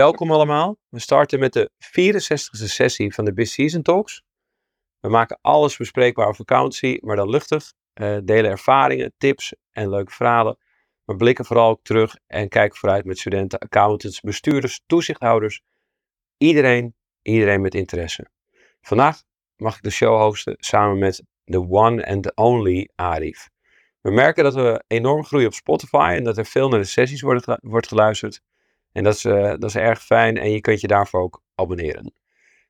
welkom 0.00 0.32
allemaal. 0.32 0.78
We 0.88 0.98
starten 0.98 1.38
met 1.38 1.52
de 1.52 1.70
64e 1.84 2.64
sessie 2.64 3.14
van 3.14 3.24
de 3.24 3.32
Business 3.32 3.54
Season 3.54 3.82
Talks. 3.82 4.22
We 5.00 5.08
maken 5.08 5.38
alles 5.40 5.76
bespreekbaar 5.76 6.26
over 6.26 6.40
accountancy, 6.40 6.98
maar 7.00 7.16
dan 7.16 7.30
luchtig. 7.30 7.72
Uh, 7.94 8.18
delen 8.24 8.50
ervaringen, 8.50 9.12
tips 9.18 9.54
en 9.70 9.90
leuke 9.90 10.12
verhalen. 10.12 10.58
Maar 11.04 11.16
blikken 11.16 11.44
vooral 11.44 11.70
ook 11.70 11.82
terug 11.82 12.16
en 12.26 12.48
kijken 12.48 12.78
vooruit 12.78 13.04
met 13.04 13.18
studenten, 13.18 13.58
accountants, 13.58 14.20
bestuurders, 14.20 14.80
toezichthouders. 14.86 15.62
Iedereen, 16.36 16.94
iedereen 17.22 17.60
met 17.60 17.74
interesse. 17.74 18.30
Vandaag 18.80 19.22
mag 19.56 19.76
ik 19.76 19.82
de 19.82 19.90
show 19.90 20.20
hosten 20.20 20.56
samen 20.58 20.98
met 20.98 21.22
de 21.44 21.68
one 21.68 22.06
and 22.06 22.36
only 22.36 22.88
Arif. 22.94 23.48
We 24.00 24.10
merken 24.10 24.44
dat 24.44 24.54
we 24.54 24.84
enorm 24.86 25.24
groeien 25.24 25.46
op 25.46 25.54
Spotify 25.54 26.14
en 26.16 26.24
dat 26.24 26.38
er 26.38 26.46
veel 26.46 26.68
naar 26.68 26.80
de 26.80 26.84
sessies 26.84 27.20
wordt, 27.20 27.46
wordt 27.60 27.88
geluisterd. 27.88 28.40
En 28.92 29.04
dat 29.04 29.14
is, 29.14 29.24
uh, 29.24 29.42
dat 29.42 29.64
is 29.64 29.76
erg 29.76 30.02
fijn 30.02 30.38
en 30.38 30.50
je 30.50 30.60
kunt 30.60 30.80
je 30.80 30.86
daarvoor 30.86 31.20
ook 31.20 31.42
abonneren. 31.54 32.12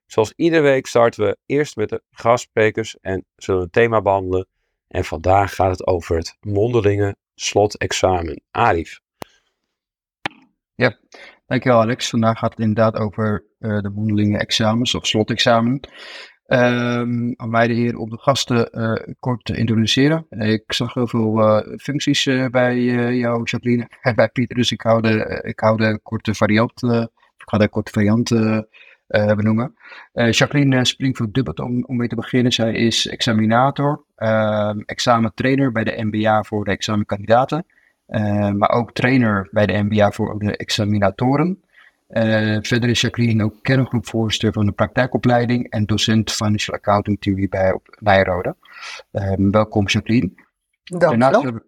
Zoals 0.06 0.32
iedere 0.36 0.62
week 0.62 0.86
starten 0.86 1.24
we 1.24 1.36
eerst 1.46 1.76
met 1.76 1.88
de 1.88 2.02
gastsprekers 2.10 2.96
en 3.00 3.24
zullen 3.36 3.60
we 3.60 3.66
een 3.66 3.72
thema 3.72 4.02
behandelen. 4.02 4.46
En 4.88 5.04
vandaag 5.04 5.54
gaat 5.54 5.70
het 5.70 5.86
over 5.86 6.16
het 6.16 6.36
mondelinge 6.40 7.16
slotexamen. 7.34 8.42
Arif. 8.50 9.00
Ja, 10.74 10.98
dankjewel 11.46 11.80
Alex. 11.80 12.08
Vandaag 12.08 12.38
gaat 12.38 12.50
het 12.50 12.60
inderdaad 12.60 12.94
over 12.96 13.44
uh, 13.58 13.80
de 13.80 13.90
mondelinge 13.90 14.38
examens 14.38 14.94
of 14.94 15.06
slotexamen. 15.06 15.80
Um, 16.52 17.34
aan 17.36 17.50
mij 17.50 17.66
de 17.66 17.74
heer 17.74 17.98
om 17.98 18.10
de 18.10 18.18
gasten 18.18 18.68
uh, 18.72 19.14
kort 19.20 19.44
te 19.44 19.56
introduceren. 19.56 20.26
Ik 20.28 20.72
zag 20.72 20.94
heel 20.94 21.06
veel 21.06 21.38
uh, 21.38 21.76
functies 21.78 22.26
uh, 22.26 22.46
bij 22.46 22.84
jou, 23.14 23.42
Jacqueline, 23.44 23.88
en 24.02 24.14
bij 24.14 24.28
Pieter, 24.28 24.56
dus 24.56 24.72
ik 24.72 24.80
hou 24.80 25.00
de, 25.00 25.40
ik 25.42 25.60
hou 25.60 25.98
korte 26.02 26.34
variant, 26.34 26.82
ik 26.82 27.48
ga 27.48 27.58
de 27.58 27.68
korte 27.68 27.90
variant 27.92 28.28
benoemen. 29.06 29.74
Jacqueline 30.12 30.84
Springfield 30.84 31.34
Dubbet, 31.34 31.60
om, 31.60 31.84
om 31.84 31.96
mee 31.96 32.08
te 32.08 32.14
beginnen, 32.14 32.52
zij 32.52 32.72
is 32.72 33.06
examinator, 33.06 34.04
ehm, 34.16 34.78
examentrainer 34.78 35.72
bij 35.72 35.84
de 35.84 36.04
MBA 36.04 36.42
voor 36.42 36.64
de 36.64 36.70
examenkandidaten, 36.70 37.66
maar 38.56 38.70
ook 38.70 38.92
trainer 38.92 39.48
bij 39.50 39.66
de 39.66 39.82
MBA 39.82 40.10
voor 40.10 40.38
de 40.38 40.56
examinatoren. 40.56 41.60
Uh, 42.10 42.58
verder 42.60 42.88
is 42.88 43.00
Jacqueline 43.00 43.44
ook 43.44 43.62
kerngroepvoorzitter 43.62 44.52
van 44.52 44.66
de 44.66 44.72
praktijkopleiding 44.72 45.70
en 45.70 45.86
docent 45.86 46.32
Financial 46.32 46.76
Accounting 46.76 47.20
Theory 47.20 47.48
bij 47.48 47.78
Nijrode. 47.98 48.56
Uh, 49.12 49.32
welkom 49.36 49.86
Jacqueline. 49.86 50.32
Daarnaast 50.84 51.42
hebben, 51.42 51.64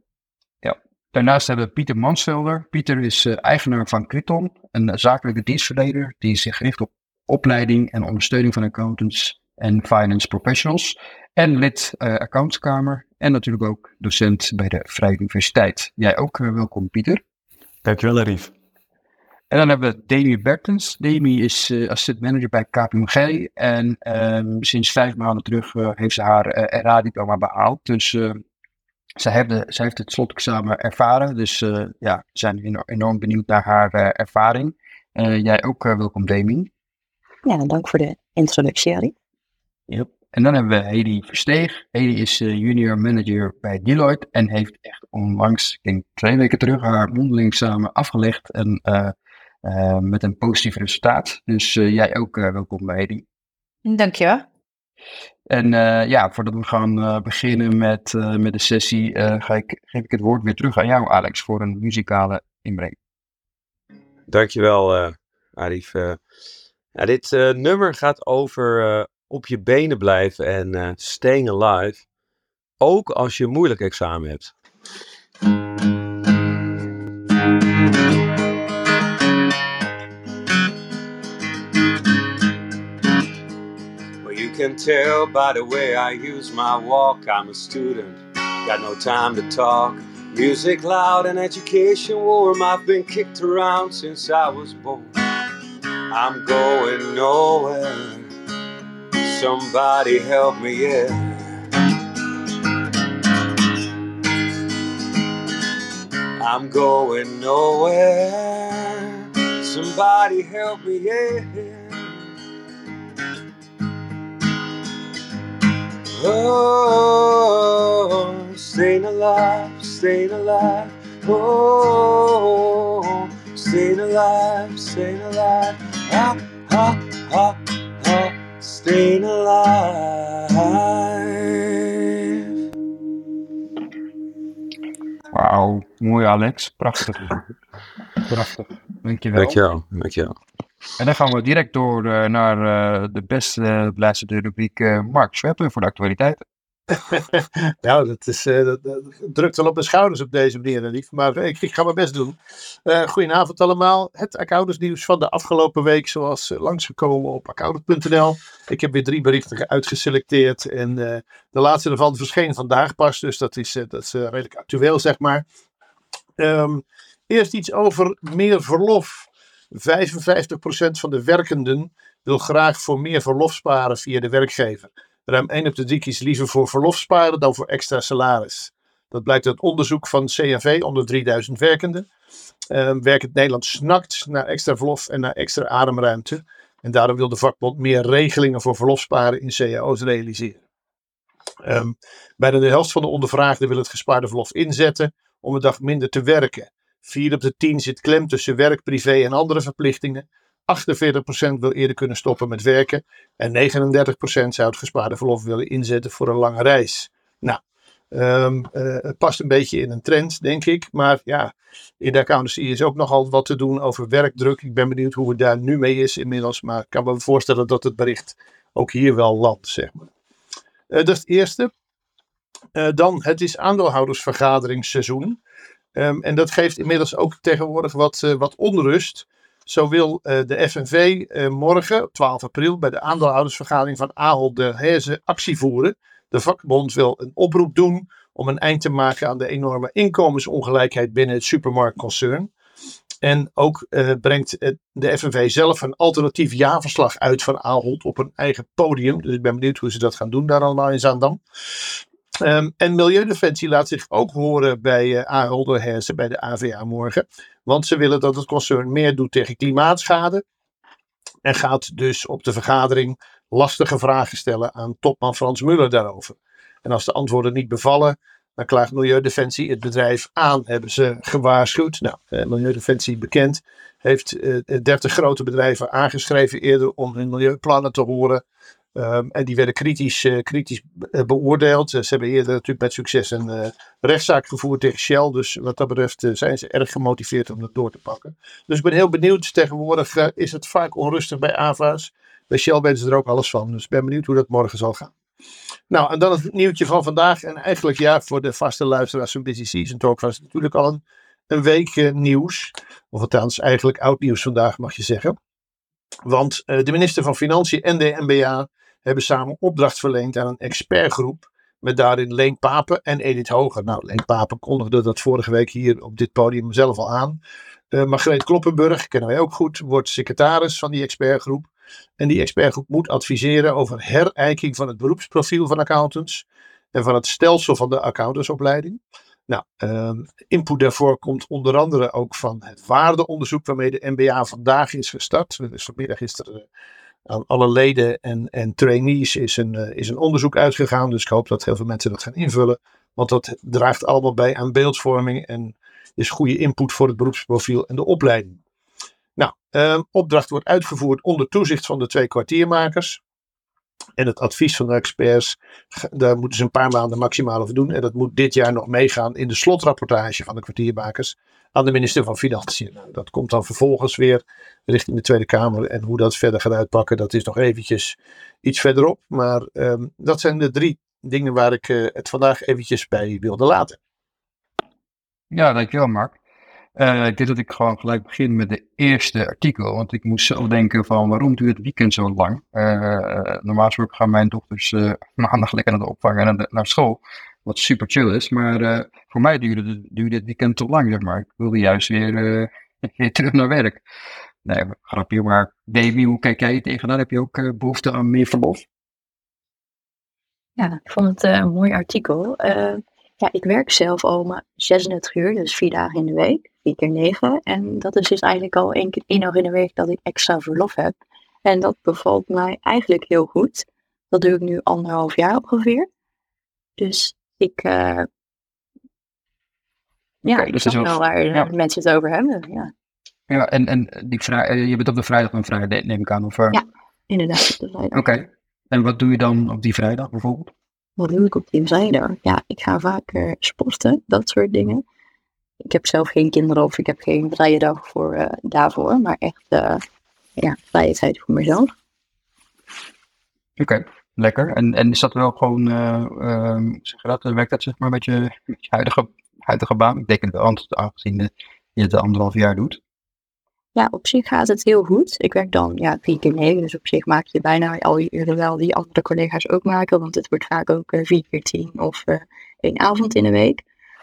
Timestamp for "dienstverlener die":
5.43-6.37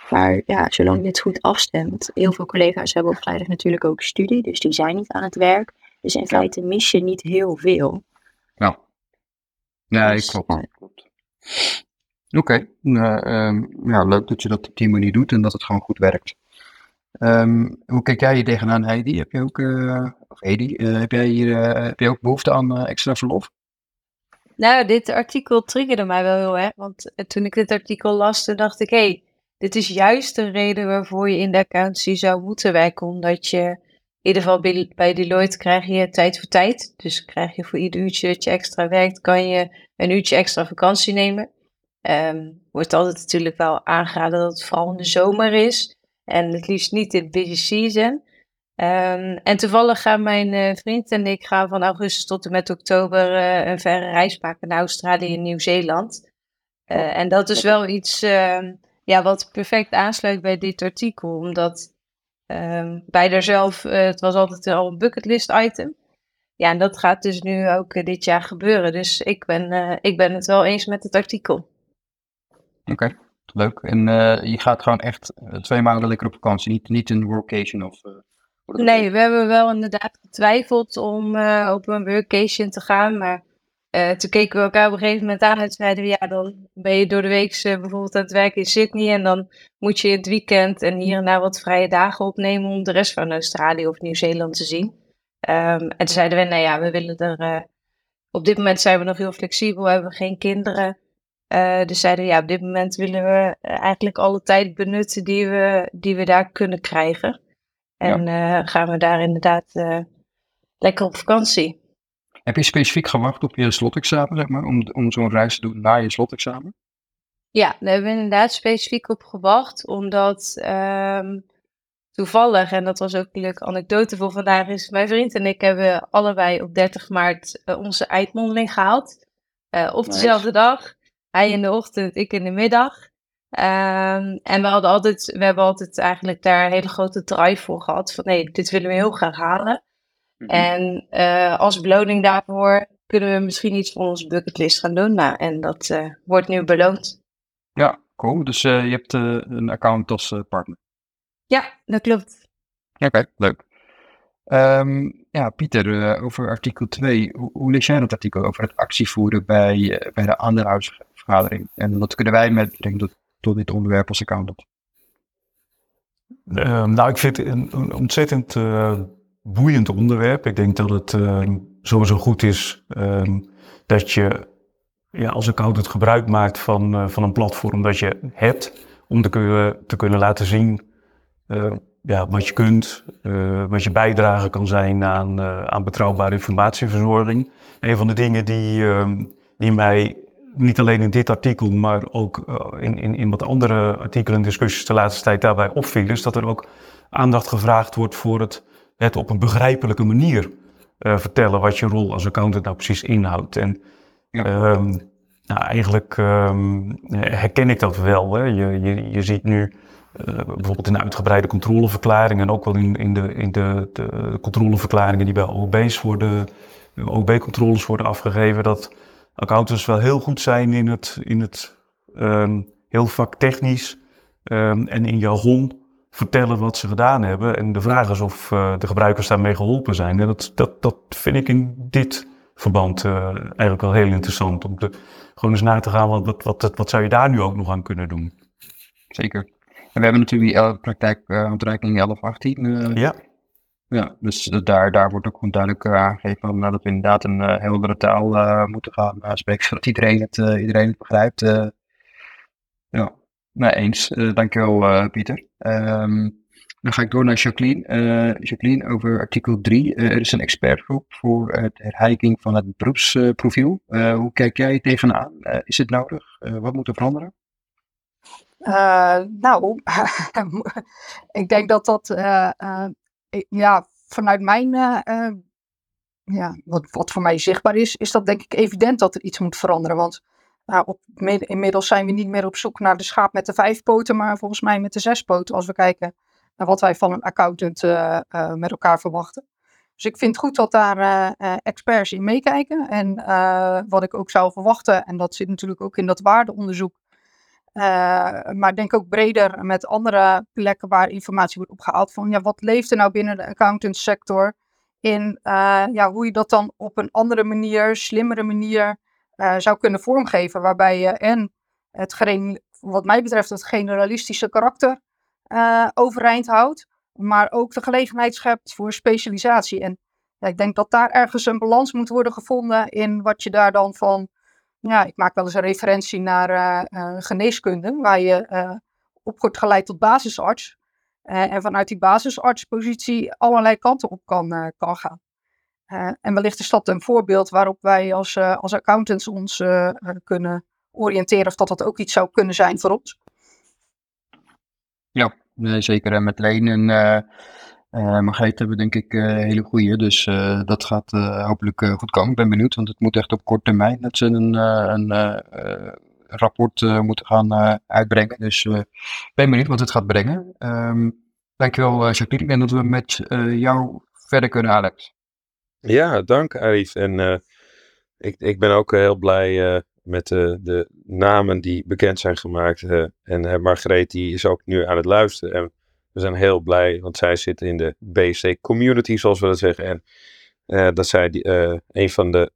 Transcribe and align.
Maar 0.10 0.42
ja, 0.46 0.70
zolang 0.70 1.02
je 1.02 1.08
het 1.08 1.20
goed 1.20 1.42
afstemt. 1.42 2.12
Heel 2.14 2.32
veel 2.32 2.46
collega's 2.46 2.94
hebben 2.94 3.12
op 3.12 3.22
vrijdag 3.22 3.48
natuurlijk 3.48 3.84
ook 3.84 4.02
studie, 4.02 4.42
dus 4.42 4.60
die 4.60 4.74
zijn 4.74 4.96
niet 4.96 5.12
aan 5.12 5.24
het 5.24 5.36
werk. 5.36 5.72
Dus 6.02 6.16
in 6.16 6.28
feite 6.28 6.62
mis 6.62 6.92
je 6.92 7.00
niet 7.04 7.22
heel 7.22 7.56
veel. 7.56 8.04
Ja, 8.56 8.78
ja 9.90 10.12
dus, 10.12 10.32
klopt. 10.32 10.68
klopt. 10.78 11.10
Oké, 12.30 12.38
okay. 12.38 12.70
nou, 12.82 13.30
um, 13.30 13.90
ja, 13.92 14.04
leuk 14.04 14.28
dat 14.28 14.42
je 14.42 14.50
dat 14.50 14.68
op 14.68 14.78
die 14.78 14.90
manier 14.90 15.12
doet 15.12 15.32
en 15.32 15.42
dat 15.42 15.54
het 15.54 15.64
gewoon 15.64 15.82
goed 15.82 15.98
werkt. 15.98 16.36
Um, 17.20 17.82
hoe 17.86 18.02
kijk 18.02 18.20
jij 18.20 18.36
hier 18.36 18.44
tegenaan, 18.44 18.84
Heidi? 18.84 19.18
Heb 19.18 19.32
je 19.32 19.42
ook, 19.42 19.58
uh, 19.58 20.10
of 20.28 20.40
Heidi, 20.40 20.76
uh, 20.78 21.00
heb 21.00 21.12
jij 21.12 21.26
hier 21.26 21.48
uh, 21.48 21.84
heb 21.84 22.00
je 22.00 22.10
ook 22.10 22.22
behoefte 22.22 22.52
aan 22.52 22.86
extra 22.86 23.16
verlof? 23.16 23.52
Nou, 24.56 24.86
dit 24.86 25.10
artikel 25.10 25.64
triggerde 25.64 26.04
mij 26.04 26.24
wel 26.24 26.38
heel 26.38 26.58
erg. 26.58 26.72
Want 26.76 27.12
toen 27.28 27.46
ik 27.46 27.54
dit 27.54 27.72
artikel 27.72 28.14
las, 28.14 28.44
toen 28.44 28.56
dacht 28.56 28.80
ik, 28.80 28.90
hé, 28.90 28.98
hey, 28.98 29.24
dit 29.58 29.76
is 29.76 29.88
juist 29.88 30.36
de 30.36 30.50
reden 30.50 30.88
waarvoor 30.88 31.30
je 31.30 31.38
in 31.38 31.52
de 31.52 31.58
accountancy 31.58 32.16
zou 32.16 32.42
moeten 32.42 32.74
werken. 32.74 33.08
Omdat 33.08 33.48
je, 33.48 33.78
ieder 34.22 34.42
geval 34.42 34.60
bij, 34.60 34.92
bij 34.96 35.14
Deloitte 35.14 35.58
krijg 35.58 35.86
je 35.86 36.10
tijd 36.10 36.40
voor 36.40 36.48
tijd. 36.48 36.94
Dus 36.98 37.26
krijg 37.26 37.56
je 37.56 37.64
voor 37.64 37.80
ieder 37.80 38.02
uurtje 38.02 38.28
dat 38.28 38.44
je 38.44 38.50
extra 38.50 38.88
werkt, 38.88 39.22
kan 39.22 39.48
je 39.48 39.88
een 39.96 40.10
uurtje 40.10 40.36
extra 40.36 40.66
vakantie 40.66 41.14
nemen. 41.14 41.50
Ehm, 42.02 42.52
wordt 42.72 42.94
altijd 42.94 43.18
natuurlijk 43.18 43.58
wel 43.58 43.86
aangeraden 43.86 44.40
dat 44.40 44.52
het 44.52 44.64
vooral 44.64 44.92
in 44.92 44.98
de 44.98 45.04
zomer 45.04 45.54
is. 45.54 45.96
En 46.26 46.52
het 46.52 46.68
liefst 46.68 46.92
niet 46.92 47.14
in 47.14 47.32
busy 47.32 47.56
season. 47.56 48.24
Ehm, 48.76 49.38
en 49.44 49.58
toevallig 49.58 50.02
gaan 50.02 50.24
mijn 50.24 50.54
uh, 50.54 50.76
vriend 50.76 51.12
en 51.12 51.28
ik 51.28 51.46
gaan 51.46 51.70
van 51.70 51.84
augustus 51.84 52.26
tot 52.26 52.46
en 52.46 52.52
met 52.52 52.70
oktober 52.70 53.32
uh, 53.32 53.66
een 53.66 53.80
verre 53.80 54.12
reis 54.12 54.40
maken 54.40 54.68
naar 54.68 54.80
Australië 54.80 55.34
en 55.34 55.42
Nieuw-Zeeland. 55.42 56.32
Uh, 56.92 57.18
en 57.18 57.28
dat 57.28 57.50
is 57.50 57.62
wel 57.62 57.88
iets 57.88 58.22
ehm, 58.22 58.74
ja, 59.04 59.24
wat 59.24 59.50
perfect 59.52 59.92
aansluit 59.92 60.42
bij 60.42 60.58
dit 60.58 60.82
artikel. 60.82 61.30
Omdat 61.30 61.94
um, 62.52 63.04
bij 63.08 63.42
zelf, 63.42 63.84
het 63.84 64.20
was 64.20 64.36
altijd 64.36 64.68
al 64.68 64.88
een 64.88 64.98
bucketlist 64.98 65.52
item. 65.52 65.96
Ja, 66.56 66.70
en 66.70 66.78
dat 66.78 66.98
gaat 66.98 67.22
dus 67.22 67.42
nu 67.42 67.70
ook 67.70 68.06
dit 68.06 68.24
jaar 68.24 68.42
gebeuren. 68.42 68.92
Dus 68.92 69.22
ik 69.22 69.46
ben, 69.46 70.00
ik 70.02 70.18
ben 70.18 70.34
het 70.34 70.46
wel 70.46 70.66
eens 70.66 70.86
met 70.86 71.04
het 71.04 71.16
artikel. 71.16 71.70
Oké, 72.86 73.16
leuk. 73.54 73.80
En 73.80 74.00
je 74.50 74.60
gaat 74.60 74.84
gewoon 74.84 75.00
echt 75.00 75.34
twee 75.62 75.82
maanden 75.82 76.10
lekker 76.10 76.28
op 76.28 76.34
vakantie, 76.34 76.72
niet, 76.72 76.90
niet 76.90 77.10
een 77.10 77.26
workation 77.26 77.84
of... 77.84 78.02
Nee, 78.66 79.12
we 79.12 79.20
hebben 79.20 79.48
wel 79.48 79.72
inderdaad 79.72 80.18
getwijfeld 80.22 80.98
om 80.98 81.36
uh, 81.36 81.72
op 81.74 81.88
een 81.88 82.06
workation 82.06 82.70
te 82.70 82.82
gaan. 82.82 83.18
Maar 83.18 83.44
uh, 83.92 84.12
toen 84.12 84.30
keken 84.30 84.58
we 84.58 84.64
elkaar 84.64 84.88
op 84.88 84.94
een 84.94 85.00
gegeven 85.00 85.22
moment 85.22 85.42
aan 85.42 85.60
en 85.60 85.72
zeiden 85.72 86.04
we, 86.04 86.10
ja, 86.10 86.28
dan 86.28 86.68
ben 86.74 86.96
je 86.96 87.08
door 87.08 87.22
de 87.22 87.28
week 87.28 87.64
uh, 87.64 87.80
bijvoorbeeld 87.80 88.16
aan 88.16 88.22
het 88.22 88.32
werken 88.32 88.62
in 88.62 88.66
Sydney. 88.68 89.14
En 89.14 89.24
dan 89.24 89.48
moet 89.78 90.00
je 90.00 90.08
in 90.08 90.18
het 90.18 90.28
weekend 90.28 90.82
en 90.82 91.00
hier 91.00 91.18
en 91.18 91.26
daar 91.26 91.40
wat 91.40 91.60
vrije 91.60 91.88
dagen 91.88 92.26
opnemen 92.26 92.70
om 92.70 92.84
de 92.84 92.92
rest 92.92 93.14
van 93.14 93.32
Australië 93.32 93.88
of 93.88 94.00
Nieuw-Zeeland 94.00 94.56
te 94.56 94.64
zien. 94.64 94.86
Um, 95.50 95.88
en 95.88 95.98
toen 95.98 96.08
zeiden 96.08 96.38
we, 96.38 96.44
nou 96.44 96.62
ja, 96.62 96.80
we 96.80 96.92
willen 96.92 97.18
er, 97.18 97.68
op 98.32 98.46
dit 98.46 98.58
moment 98.58 98.82
zijn 98.82 99.00
we 99.00 99.06
nog 99.06 99.18
heel 99.18 99.32
flexibel, 99.32 99.84
we 99.84 99.90
hebben 99.90 100.12
geen 100.12 100.38
kinderen. 100.38 100.98
dus 101.86 102.00
zeiden 102.00 102.26
we, 102.26 102.32
ja, 102.32 102.40
op 102.40 102.48
dit 102.48 102.62
moment 102.62 102.96
willen 102.96 103.24
we 103.24 103.56
eigenlijk 103.62 104.18
alle 104.18 104.42
tijd 104.42 104.74
benutten 104.74 105.24
die 105.24 105.48
we, 105.48 105.90
die 105.92 106.16
we 106.16 106.26
daar 106.26 106.52
kunnen 106.52 106.82
krijgen. 106.82 107.42
En 107.98 108.26
ja. 108.26 108.66
gaan 108.66 108.90
we 108.90 108.98
daar 108.98 109.22
inderdaad 109.22 109.72
lekker 110.78 111.06
op 111.06 111.16
vakantie. 111.16 111.89
Heb 112.44 112.56
je 112.56 112.64
specifiek 112.64 113.08
gewacht 113.08 113.44
op 113.44 113.56
je 113.56 113.72
slotexamen, 113.72 114.38
zeg 114.38 114.48
maar, 114.48 114.64
om, 114.64 114.88
om 114.92 115.12
zo'n 115.12 115.30
reis 115.30 115.56
te 115.56 115.62
doen 115.62 115.82
na 115.82 115.96
je 115.96 116.12
slotexamen? 116.12 116.76
Ja, 117.52 117.76
daar 117.80 117.94
hebben 117.94 118.12
we 118.12 118.16
inderdaad 118.16 118.54
specifiek 118.54 119.10
op 119.10 119.24
gewacht, 119.24 119.88
omdat 119.88 120.62
um, 120.66 121.46
toevallig, 122.12 122.72
en 122.72 122.84
dat 122.84 123.00
was 123.00 123.16
ook 123.16 123.28
een 123.32 123.42
leuke 123.42 123.66
anekdote 123.66 124.18
voor 124.18 124.32
vandaag, 124.32 124.68
is 124.68 124.90
mijn 124.90 125.08
vriend 125.08 125.36
en 125.36 125.46
ik 125.46 125.62
hebben 125.62 126.10
allebei 126.10 126.62
op 126.62 126.74
30 126.74 127.10
maart 127.10 127.62
uh, 127.66 127.80
onze 127.80 128.06
eindmondeling 128.06 128.74
gehaald. 128.74 129.26
op 129.70 130.06
nice. 130.06 130.10
dezelfde 130.10 130.52
dag. 130.52 130.94
Hij 131.30 131.52
in 131.52 131.62
de 131.62 131.72
ochtend, 131.72 132.16
ik 132.16 132.34
in 132.34 132.44
de 132.44 132.52
middag. 132.52 133.08
Um, 133.50 134.40
en 134.44 134.62
we 134.62 134.68
hadden 134.68 134.90
altijd, 134.90 135.26
we 135.26 135.46
hebben 135.46 135.64
altijd 135.64 135.98
eigenlijk 135.98 136.42
daar 136.42 136.66
een 136.66 136.72
hele 136.72 136.90
grote 136.90 137.24
drive 137.24 137.64
voor 137.64 137.82
gehad. 137.82 138.14
Van 138.14 138.24
nee, 138.24 138.52
dit 138.52 138.70
willen 138.70 138.88
we 138.88 138.94
heel 138.94 139.12
graag 139.12 139.36
halen. 139.36 139.84
Mm 140.40 140.48
-hmm. 140.48 140.56
En 140.56 141.08
uh, 141.12 141.60
als 141.60 141.80
beloning 141.80 142.24
daarvoor 142.24 142.88
kunnen 143.08 143.34
we 143.34 143.46
misschien 143.46 143.76
iets 143.76 143.92
voor 143.92 144.08
onze 144.08 144.28
bucketlist 144.28 144.80
gaan 144.80 144.94
doen. 144.94 145.14
Nou, 145.14 145.36
en 145.36 145.62
dat 145.62 145.90
uh, 145.90 146.14
wordt 146.26 146.48
nu 146.48 146.64
beloond. 146.64 147.22
Ja, 147.74 148.00
cool. 148.16 148.44
Dus 148.44 148.64
uh, 148.64 148.84
je 148.84 148.92
hebt 148.92 149.14
een 149.14 149.70
account 149.70 150.12
als 150.12 150.34
partner. 150.50 150.78
Ja, 151.46 151.74
dat 151.86 152.02
klopt. 152.02 152.48
Oké, 152.94 153.06
okay, 153.06 153.26
leuk. 153.36 153.64
Um, 154.46 155.26
ja, 155.32 155.50
Pieter, 155.50 156.22
over 156.22 156.50
artikel 156.50 156.88
2. 156.88 157.30
Hoe, 157.38 157.50
hoe, 157.54 157.72
lees 157.72 157.86
jij 157.86 158.00
dat 158.00 158.14
artikel 158.14 158.44
over 158.44 158.64
het 158.64 158.76
actievoeren 158.76 159.46
bij, 159.46 160.12
bij 160.14 160.26
de 160.26 160.38
aandeelhoudersvergadering? 160.38 161.70
En 161.76 162.00
wat 162.00 162.16
kunnen 162.16 162.34
wij 162.34 162.52
met 162.52 162.70
betrekking 162.70 163.00
tot 163.00 163.20
tot 163.40 163.56
dit 163.56 163.72
onderwerp 163.72 164.08
als 164.08 164.22
accountant? 164.22 164.66
Uh, 166.46 166.86
nou, 166.86 167.10
ik 167.10 167.18
vind 167.18 167.38
het 167.38 167.48
een, 167.48 167.70
een 167.72 167.94
ontzettend 167.94 168.56
uh, 168.56 169.00
boeiend 169.42 169.90
onderwerp. 169.90 170.46
Ik 170.46 170.56
denk 170.56 170.76
dat 170.76 170.90
het 170.90 171.14
uh, 171.14 171.42
sowieso 171.82 172.18
goed 172.18 172.44
is 172.44 172.86
ehm, 172.88 173.40
dat 173.86 174.12
je 174.12 174.48
ja, 175.12 175.30
als 175.30 175.48
accountant 175.48 175.88
gebruik 175.88 176.28
maakt 176.28 176.60
van, 176.60 176.94
eh, 176.94 177.08
van 177.08 177.24
een 177.24 177.32
platform 177.32 177.82
dat 177.82 177.98
je 177.98 178.18
hebt 178.34 178.88
om 179.08 179.22
te 179.22 179.30
kunnen, 179.30 179.78
te 179.88 179.96
kunnen 179.96 180.20
laten 180.20 180.46
zien 180.46 180.88
ja, 182.02 182.28
wat 182.28 182.48
je 182.48 182.54
kunt, 182.54 183.04
wat 183.70 183.84
je 183.84 183.92
bijdrage 183.92 184.50
kan 184.50 184.68
zijn 184.68 185.04
aan, 185.04 185.42
aan 185.42 185.84
betrouwbare 185.84 186.32
informatieverzorging. 186.36 187.52
Een 187.80 187.98
van 187.98 188.08
de 188.08 188.14
dingen 188.14 188.46
die, 188.46 188.86
ehm, 188.86 189.24
die 189.58 189.72
mij 189.72 190.18
niet 190.56 190.80
alleen 190.80 191.02
in 191.02 191.10
dit 191.10 191.30
artikel, 191.30 191.72
maar 191.72 192.04
ook 192.12 192.44
in, 192.80 192.98
in, 192.98 193.16
in 193.16 193.30
wat 193.30 193.44
andere 193.44 193.98
artikelen 193.98 194.40
en 194.40 194.46
discussies 194.46 194.86
de 194.86 194.94
laatste 194.94 195.24
tijd 195.24 195.42
daarbij 195.42 195.70
opviel, 195.70 196.10
is 196.10 196.22
dat 196.22 196.36
er 196.36 196.46
ook 196.46 196.66
aandacht 197.10 197.48
gevraagd 197.48 197.96
wordt 197.96 198.16
voor 198.16 198.40
het, 198.40 198.64
het 199.00 199.16
op 199.16 199.30
een 199.30 199.40
begrijpelijke 199.40 200.04
manier 200.04 200.50
uh, 201.00 201.18
vertellen 201.18 201.60
wat 201.60 201.78
je 201.78 201.86
rol 201.86 202.14
als 202.14 202.26
accountant 202.26 202.64
nou 202.64 202.76
precies 202.76 203.04
inhoudt. 203.04 203.56
En 203.56 203.82
ja. 204.32 204.72
um, 204.72 205.12
nou, 205.44 205.62
eigenlijk 205.62 206.18
um, 206.18 207.00
herken 207.12 207.70
ik 207.70 207.80
dat 207.80 207.98
wel. 207.98 208.34
Hè. 208.34 208.44
Je, 208.44 208.80
je, 208.82 209.10
je 209.12 209.22
ziet 209.22 209.44
nu 209.44 209.74
uh, 210.26 210.36
bijvoorbeeld 210.36 210.88
in 210.88 210.94
de 210.94 211.02
uitgebreide 211.02 211.48
controleverklaring 211.48 212.42
en 212.42 212.50
ook 212.50 212.66
wel 212.66 212.76
in, 212.76 212.96
in, 212.96 213.14
de, 213.14 213.34
in 213.34 213.52
de, 213.52 213.90
de 213.94 214.38
controleverklaringen 214.42 215.26
die 215.26 215.34
bij 215.34 215.44
OB's 215.44 216.02
worden, 216.02 216.48
OB-controles 217.06 217.86
worden 217.86 218.06
afgegeven, 218.06 218.64
dat 218.64 218.94
accountants 219.34 219.86
wel 219.86 220.00
heel 220.00 220.20
goed 220.20 220.42
zijn 220.42 220.74
in 220.74 220.88
het, 220.88 221.20
in 221.24 221.40
het 221.40 221.78
um, 222.16 222.70
heel 222.90 223.08
vaktechnisch 223.08 223.98
um, 224.44 224.88
en 224.88 225.06
in 225.06 225.18
jargon 225.18 225.79
vertellen 226.10 226.60
wat 226.60 226.78
ze 226.78 226.88
gedaan 226.88 227.24
hebben. 227.24 227.58
En 227.58 227.72
de 227.72 227.82
vraag 227.82 228.10
is 228.10 228.22
of 228.22 228.52
uh, 228.52 228.78
de 228.78 228.88
gebruikers 228.88 229.28
daarmee 229.28 229.56
geholpen 229.56 229.96
zijn. 229.96 230.20
En 230.20 230.28
dat, 230.28 230.52
dat, 230.56 230.82
dat 230.82 230.96
vind 231.10 231.36
ik 231.36 231.48
in 231.48 231.76
dit 231.78 232.28
verband 232.56 233.04
uh, 233.04 233.26
eigenlijk 233.36 233.82
wel 233.82 233.94
heel 233.94 234.08
interessant. 234.08 234.66
Om 234.66 234.78
te, 234.78 234.90
gewoon 235.34 235.56
eens 235.56 235.64
na 235.64 235.80
te 235.80 235.90
gaan, 235.90 236.10
wat, 236.10 236.44
wat, 236.44 236.62
wat, 236.62 236.78
wat 236.78 236.90
zou 236.90 237.04
je 237.04 237.10
daar 237.10 237.30
nu 237.30 237.42
ook 237.42 237.56
nog 237.56 237.70
aan 237.70 237.84
kunnen 237.84 238.08
doen? 238.08 238.34
Zeker. 239.08 239.50
En 239.94 240.02
we 240.02 240.02
hebben 240.02 240.20
natuurlijk 240.20 240.54
die 240.54 240.80
praktijk 240.80 241.22
uh, 241.28 241.52
ontreiking 241.52 241.96
1118. 241.96 242.66
Uh, 242.66 242.96
ja. 242.96 243.16
Ja, 243.88 244.16
dus 244.20 244.44
daar, 244.44 244.92
daar 244.92 245.10
wordt 245.10 245.28
ook 245.28 245.34
gewoon 245.34 245.52
duidelijk 245.52 245.84
uh, 245.84 245.94
aangegeven 245.94 246.60
nou, 246.60 246.72
dat 246.72 246.84
we 246.84 246.90
inderdaad 246.90 247.24
een 247.24 247.42
uh, 247.42 247.58
heldere 247.58 247.98
taal 247.98 248.36
uh, 248.36 248.66
moeten 248.66 248.94
gaan 248.94 249.38
spreken, 249.38 249.66
zodat 249.66 249.86
iedereen 249.86 250.22
het, 250.22 250.38
iedereen 250.38 250.88
het 250.88 250.98
begrijpt. 250.98 251.42
ja, 252.90 253.14
nou 253.52 253.74
eens. 253.74 254.08
dankjewel 254.08 255.10
Pieter. 255.10 255.49
Um, 255.60 256.38
dan 256.82 256.94
ga 256.94 257.02
ik 257.02 257.12
door 257.12 257.26
naar 257.26 257.36
Jacqueline. 257.36 258.38
Jacqueline, 258.40 258.88
over 258.88 259.20
artikel 259.20 259.62
3. 259.62 259.96
er 259.96 260.20
is 260.20 260.32
een 260.32 260.40
expertgroep 260.40 261.06
voor 261.08 261.52
het 261.52 261.78
herheiking 261.78 262.42
van 262.42 262.56
het 262.56 262.78
beroepsprofiel. 262.78 263.82
hoe 263.88 264.32
kijk 264.34 264.58
jij 264.58 264.80
tegenaan? 264.80 265.34
is 265.64 265.78
het 265.78 265.90
nodig? 265.90 266.38
wat 266.40 266.74
moet 266.74 266.88
er 266.88 266.94
veranderen? 266.94 267.34
nou, 269.40 269.82
ik 271.42 271.48
denk 271.48 271.70
dat 271.70 271.86
dat 271.86 272.14
ja, 273.50 273.88
vanuit 274.08 274.42
mijn, 274.42 274.72
ja, 276.24 276.58
wat, 276.66 276.88
wat 276.92 277.12
voor 277.12 277.22
mij 277.22 277.38
zichtbaar 277.38 277.76
is, 277.76 277.96
is 277.96 278.12
dat 278.12 278.26
denk 278.26 278.42
ik 278.42 278.54
evident 278.54 279.00
dat 279.00 279.16
er 279.16 279.22
iets 279.22 279.40
moet 279.40 279.58
veranderen. 279.58 279.98
Want 279.98 280.22
nou, 280.70 280.84
op, 280.86 281.00
inmiddels 281.40 281.88
zijn 281.88 282.06
we 282.06 282.12
niet 282.12 282.28
meer 282.28 282.46
op 282.46 282.56
zoek 282.56 282.80
naar 282.80 282.98
de 282.98 283.04
schaap 283.04 283.34
met 283.34 283.46
de 283.46 283.54
vijf 283.54 283.84
poten, 283.84 284.16
maar 284.16 284.38
volgens 284.38 284.62
mij 284.62 284.80
met 284.80 284.94
de 284.94 285.00
zes 285.00 285.22
poten. 285.22 285.56
Als 285.56 285.66
we 285.66 285.74
kijken 285.74 286.16
naar 286.56 286.68
wat 286.68 286.82
wij 286.82 286.96
van 286.96 287.12
een 287.12 287.22
accountant 287.22 287.84
uh, 287.84 288.20
uh, 288.30 288.54
met 288.54 288.72
elkaar 288.72 289.00
verwachten. 289.00 289.48
Dus 289.96 290.06
ik 290.06 290.18
vind 290.18 290.36
het 290.36 290.46
goed 290.46 290.56
dat 290.56 290.72
daar 290.72 291.34
experts 291.64 292.12
in 292.12 292.24
meekijken. 292.24 292.88
En 292.90 293.16
wat 293.90 294.04
ik 294.04 294.14
ook 294.14 294.30
zou 294.30 294.52
verwachten, 294.52 295.06
en 295.06 295.18
dat 295.18 295.36
zit 295.36 295.48
natuurlijk 295.48 295.82
ook 295.82 295.98
in 295.98 296.06
dat 296.06 296.20
waardeonderzoek, 296.20 296.94
maar 298.54 298.76
denk 298.76 298.94
ook 298.94 299.10
breder 299.10 299.66
met 299.66 299.88
andere 299.88 300.46
plekken 300.54 300.88
waar 300.88 301.10
informatie 301.10 301.58
wordt 301.58 301.72
opgehaald. 301.72 302.14
Van 302.14 302.30
ja, 302.30 302.42
wat 302.42 302.62
leeft 302.62 302.92
er 302.92 302.98
nou 302.98 303.12
binnen 303.12 303.38
de 303.38 303.48
accountantssector? 303.48 304.54
In 305.00 305.40
ja, 305.94 306.12
hoe 306.12 306.26
je 306.26 306.32
dat 306.32 306.50
dan 306.50 306.72
op 306.78 306.98
een 306.98 307.12
andere 307.12 307.44
manier, 307.44 307.96
slimmere 307.96 308.44
manier 308.44 308.98
zou 309.58 309.78
kunnen 309.78 310.00
vormgeven. 310.00 310.62
Waarbij 310.62 311.00
je 311.00 311.08
en 311.08 311.54
het, 311.92 312.16
wat 312.80 313.06
mij 313.06 313.24
betreft, 313.24 313.50
het 313.50 313.66
generalistische 313.66 314.50
karakter 314.50 315.02
overeind 315.94 316.48
houdt. 316.48 316.88
Maar 317.14 317.52
ook 317.52 317.74
de 317.74 317.84
gelegenheid 317.84 318.36
schept 318.36 318.74
voor 318.74 318.94
specialisatie. 318.94 319.80
En 319.80 319.98
ja, 320.38 320.48
ik 320.48 320.58
denk 320.58 320.76
dat 320.76 320.92
daar 320.92 321.10
ergens 321.10 321.46
een 321.46 321.58
balans 321.58 321.94
moet 321.94 322.10
worden 322.10 322.34
gevonden 322.34 322.90
in 322.90 323.22
wat 323.22 323.44
je 323.44 323.50
daar 323.50 323.72
dan 323.72 323.96
van 323.96 324.28
ja, 324.80 325.04
ik 325.04 325.14
maak 325.16 325.36
wel 325.36 325.46
eens 325.46 325.54
een 325.54 325.62
referentie 325.62 326.20
naar 326.20 326.50
uh, 326.50 327.16
geneeskunde, 327.20 327.96
waar 327.96 328.20
je 328.20 328.80
op 329.24 329.40
wordt 329.40 329.58
geleid 329.58 329.86
tot 329.86 330.00
basisarts. 330.00 330.78
en 331.22 331.62
vanuit 331.62 331.88
die 331.88 331.98
basisartspositie 331.98 333.34
allerlei 333.34 333.78
kanten 333.78 334.10
op 334.10 334.22
kan, 334.26 334.74
kan 334.78 334.96
gaan. 334.96 335.20
En 336.22 336.34
wellicht 336.34 336.60
is 336.60 336.70
dat 336.70 336.88
een 336.88 337.02
voorbeeld 337.02 337.50
waarop 337.50 337.78
wij 337.82 338.14
als, 338.14 338.38
als 338.38 338.74
accountants 338.74 339.28
ons 339.28 339.64
kunnen 340.24 340.66
oriënteren 340.92 341.48
of 341.48 341.56
dat 341.56 341.68
dat 341.68 341.84
ook 341.84 342.00
iets 342.00 342.14
zou 342.14 342.30
kunnen 342.32 342.56
zijn 342.56 342.80
voor 342.80 342.90
ons. 342.90 343.20
Ja, 345.12 345.34
zeker. 345.82 346.12
En 346.12 346.24
met 346.24 346.40
Leen 346.40 346.68
en 346.68 346.86
Margreet 348.26 348.60
hebben 348.60 348.78
denk 348.78 348.96
ik 348.96 349.12
hele 349.12 349.64
goede. 349.64 349.98
Dus 349.98 350.24
dat 350.66 350.86
gaat 350.86 351.12
hopelijk 351.46 351.86
goed 351.86 352.12
komen. 352.12 352.30
Ik 352.30 352.36
ben 352.36 352.50
benieuwd, 352.50 352.76
want 352.76 352.88
het 352.88 353.00
moet 353.00 353.16
echt 353.16 353.32
op 353.32 353.44
korte 353.44 353.64
termijn 353.64 354.02
dat 354.02 354.18
ze 354.18 354.26
een, 354.26 354.54
een 354.54 355.44
rapport 356.28 356.82
moeten 356.82 357.26
gaan 357.26 357.80
uitbrengen. 357.88 358.40
Dus 358.40 358.66
ik 358.66 359.32
ben 359.36 359.50
benieuwd 359.50 359.68
wat 359.68 359.80
het 359.80 359.92
gaat 359.92 360.08
brengen. 360.08 360.56
Um, 360.60 361.32
dankjewel 361.56 362.12
Jacqueline. 362.12 362.48
Denk 362.48 362.70
dat 362.70 362.80
we 362.80 362.84
met 362.84 363.22
jou 363.60 364.02
verder 364.14 364.50
kunnen, 364.50 364.72
Alex. 364.72 365.18
Ja, 365.82 366.22
dank 366.22 366.56
Arif. 366.56 366.96
En 366.96 367.42
ik, 368.18 368.36
ik 368.38 368.60
ben 368.60 368.72
ook 368.72 368.92
heel 368.92 369.16
blij 369.16 369.84
met 370.04 370.28
de, 370.28 370.60
de 370.62 370.90
namen 371.04 371.62
die 371.62 371.84
bekend 371.86 372.20
zijn 372.20 372.38
gemaakt. 372.38 372.84
En 373.24 373.62
Margreet 373.62 374.12
die 374.12 374.34
is 374.34 374.46
ook 374.46 374.62
nu 374.66 374.86
aan 374.86 374.98
het 374.98 375.06
luisteren. 375.06 375.56
En 375.56 375.72
we 376.12 376.20
zijn 376.20 376.34
heel 376.34 376.60
blij, 376.60 377.00
want 377.00 377.18
zij 377.18 377.36
zit 377.36 377.62
in 377.62 377.78
de 377.78 377.96
BC 378.00 378.58
community, 378.62 379.18
zoals 379.18 379.40
we 379.40 379.46
dat 379.46 379.58
zeggen. 379.58 380.04
En 380.66 380.94
dat 380.94 381.08
zij 381.08 381.30
die, 381.30 381.48
een 381.88 382.10
van 382.10 382.32
de 382.32 382.52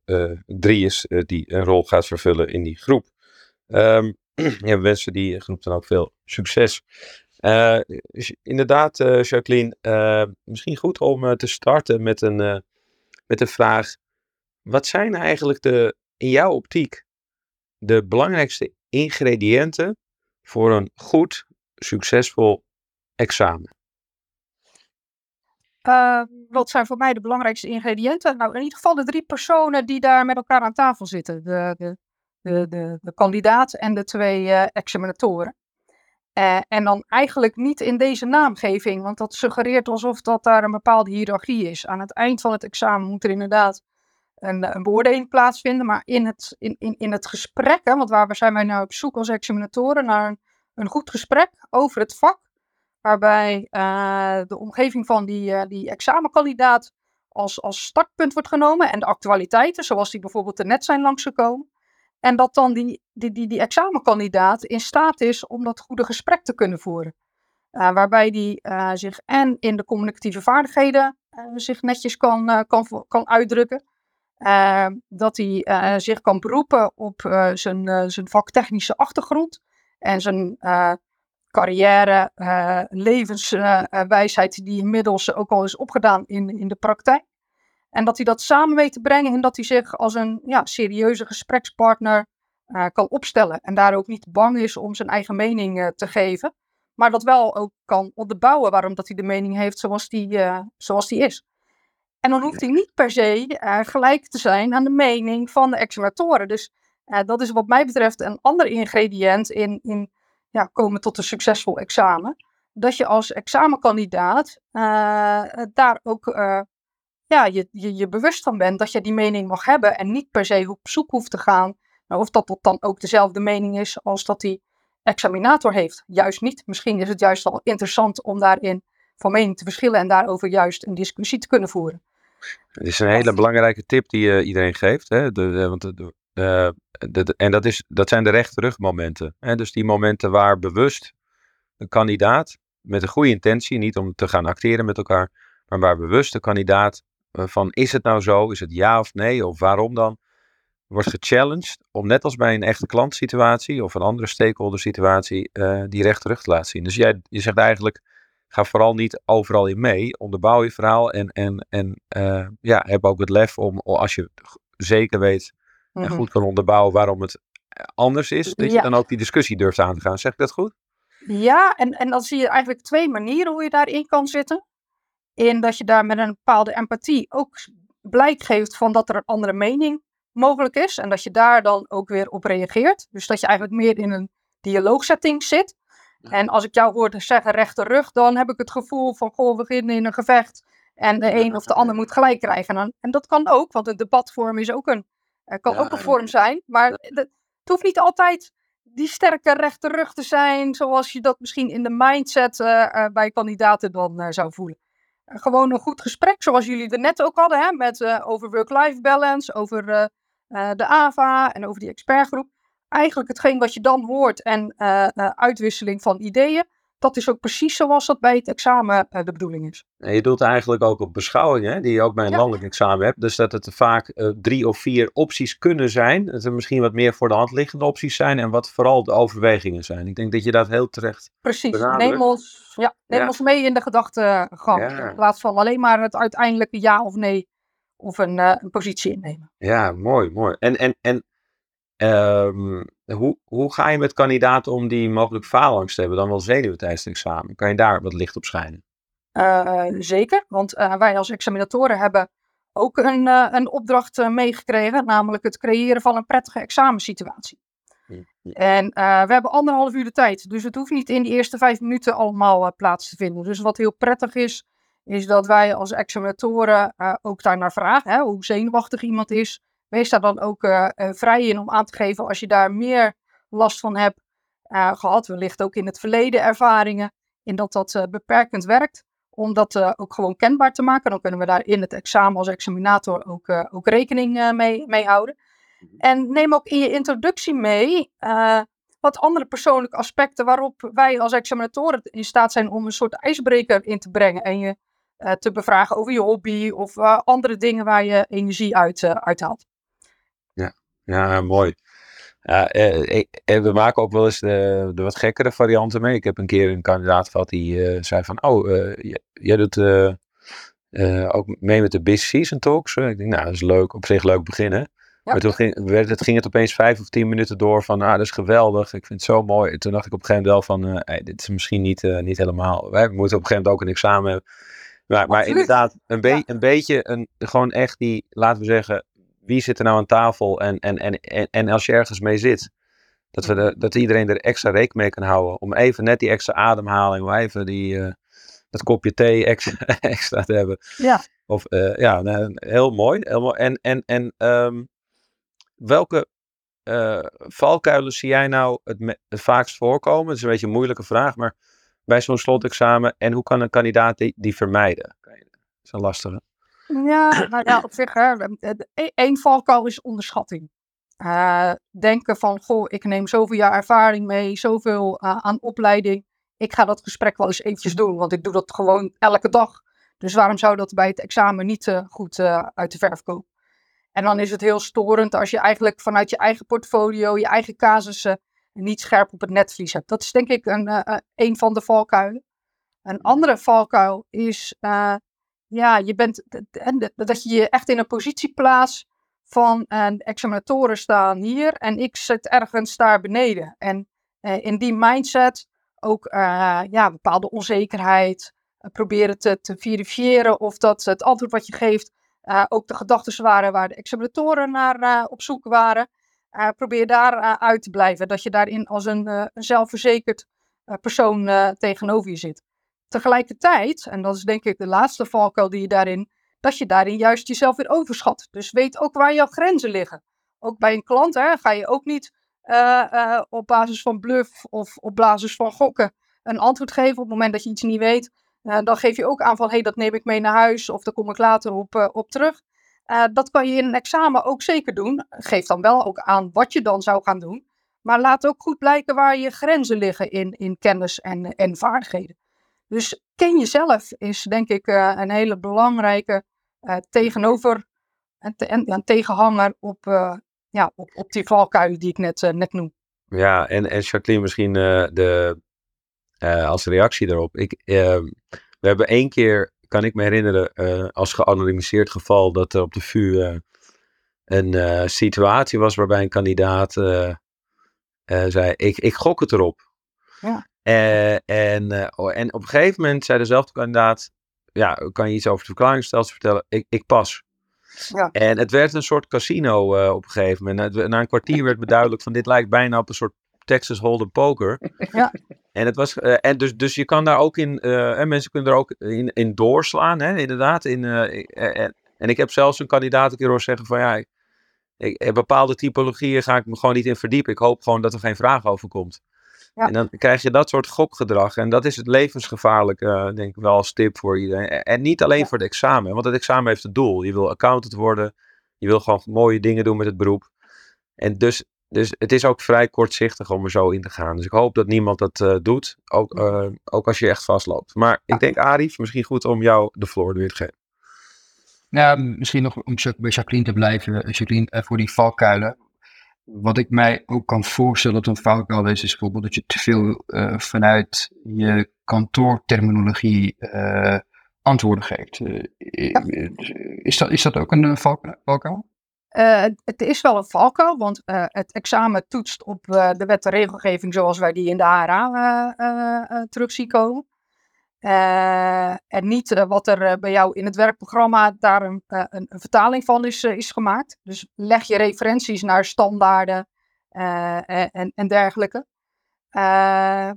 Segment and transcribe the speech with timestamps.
[0.45, 3.05] drie is die een rol gaat vervullen in die groep.
[4.35, 6.81] Ja, we wensen die groep dan ook veel succes.
[8.43, 9.75] inderdaad, Jacqueline,
[10.43, 12.63] misschien goed om te starten met een,
[13.25, 13.95] met een vraag.
[14.61, 17.03] Wat zijn eigenlijk de, in jouw optiek
[17.77, 19.97] de belangrijkste ingrediënten
[20.41, 22.63] voor een goed, succesvol
[23.15, 23.75] examen?
[25.87, 28.37] Uh, wat zijn voor mij de belangrijkste ingrediënten?
[28.37, 31.43] Nou, in ieder geval de drie personen die daar met elkaar aan tafel zitten.
[31.43, 31.97] De, de,
[32.41, 35.55] de, de, de kandidaat en de twee uh, examinatoren.
[36.39, 40.71] Uh, en dan eigenlijk niet in deze naamgeving, want dat suggereert alsof dat daar een
[40.71, 41.87] bepaalde hiërarchie is.
[41.87, 43.81] Aan het eind van het examen moet er inderdaad
[44.35, 45.85] een, een beoordeling plaatsvinden.
[45.85, 48.93] Maar in het, in, in, in het gesprek, hè, want waar zijn wij nou op
[48.93, 50.39] zoek als examinatoren naar een,
[50.73, 52.39] een goed gesprek over het vak.
[53.01, 56.93] Waarbij uh, de omgeving van die, die examenkandidaat
[57.29, 58.91] als, als startpunt wordt genomen.
[58.91, 61.71] En de actualiteiten, zoals die bijvoorbeeld er net zijn langsgekomen.
[62.23, 66.43] En dat dan die, die, die, die examenkandidaat in staat is om dat goede gesprek
[66.43, 67.15] te kunnen voeren.
[67.71, 68.61] Uh, waarbij die
[68.93, 71.17] zich en in de communicatieve vaardigheden
[71.55, 73.83] zich netjes kan, kan, kan uitdrukken.
[75.07, 77.21] Dat hij zich kan beroepen op
[77.53, 79.61] zijn, zijn vaktechnische achtergrond
[79.99, 80.57] en zijn
[81.47, 82.31] carrière,
[82.89, 87.23] levenswijsheid die inmiddels ook al is opgedaan in, in de praktijk.
[87.93, 90.65] En dat hij dat samen weet te brengen en dat hij zich als een ja,
[90.65, 92.25] serieuze gesprekspartner
[92.91, 93.59] kan opstellen.
[93.59, 96.53] En daar ook niet bang is om zijn eigen mening te geven,
[96.93, 100.39] maar dat wel ook kan onderbouwen waarom dat hij de mening heeft zoals die,
[100.77, 101.45] zoals die is.
[102.19, 105.77] En dan hoeft hij niet per se gelijk te zijn aan de mening van de
[105.77, 106.47] examinatoren.
[106.47, 106.71] Dus
[107.25, 110.11] dat is wat mij betreft een ander ingrediënt in, in
[110.49, 112.35] ja, komen tot een succesvol examen.
[112.73, 114.59] Dat je als examenkandidaat
[115.73, 116.27] daar ook
[117.33, 119.97] ja, je, je, je bewust van bent dat je die mening mag hebben.
[119.97, 121.75] En niet per se op zoek hoeft te gaan.
[122.07, 124.61] Nou, of dat, dat dan ook dezelfde mening is als dat die
[125.03, 126.03] examinator heeft.
[126.07, 126.63] Juist niet.
[126.65, 128.83] Misschien is het juist wel interessant om daarin
[129.15, 132.01] van mening te verschillen en daarover juist een discussie te kunnen voeren.
[132.67, 135.09] Het is een hele belangrijke tip die je iedereen geeft.
[135.09, 135.31] Hè?
[135.31, 139.35] De, want de, de, en dat, is, dat zijn de rechterugmomenten.
[139.39, 139.55] Hè?
[139.55, 141.13] Dus die momenten waar bewust
[141.77, 145.31] een kandidaat met een goede intentie, niet om te gaan acteren met elkaar,
[145.67, 149.13] maar waar bewust de kandidaat eh, van is het nou zo, is het ja of
[149.13, 150.17] nee, of waarom dan,
[150.87, 155.83] wordt gechallenged om net als bij een echte klantsituatie of een andere stakeholder situatie uh,
[155.87, 156.83] die rechterrug te laten zien.
[156.83, 158.01] Dus jij, je zegt eigenlijk,
[158.47, 160.17] ga vooral niet overal in mee.
[160.17, 164.29] Onderbouw je verhaal en, en, en uh, ja, heb ook het lef om, als je
[164.77, 165.53] zeker weet
[165.93, 166.13] en mhm.
[166.13, 169.79] goed kan onderbouwen waarom het eh, anders is, dat je dan ook die discussie durft
[169.79, 170.17] aan te gaan.
[170.17, 170.73] Zeg ik dat goed?
[171.27, 174.65] Ja, en, en dan zie je eigenlijk twee manieren hoe je daarin kan zitten.
[175.33, 177.57] In dat je daar met een bepaalde empathie ook
[178.01, 180.97] blijk geeft van dat er een andere mening mogelijk is.
[180.97, 183.07] En dat je daar dan ook weer op reageert.
[183.09, 184.29] Dus dat je eigenlijk meer in een
[184.61, 185.75] dialoogsetting zit.
[186.21, 189.49] En als ik jou hoor zeggen rechte rug, dan heb ik het gevoel van, goh,
[189.49, 190.63] we beginnen in een gevecht.
[190.95, 192.77] En de een of de ander moet gelijk krijgen.
[192.77, 195.05] En, en dat kan ook, want een debatvorm is ook een,
[195.45, 196.61] uh, kan ook een vorm zijn.
[196.65, 197.29] Maar het
[197.63, 198.51] hoeft niet altijd
[198.83, 203.31] die sterke rechte rug te zijn, zoals je dat misschien in de mindset uh, bij
[203.31, 204.77] kandidaten dan zou voelen.
[205.25, 209.53] Gewoon een goed gesprek, zoals jullie er net ook hadden, hè, met, over work-life balance,
[209.53, 209.85] over
[210.47, 212.47] de AVA en over die expertgroep.
[212.87, 214.73] Eigenlijk hetgeen wat je dan hoort en
[215.35, 216.65] uitwisseling van ideeën,
[217.03, 219.85] dat is ook precies zoals dat bij het examen uh, de bedoeling is.
[219.97, 223.21] En je doet eigenlijk ook op beschouwingen, die je ook bij een landelijk examen hebt.
[223.21, 226.25] Dus dat het vaak uh, drie of vier opties kunnen zijn.
[226.25, 229.11] Dat er misschien wat meer voor de hand liggende opties zijn en wat vooral de
[229.11, 230.07] overwegingen zijn.
[230.07, 233.27] Ik denk dat je dat heel terecht Precies, neem ons, ja, neem ja.
[233.27, 234.81] ons mee in de gedachtegang.
[234.81, 235.09] Ja.
[235.09, 237.47] In plaats van alleen maar het uiteindelijke ja of nee
[237.95, 239.51] of een, een positie innemen.
[239.57, 240.55] Ja, mooi, mooi.
[240.59, 241.23] En, en, en
[241.97, 246.77] Um, hoe, hoe ga je met kandidaten om die mogelijk faalangst hebben, dan wel zenuwen
[246.77, 247.55] tijdens het examen?
[247.55, 248.83] Kan je daar wat licht op schijnen?
[249.33, 252.29] Uh, zeker, want uh, wij als examinatoren hebben
[252.73, 257.59] ook een, uh, een opdracht meegekregen, namelijk het creëren van een prettige examensituatie.
[258.53, 260.49] En we hebben anderhalf uur de tijd.
[260.49, 263.43] Dus het hoeft niet in die eerste vijf minuten allemaal plaats te vinden.
[263.43, 264.65] Dus wat heel prettig is,
[265.03, 268.11] is dat wij als examinatoren ook daar naar vragen.
[268.11, 269.61] Hè, hoe zenuwachtig iemand is.
[269.93, 273.13] Wees daar dan ook vrij in om aan te geven als je daar meer
[273.49, 274.21] last van hebt
[274.99, 275.27] gehad.
[275.27, 277.13] Wellicht ook in het verleden ervaringen.
[277.43, 279.05] In dat dat beperkend werkt.
[279.29, 281.11] Om dat ook gewoon kenbaar te maken.
[281.11, 285.35] Dan kunnen we daar in het examen als examinator ook, ook rekening mee, mee houden.
[285.97, 288.11] En neem ook in je introductie mee
[288.99, 293.85] wat andere persoonlijke aspecten waarop wij als examinatoren in staat zijn om een soort ijsbreker
[293.85, 294.75] in te brengen en je
[295.17, 299.59] uh, te bevragen over je hobby of uh, andere dingen waar je energie uit, uithaalt.
[299.59, 299.72] Ja,
[301.03, 301.73] ja mooi.
[302.41, 306.15] Ja, eh, we maken ook wel eens de, de, wat gekkere varianten mee.
[306.15, 308.67] Ik heb een keer een kandidaat gehad die zei van, oh,
[309.33, 309.77] jij doet
[311.33, 312.95] ook mee met de Business Season Talks.
[312.95, 314.89] ik denk, nou, dat is leuk, op zich leuk beginnen.
[315.23, 318.11] Maar toen ging, werd, het, ging het opeens vijf of tien minuten door van, ah,
[318.11, 319.71] dat is geweldig, ik vind het zo mooi.
[319.71, 322.01] En toen dacht ik op een gegeven moment wel van, hey, dit is misschien niet,
[322.01, 324.51] niet helemaal, wij moeten op een gegeven moment ook een examen hebben.
[325.05, 326.43] Maar, maar inderdaad, een, be ja.
[326.45, 329.05] een beetje, een, gewoon echt die, laten we zeggen,
[329.45, 332.37] wie zit er nou aan tafel en, en, en, en, en als je ergens mee
[332.37, 332.69] zit,
[333.31, 335.61] dat, we de, dat iedereen er extra rekening mee kan houden.
[335.61, 338.11] Om even net die extra ademhaling, om even die, uh,
[338.69, 340.77] dat kopje thee extra, extra te hebben.
[340.97, 341.21] Ja.
[341.45, 341.63] Of,
[341.95, 343.19] ja, nou, heel mooi.
[343.23, 343.55] Heel mooi.
[343.55, 344.89] En, en, en um,
[345.75, 346.27] welke
[346.83, 350.27] uh, valkuilen zie jij nou het, het vaakst voorkomen?
[350.27, 351.55] Het is een beetje een moeilijke vraag, maar
[352.05, 353.15] bij zo'n slotexamen.
[353.17, 355.15] En hoe kan een kandidaat die, die vermijden?
[355.21, 355.35] Dat
[355.83, 356.41] is een lastige.
[357.05, 358.35] Ja, nou ja, op zich, hè,
[359.13, 360.69] één valkuil is onderschatting.
[361.17, 366.25] Uh, denken van, goh, ik neem zoveel jaar ervaring mee, zoveel uh, aan opleiding.
[366.57, 369.81] Ik ga dat gesprek wel eens eventjes doen, want ik doe dat gewoon elke dag.
[370.17, 372.39] Dus waarom zou dat bij het examen niet uh, goed
[372.73, 373.45] uit de verf komen?
[374.11, 377.75] En dan is het heel storend als je eigenlijk vanuit je eigen portfolio, je eigen
[377.75, 378.39] casussen,
[378.73, 380.09] niet scherp op het netvlies hebt.
[380.09, 382.43] Dat is denk ik een, een van de valkuilen.
[383.01, 384.75] Een andere valkuil is,
[385.73, 386.43] ja, je bent,
[387.15, 389.07] dat je je echt in een positie plaatst
[389.43, 393.75] van uh, examinatoren staan hier en ik zit ergens daar beneden.
[393.77, 394.07] En
[394.41, 395.67] in die mindset
[395.99, 396.27] ook
[396.89, 398.53] ja, bepaalde onzekerheid,
[398.91, 402.11] proberen te, te verifiëren of dat het antwoord wat je geeft
[402.67, 406.09] ook de gedachten waren waar de examinatoren naar op zoek waren.
[406.75, 408.27] Probeer daar uit te blijven.
[408.27, 410.45] Dat je daarin als een, een zelfverzekerd
[411.01, 411.45] persoon
[411.77, 412.63] tegenover je zit.
[413.13, 417.17] Tegelijkertijd, en dat is denk ik de laatste valkuil die je daarin, dat je daarin
[417.17, 418.47] juist jezelf weer overschat.
[418.51, 420.23] Dus weet ook waar jouw grenzen liggen.
[420.59, 422.33] Ook bij een klant hè, ga je ook niet
[423.49, 427.53] op basis van bluff of op basis van gokken een antwoord geven op het moment
[427.53, 428.31] dat je iets niet weet.
[428.63, 430.89] Uh, dan geef je ook aan van, hé, hey, dat neem ik mee naar huis
[430.89, 432.61] of daar kom ik later op, op terug.
[433.33, 435.25] Dat kan je in een examen ook zeker doen.
[435.29, 437.67] Geef dan wel ook aan wat je dan zou gaan doen.
[438.01, 442.41] Maar laat ook goed blijken waar je grenzen liggen in, in kennis en, en vaardigheden.
[442.93, 446.43] Dus ken jezelf is denk ik een hele belangrijke
[447.09, 447.85] tegenover
[448.39, 450.05] en, te, en, en, tegenhanger op,
[450.69, 452.93] ja, op, op die valkuilen die ik net, net noem.
[453.25, 455.61] Ja, en, en Jacqueline, misschien de,
[456.65, 457.57] als reactie daarop.
[457.57, 458.19] Ik, uh,
[458.79, 463.01] we hebben één keer, kan ik me herinneren, als geanonimiseerd geval, dat er op de
[463.01, 463.55] VU eh,
[464.45, 466.93] een situatie was waarbij een kandidaat
[468.47, 469.91] zei: ik, ik gok het erop.
[470.41, 470.67] Ja.
[470.83, 474.31] En, oh, en op een gegeven moment zei dezelfde kandidaat:
[474.71, 476.65] Ja, kan je iets over het verklaringsstelsel vertellen?
[476.69, 477.43] Ik, ik pas.
[478.07, 478.29] Ja.
[478.31, 480.95] En het werd een soort casino op een gegeven moment.
[480.95, 483.33] Na, na een kwartier werd me duidelijk van dit lijkt bijna op een soort
[483.65, 484.79] Texas Hold'em poker.
[485.11, 485.33] Ja.
[485.71, 488.51] En, het was, uh, en dus, dus je kan daar ook in, uh, en mensen
[488.51, 490.85] kunnen er ook in, in doorslaan, hè, inderdaad.
[490.85, 494.27] In, en, en ik heb zelfs een kandidaat een keer horen zeggen van ja, ik,
[494.97, 497.51] ik, bepaalde typologieën ga ik me gewoon niet in verdiepen.
[497.51, 499.21] Ik hoop gewoon dat er geen vraag over komt.
[499.73, 499.87] Ja.
[499.87, 501.57] En dan krijg je dat soort gokgedrag.
[501.57, 502.99] En dat is het levensgevaarlijk,
[503.35, 504.67] denk ik wel als tip voor iedereen.
[504.67, 505.45] En niet alleen ja.
[505.45, 507.23] voor het examen, want het examen heeft het doel.
[507.23, 508.33] Je wil accountant worden,
[508.77, 510.49] je wil gewoon mooie dingen doen met het beroep.
[511.15, 514.35] En dus dus het is ook vrij kortzichtig om er zo in te gaan.
[514.35, 515.97] Dus ik hoop dat niemand dat uh, doet.
[516.11, 517.95] Ook, uh, ook als je echt vastloopt.
[517.95, 520.75] Maar ik denk, Arif, misschien goed om jou de floor weer te geven.
[521.89, 524.13] Nou, misschien nog om bij Jacqueline te blijven.
[524.13, 525.77] Jacqueline, uh, voor die valkuilen.
[526.43, 529.79] Wat ik mij ook kan voorstellen dat een valkuil is, is bijvoorbeeld dat je te
[529.79, 530.23] veel
[530.57, 533.57] vanuit je kantoorterminologie
[534.61, 535.37] antwoorden geeft.
[535.77, 536.23] Ja.
[537.01, 537.97] is, dat, is dat ook een
[538.43, 538.85] valkuil?
[539.83, 544.39] Het is wel een valkuil, want het examen toetst op de wet en regelgeving zoals
[544.39, 547.25] wij die in de HRA terug zien komen.
[548.03, 552.03] En niet wat er bij jou in het werkprogramma daar een,
[552.49, 554.17] vertaling van is, is gemaakt.
[554.23, 556.67] Dus leg je referenties naar standaarden
[557.09, 558.85] eh, en, en dergelijke.
[559.49, 560.31] Eh,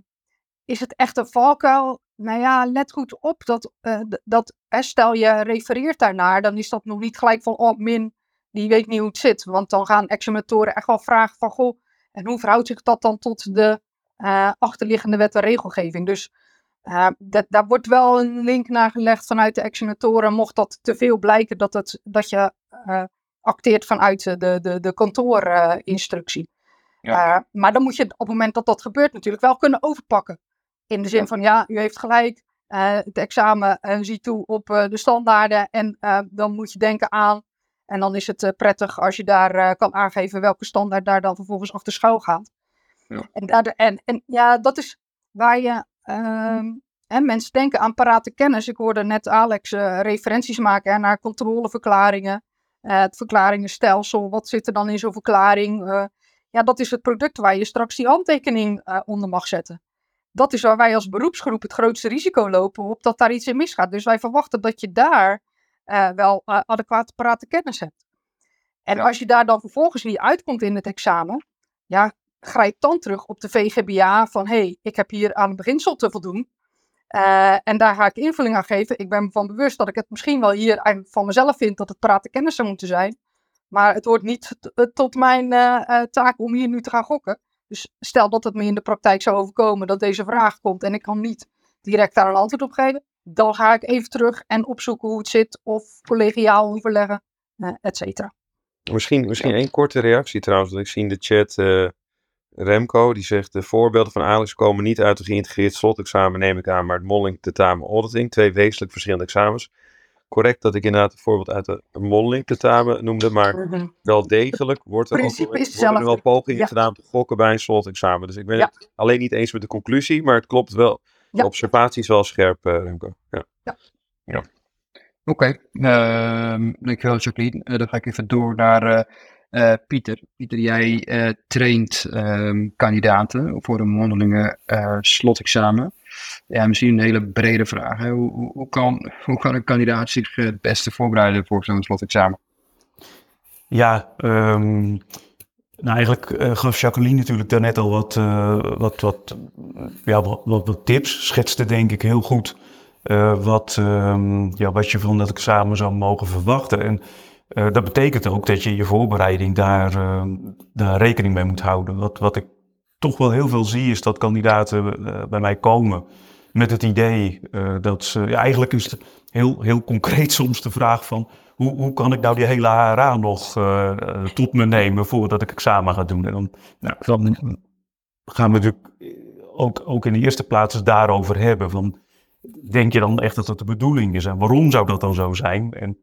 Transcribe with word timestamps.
is 0.64 0.80
het 0.80 0.94
echt 0.96 1.16
een 1.16 1.26
valkuil? 1.26 2.00
Nou 2.14 2.40
ja, 2.40 2.66
let 2.66 2.92
goed 2.92 3.20
op 3.20 3.44
dat, 3.44 3.72
eh, 3.80 4.00
dat 4.24 4.54
stel 4.68 5.12
je 5.12 5.42
refereert 5.42 5.98
daarnaar, 5.98 6.42
dan 6.42 6.58
is 6.58 6.68
dat 6.68 6.84
nog 6.84 6.98
niet 6.98 7.18
gelijk 7.18 7.42
van, 7.42 7.56
oh, 7.56 7.78
min, 7.78 8.14
die 8.50 8.68
weet 8.68 8.86
niet 8.86 8.98
hoe 8.98 9.08
het 9.08 9.18
zit. 9.18 9.44
Want 9.44 9.70
dan 9.70 9.86
gaan 9.86 10.06
examinatoren 10.06 10.74
echt 10.74 10.86
wel 10.86 10.98
vragen 10.98 11.36
van, 11.38 11.50
goh, 11.50 11.80
en 12.12 12.26
hoe 12.26 12.38
verhoudt 12.38 12.66
zich 12.66 12.82
dat 12.82 13.02
dan 13.02 13.18
tot 13.18 13.54
de 13.54 13.80
eh, 14.16 14.52
achterliggende 14.58 15.16
wet 15.16 15.34
en 15.34 15.40
regelgeving? 15.40 16.06
Dus 16.06 16.32
dat, 17.18 17.46
daar 17.48 17.66
wordt 17.66 17.86
wel 17.86 18.20
een 18.20 18.40
link 18.40 18.68
naar 18.68 18.90
gelegd 18.90 19.26
vanuit 19.26 19.54
de 19.54 19.60
examinatoren, 19.60 20.32
mocht 20.32 20.54
dat 20.54 20.78
te 20.82 20.94
veel 20.94 21.18
blijken 21.18 21.58
dat, 21.58 21.72
het, 21.72 22.00
dat 22.04 22.28
je 22.28 22.52
eh, 22.68 23.04
acteert 23.40 23.84
vanuit 23.84 24.22
de, 24.22 24.60
de, 24.60 24.80
de 24.80 24.94
kantoorinstructie. 24.94 26.48
Ja. 27.00 27.36
Eh, 27.36 27.42
maar 27.50 27.72
dan 27.72 27.82
moet 27.82 27.96
je 27.96 28.02
op 28.02 28.18
het 28.18 28.28
moment 28.28 28.54
dat 28.54 28.66
dat 28.66 28.82
gebeurt 28.82 29.12
natuurlijk 29.12 29.42
wel 29.42 29.56
kunnen 29.56 29.82
overpakken. 29.82 30.40
In 30.86 31.02
de 31.02 31.08
zin 31.08 31.26
van 31.26 31.40
ja, 31.40 31.64
u 31.66 31.78
heeft 31.78 31.98
gelijk. 31.98 32.42
eh, 32.66 32.92
het 32.92 33.18
examen 33.18 33.78
ziet 34.00 34.22
toe 34.22 34.46
op 34.46 34.66
de 34.66 34.96
standaarden. 34.96 35.68
En 35.70 35.98
dan 36.30 36.54
moet 36.54 36.72
je 36.72 36.78
denken 36.78 37.12
aan. 37.12 37.42
En 37.86 38.00
dan 38.00 38.14
is 38.14 38.26
het 38.26 38.52
prettig 38.56 39.00
als 39.00 39.16
je 39.16 39.24
daar 39.24 39.76
kan 39.76 39.94
aangeven 39.94 40.40
welke 40.40 40.64
standaard 40.64 41.04
daar 41.04 41.20
dan 41.20 41.36
vervolgens 41.36 41.72
achter 41.72 41.92
schuil 41.92 42.20
gaat. 42.20 42.50
Ja. 43.08 43.28
En, 43.32 43.74
en, 43.76 44.02
en 44.04 44.22
ja, 44.26 44.58
dat 44.58 44.78
is 44.78 44.98
waar 45.30 45.60
je. 45.60 45.84
Hè, 47.06 47.20
mensen 47.20 47.52
denken 47.52 47.80
aan 47.80 47.94
parate 47.94 48.30
kennis. 48.30 48.68
Ik 48.68 48.76
hoorde 48.76 49.04
net 49.04 49.28
Alex 49.28 49.72
eh, 49.72 50.00
referenties 50.00 50.58
maken 50.58 50.92
hè, 50.92 50.98
naar 50.98 51.18
controleverklaringen. 51.18 52.44
eh, 52.80 53.00
het 53.00 53.16
verklaringenstelsel. 53.16 54.30
Wat 54.30 54.48
zit 54.48 54.66
er 54.66 54.72
dan 54.72 54.88
in 54.88 54.98
zo'n 54.98 55.12
verklaring? 55.12 55.88
eh, 55.90 56.04
ja, 56.50 56.62
dat 56.62 56.78
is 56.80 56.90
het 56.90 57.02
product 57.02 57.38
waar 57.38 57.56
je 57.56 57.64
straks 57.64 57.96
die 57.96 58.06
handtekening 58.06 58.82
onder 59.04 59.28
mag 59.28 59.46
zetten. 59.46 59.82
Dat 60.32 60.52
is 60.52 60.60
waar 60.62 60.76
wij 60.76 60.94
als 60.94 61.08
beroepsgroep 61.08 61.62
het 61.62 61.72
grootste 61.72 62.08
risico 62.08 62.50
lopen 62.50 62.84
op 62.84 63.02
dat 63.02 63.18
daar 63.18 63.32
iets 63.32 63.46
in 63.46 63.56
misgaat. 63.56 63.90
Dus 63.90 64.04
wij 64.04 64.18
verwachten 64.18 64.60
dat 64.60 64.80
je 64.80 64.92
daar 64.92 65.42
wel 66.14 66.42
adequate 66.44 67.12
parate 67.14 67.46
kennis 67.46 67.80
hebt. 67.80 68.04
En 68.82 68.96
Ja. 68.96 69.02
als 69.06 69.18
je 69.18 69.26
daar 69.26 69.46
dan 69.46 69.60
vervolgens 69.60 70.04
niet 70.04 70.18
uitkomt 70.18 70.62
in 70.62 70.74
het 70.74 70.86
examen, 70.86 71.46
ja, 71.86 72.12
grijp 72.46 72.76
dan 72.78 72.98
terug 72.98 73.26
op 73.26 73.40
de 73.40 73.48
VGBA 73.48 74.26
van 74.26 74.48
hé, 74.48 74.56
hey, 74.56 74.78
ik 74.82 74.96
heb 74.96 75.10
hier 75.10 75.34
aan 75.34 75.48
het 75.48 75.56
beginsel 75.56 75.96
te 75.96 76.10
voldoen. 76.10 76.48
Eh, 77.06 77.56
en 77.64 77.76
daar 77.76 77.94
ga 77.94 78.06
ik 78.06 78.16
invulling 78.16 78.56
aan 78.56 78.64
geven. 78.64 78.98
Ik 78.98 79.08
ben 79.08 79.24
me 79.24 79.30
van 79.30 79.46
bewust 79.46 79.78
dat 79.78 79.88
ik 79.88 79.94
het 79.94 80.06
misschien 80.08 80.40
wel 80.40 80.50
hier 80.50 80.76
eigenlijk 80.76 81.08
van 81.08 81.26
mezelf 81.26 81.56
vind 81.56 81.76
dat 81.76 81.88
het 81.88 81.98
parate 81.98 82.30
kennis 82.30 82.54
zou 82.54 82.68
moeten 82.68 82.86
zijn. 82.86 83.18
Maar 83.68 83.94
het 83.94 84.04
wordt 84.04 84.24
niet 84.24 84.56
tot 84.92 85.14
mijn 85.14 85.52
eh, 85.52 85.82
eh, 85.86 86.02
taak 86.10 86.40
om 86.40 86.54
hier 86.54 86.68
nu 86.68 86.80
te 86.80 86.90
gaan 86.90 87.04
gokken. 87.04 87.40
Dus 87.68 87.88
stel 88.00 88.28
dat 88.28 88.44
het 88.44 88.54
me 88.54 88.64
in 88.64 88.74
de 88.74 88.80
praktijk 88.80 89.22
zou 89.22 89.36
overkomen 89.36 89.86
dat 89.86 90.00
deze 90.00 90.24
vraag 90.24 90.60
komt 90.60 90.82
en 90.82 90.94
ik 90.94 91.02
kan 91.02 91.20
niet 91.20 91.48
direct 91.80 92.14
daar 92.14 92.28
een 92.28 92.34
antwoord 92.34 92.62
op 92.62 92.72
geven. 92.72 93.04
Dan 93.22 93.54
ga 93.54 93.74
ik 93.74 93.88
even 93.88 94.10
terug 94.10 94.42
en 94.46 94.66
opzoeken 94.66 95.08
hoe 95.08 95.18
het 95.18 95.28
zit 95.28 95.60
of 95.62 96.00
collegiaal 96.00 96.72
overleggen, 96.72 97.22
eh 97.56 97.74
et 97.80 97.96
cetera. 97.96 98.34
Misschien, 98.92 99.26
misschien 99.26 99.54
één 99.54 99.70
korte 99.70 100.00
reactie 100.00 100.40
trouwens. 100.40 100.72
Want 100.72 100.86
ik 100.86 100.92
zie 100.92 101.02
in 101.02 101.08
de 101.08 101.16
chat 101.18 101.54
Remco, 102.56 103.12
die 103.12 103.22
zegt 103.24 103.52
de 103.52 103.62
voorbeelden 103.62 104.12
van 104.12 104.22
Alex 104.22 104.54
komen 104.54 104.84
niet 104.84 105.00
uit 105.00 105.18
een 105.18 105.24
geïntegreerd 105.24 105.74
slotexamen, 105.74 106.40
neem 106.40 106.58
ik 106.58 106.68
aan, 106.68 106.86
maar 106.86 106.96
het 106.96 107.06
molling, 107.06 107.38
tentamen, 107.40 107.88
auditing. 107.88 108.30
Twee 108.30 108.52
wezenlijk 108.52 108.92
verschillende 108.92 109.24
examens. 109.24 109.70
Correct 110.28 110.62
dat 110.62 110.74
ik 110.74 110.84
inderdaad 110.84 111.12
een 111.12 111.18
voorbeeld 111.18 111.50
uit 111.50 111.64
de 111.64 111.82
molling, 111.98 112.46
tentamen 112.46 113.04
noemde, 113.04 113.30
maar 113.30 113.68
wel 114.02 114.26
degelijk 114.26 114.80
wordt 114.84 115.10
er 115.10 115.16
ook 115.22 115.36
wel, 115.36 115.92
worden 116.02 116.22
pogingen 116.22 116.60
Ja. 116.60 116.66
gedaan 116.66 116.88
om 116.88 116.94
te 116.94 117.02
gokken 117.02 117.36
bij 117.36 117.52
een 117.52 117.58
slotexamen. 117.58 118.26
Dus 118.26 118.36
ik 118.36 118.46
ben 118.46 118.56
Ja. 118.56 118.70
het 118.72 118.90
alleen 118.94 119.18
niet 119.18 119.32
eens 119.32 119.52
met 119.52 119.60
de 119.62 119.68
conclusie, 119.68 120.22
maar 120.22 120.34
het 120.34 120.46
klopt 120.46 120.72
wel. 120.72 121.00
De 121.30 121.38
Ja. 121.38 121.44
observatie 121.44 122.02
is 122.02 122.08
wel 122.08 122.24
scherp, 122.24 122.66
eh, 122.66 122.72
Remco. 122.82 123.14
Ja. 123.30 124.44
Oké, 125.24 125.58
ehm, 125.72 126.72
dankjewel 126.80 127.16
Jacqueline. 127.16 127.64
Eh, 127.64 127.78
dan 127.78 127.88
ga 127.88 127.96
ik 127.96 128.06
even 128.06 128.26
door 128.26 128.54
naar 128.54 129.08
eh, 129.50 129.72
Pieter. 129.86 130.18
Pieter, 130.36 130.58
jij 130.58 131.04
eh, 131.04 131.32
traint 131.46 132.04
ehm, 132.04 132.68
kandidaten 132.76 133.56
voor 133.62 133.80
een 133.80 133.88
mondelinge 133.88 134.58
eh, 134.64 134.96
slotexamen. 135.00 135.92
Ja, 136.46 136.66
misschien 136.66 136.92
een 136.92 137.04
hele 137.04 137.22
brede 137.22 137.66
vraag. 137.66 137.98
Hè? 137.98 138.10
Hoe, 138.10 138.50
hoe, 138.52 138.68
kan, 138.68 139.12
hoe 139.24 139.38
kan 139.38 139.54
een 139.54 139.64
kandidaat 139.64 140.10
zich 140.10 140.34
het 140.34 140.60
beste 140.60 140.90
voorbereiden 140.90 141.46
voor 141.46 141.64
zo'n 141.64 141.82
slotexamen? 141.82 142.38
Ja, 143.68 144.08
ehm, 144.16 144.90
nou 145.76 145.96
eigenlijk 145.96 146.58
gaf 146.58 146.80
Jacqueline 146.80 147.16
natuurlijk 147.16 147.48
daarnet 147.48 147.78
al 147.78 147.90
wat, 147.90 148.14
wat, 148.78 149.00
wat, 149.00 149.36
ja, 150.04 150.22
wat, 150.22 150.42
wat, 150.44 150.80
tips. 150.86 151.26
Schetste 151.26 151.64
denk 151.64 151.92
ik 151.92 152.02
heel 152.02 152.22
goed 152.22 152.56
wat, 153.38 153.76
ehm, 153.78 154.56
ja, 154.56 154.72
wat 154.72 154.90
je 154.90 154.98
van 154.98 155.18
dat 155.18 155.30
examen 155.30 155.76
zou 155.76 155.92
mogen 155.92 156.26
verwachten. 156.26 156.82
En 156.82 157.00
eh, 157.56 157.70
dat 157.70 157.84
betekent 157.84 158.26
ook 158.26 158.46
dat 158.46 158.62
je 158.62 158.76
je 158.76 158.84
voorbereiding 158.84 159.54
daar, 159.54 159.94
ehm, 159.94 160.36
daar 160.72 160.98
rekening 160.98 161.34
mee 161.34 161.44
moet 161.44 161.60
houden. 161.60 161.96
Wat, 161.96 162.18
wat 162.18 162.36
ik 162.36 162.46
toch 162.98 163.18
wel 163.18 163.30
heel 163.30 163.48
veel 163.48 163.64
zie 163.64 163.90
is 163.90 164.00
dat 164.00 164.18
kandidaten 164.18 165.06
eh, 165.06 165.26
bij 165.26 165.40
mij 165.40 165.56
komen 165.56 166.04
met 166.52 166.70
het 166.70 166.82
idee 166.82 167.40
eh, 167.50 167.74
dat 167.80 168.04
ze... 168.04 168.20
Ja, 168.20 168.38
eigenlijk 168.38 168.72
is 168.72 168.90
het 168.90 169.00
heel, 169.30 169.60
heel 169.60 169.84
concreet 169.84 170.32
soms 170.42 170.60
de 170.60 170.70
vraag 170.70 171.06
van 171.06 171.28
hoe, 171.54 171.76
hoe 171.76 171.92
kan 171.92 172.12
ik 172.12 172.20
nou 172.20 172.36
die 172.36 172.44
hele 172.44 172.68
HRA 172.68 173.16
nog 173.16 173.52
tot 174.34 174.52
me 174.52 174.66
nemen 174.66 175.06
voordat 175.06 175.42
ik 175.42 175.50
examen 175.50 175.94
ga 175.94 176.04
doen? 176.04 176.26
En 176.26 176.32
dan, 176.32 176.50
nou, 176.80 176.96
gaan 178.24 178.52
we 178.52 178.58
natuurlijk 178.58 178.90
ook, 179.54 179.82
ook 179.84 180.06
in 180.06 180.12
de 180.12 180.20
eerste 180.20 180.44
plaats 180.44 180.82
daarover 180.82 181.38
hebben. 181.38 181.70
Van, 181.70 181.98
denk 182.70 182.92
je 182.92 183.00
dan 183.00 183.18
echt 183.18 183.36
dat 183.36 183.46
dat 183.46 183.58
de 183.58 183.64
bedoeling 183.64 184.14
is? 184.14 184.24
En 184.24 184.38
waarom 184.38 184.70
zou 184.70 184.86
dat 184.86 185.00
dan 185.00 185.14
zo 185.14 185.32
zijn? 185.32 185.72
En 185.72 185.98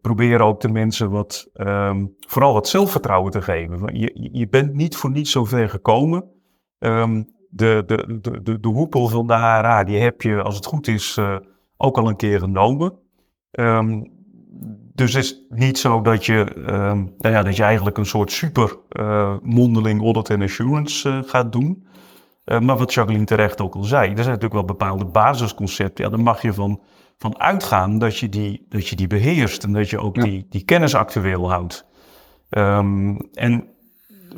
probeer 0.00 0.40
ook 0.40 0.60
de 0.60 0.68
mensen 0.68 1.10
wat, 1.10 1.50
ehm, 1.54 2.06
vooral 2.18 2.52
wat 2.52 2.68
zelfvertrouwen 2.68 3.32
te 3.32 3.42
geven. 3.42 3.98
Je, 3.98 4.28
je 4.32 4.48
bent 4.48 4.74
niet 4.74 4.96
voor 4.96 5.10
niets 5.10 5.30
zo 5.30 5.44
ver 5.44 5.68
gekomen. 5.68 6.24
Ehm, 6.78 7.22
de, 7.48 7.82
de, 7.86 8.18
de, 8.20 8.42
de, 8.42 8.60
de 8.60 8.68
hoepel 8.68 9.08
van 9.08 9.26
de 9.26 9.34
HRA, 9.34 9.84
die 9.84 9.98
heb 9.98 10.22
je, 10.22 10.42
als 10.42 10.54
het 10.54 10.66
goed 10.66 10.88
is, 10.88 11.16
eh, 11.18 11.36
ook 11.76 11.98
al 11.98 12.08
een 12.08 12.16
keer 12.16 12.38
genomen. 12.38 12.98
Ehm, 13.50 14.02
dus 14.94 15.14
het 15.14 15.24
is 15.24 15.46
niet 15.48 15.78
zo 15.78 16.00
dat 16.00 16.26
je, 16.26 16.44
ehm, 16.66 16.98
nou 17.18 17.34
ja, 17.34 17.42
dat 17.42 17.56
je 17.56 17.62
eigenlijk 17.62 17.98
een 17.98 18.06
soort 18.06 18.32
super 18.32 18.76
eh, 18.88 19.34
mondeling 19.42 20.02
audit 20.02 20.30
en 20.30 20.42
assurance 20.42 21.08
eh, 21.08 21.18
gaat 21.26 21.52
doen. 21.52 21.86
Eh, 22.44 22.60
maar 22.60 22.76
wat 22.76 22.94
Jacqueline 22.94 23.24
terecht 23.24 23.60
ook 23.60 23.74
al 23.74 23.82
zei, 23.82 24.08
er 24.10 24.16
zijn 24.16 24.26
natuurlijk 24.26 24.52
wel 24.52 24.64
bepaalde 24.64 25.04
basisconcepten. 25.04 26.04
Ja, 26.04 26.10
daar 26.10 26.20
mag 26.20 26.42
je 26.42 26.52
van, 26.52 26.80
van 27.22 27.38
uitgaan 27.38 27.98
dat 27.98 28.18
je, 28.18 28.28
die, 28.28 28.66
dat 28.68 28.88
je 28.88 28.96
die 28.96 29.06
beheerst 29.06 29.64
en 29.64 29.72
dat 29.72 29.90
je 29.90 29.98
ook 29.98 30.16
Ja. 30.16 30.22
die, 30.22 30.46
die 30.48 30.64
kennis 30.64 30.94
actueel 30.94 31.50
houdt. 31.50 31.86
Ehm, 32.48 33.16
en 33.32 33.68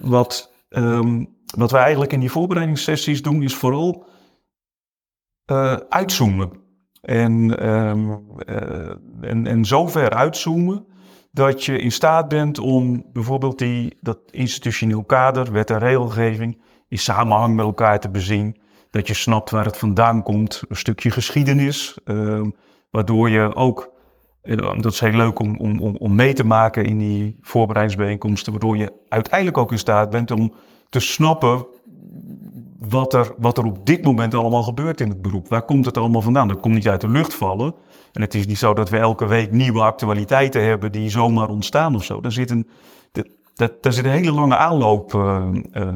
wat, 0.00 0.52
ehm, 0.68 1.24
wat 1.56 1.70
wij 1.70 1.80
eigenlijk 1.82 2.12
in 2.12 2.20
die 2.20 2.30
voorbereidingssessies 2.30 3.22
doen, 3.22 3.42
is 3.42 3.54
vooral 3.54 4.06
eh, 5.44 5.76
uitzoomen. 5.88 6.50
En, 7.00 7.58
ehm, 7.58 8.10
eh, 8.38 8.90
en, 9.20 9.46
en 9.46 9.64
zo 9.64 9.86
ver 9.86 10.10
uitzoomen 10.10 10.86
dat 11.32 11.64
je 11.64 11.78
in 11.78 11.92
staat 11.92 12.28
bent 12.28 12.58
om 12.58 13.04
bijvoorbeeld 13.12 13.58
die, 13.58 13.96
dat 14.00 14.18
institutioneel 14.30 15.04
kader, 15.04 15.52
wet 15.52 15.70
en 15.70 15.78
regelgeving, 15.78 16.62
in 16.88 16.98
samenhang 16.98 17.54
met 17.56 17.64
elkaar 17.64 18.00
te 18.00 18.10
bezien. 18.10 18.60
Dat 18.90 19.06
je 19.06 19.14
snapt 19.14 19.50
waar 19.50 19.64
het 19.64 19.76
vandaan 19.76 20.22
komt, 20.22 20.62
een 20.68 20.76
stukje 20.76 21.10
geschiedenis, 21.10 21.98
waardoor 22.94 23.30
je 23.30 23.54
ook, 23.54 23.90
eh, 24.42 24.56
dat 24.56 24.92
is 24.92 25.00
heel 25.00 25.10
leuk 25.10 25.38
om, 25.38 25.56
om, 25.56 25.96
om, 25.96 26.14
mee 26.14 26.32
te 26.32 26.46
maken 26.46 26.84
in 26.84 26.98
die 26.98 27.38
voorbereidingsbijeenkomsten, 27.40 28.52
waardoor 28.52 28.76
je 28.76 28.92
uiteindelijk 29.08 29.58
ook 29.58 29.72
in 29.72 29.78
staat 29.78 30.10
bent 30.10 30.30
om 30.30 30.54
te 30.88 31.00
snappen 31.00 31.66
wat 32.78 33.14
er, 33.14 33.34
wat 33.38 33.58
er 33.58 33.64
op 33.64 33.86
dit 33.86 34.04
moment 34.04 34.34
allemaal 34.34 34.62
gebeurt 34.62 35.00
in 35.00 35.08
het 35.08 35.22
beroep. 35.22 35.48
Waar 35.48 35.64
komt 35.64 35.84
het 35.84 35.96
allemaal 35.96 36.22
vandaan? 36.22 36.48
Dat 36.48 36.60
komt 36.60 36.74
niet 36.74 36.88
uit 36.88 37.00
de 37.00 37.08
lucht 37.08 37.34
vallen. 37.34 37.74
En 38.12 38.20
het 38.20 38.34
is 38.34 38.46
niet 38.46 38.58
zo 38.58 38.74
dat 38.74 38.88
we 38.88 38.98
elke 38.98 39.26
week 39.26 39.50
nieuwe 39.50 39.80
actualiteiten 39.80 40.64
hebben 40.64 40.92
die 40.92 41.10
zomaar 41.10 41.48
ontstaan 41.48 41.94
of 41.94 42.04
zo. 42.04 42.20
Daar 42.20 42.32
zit 42.32 42.50
een, 42.50 42.68
dat, 43.54 43.82
daar 43.82 43.92
zit 43.92 44.04
een 44.04 44.10
hele 44.10 44.32
lange 44.32 44.56
aanloop, 44.56 45.14
eh, 45.14 45.46
eh, 45.72 45.88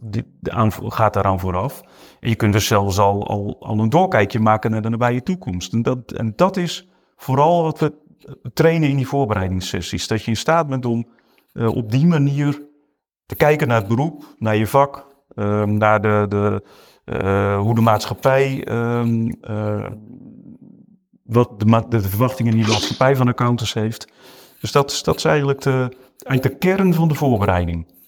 die, 0.00 0.24
aan, 0.42 0.72
gaat 0.72 1.12
daaraan 1.12 1.40
vooraf. 1.40 1.82
En 2.20 2.28
je 2.28 2.34
kunt 2.34 2.52
dus 2.52 2.66
zelfs 2.66 2.98
al, 2.98 3.26
al, 3.60 3.78
een 3.78 3.88
doorkijkje 3.88 4.40
maken 4.40 4.70
naar 4.70 4.82
de 4.82 4.88
nabije 4.88 5.22
toekomst. 5.22 5.72
En 5.72 5.82
dat, 5.82 6.12
en 6.12 6.32
dat 6.36 6.56
is 6.56 6.88
vooral 7.16 7.62
wat 7.62 7.78
we 7.78 7.92
trainen 8.52 8.88
in 8.88 8.96
die 8.96 9.08
voorbereidingssessies. 9.08 10.06
Dat 10.06 10.24
je 10.24 10.30
in 10.30 10.36
staat 10.36 10.68
bent 10.68 10.84
om 10.84 11.06
eh, 11.52 11.76
op 11.76 11.90
die 11.90 12.06
manier 12.06 12.62
te 13.26 13.34
kijken 13.34 13.68
naar 13.68 13.78
het 13.78 13.88
beroep, 13.88 14.34
naar 14.38 14.56
je 14.56 14.66
vak, 14.66 15.06
ehm, 15.34 15.76
naar 15.76 16.00
de, 16.00 16.26
de, 16.28 16.62
hoe 17.56 17.74
de 17.74 17.80
maatschappij, 17.80 18.64
ehm, 18.64 19.28
eh, 19.40 19.86
wat 21.24 21.60
de, 21.60 21.84
de 21.88 22.00
verwachtingen 22.00 22.52
die 22.52 22.64
de 22.64 22.70
maatschappij 22.70 23.16
van 23.16 23.28
accountants 23.28 23.74
heeft. 23.74 24.12
Dus 24.60 24.72
dat, 24.72 24.90
is- 24.90 25.02
dat 25.02 25.16
is 25.16 25.24
eigenlijk 25.24 25.60
de, 25.60 25.88
eigenlijk 26.26 26.42
de 26.42 26.66
kern 26.68 26.94
van 26.94 27.08
de 27.08 27.14
voorbereiding. 27.14 27.98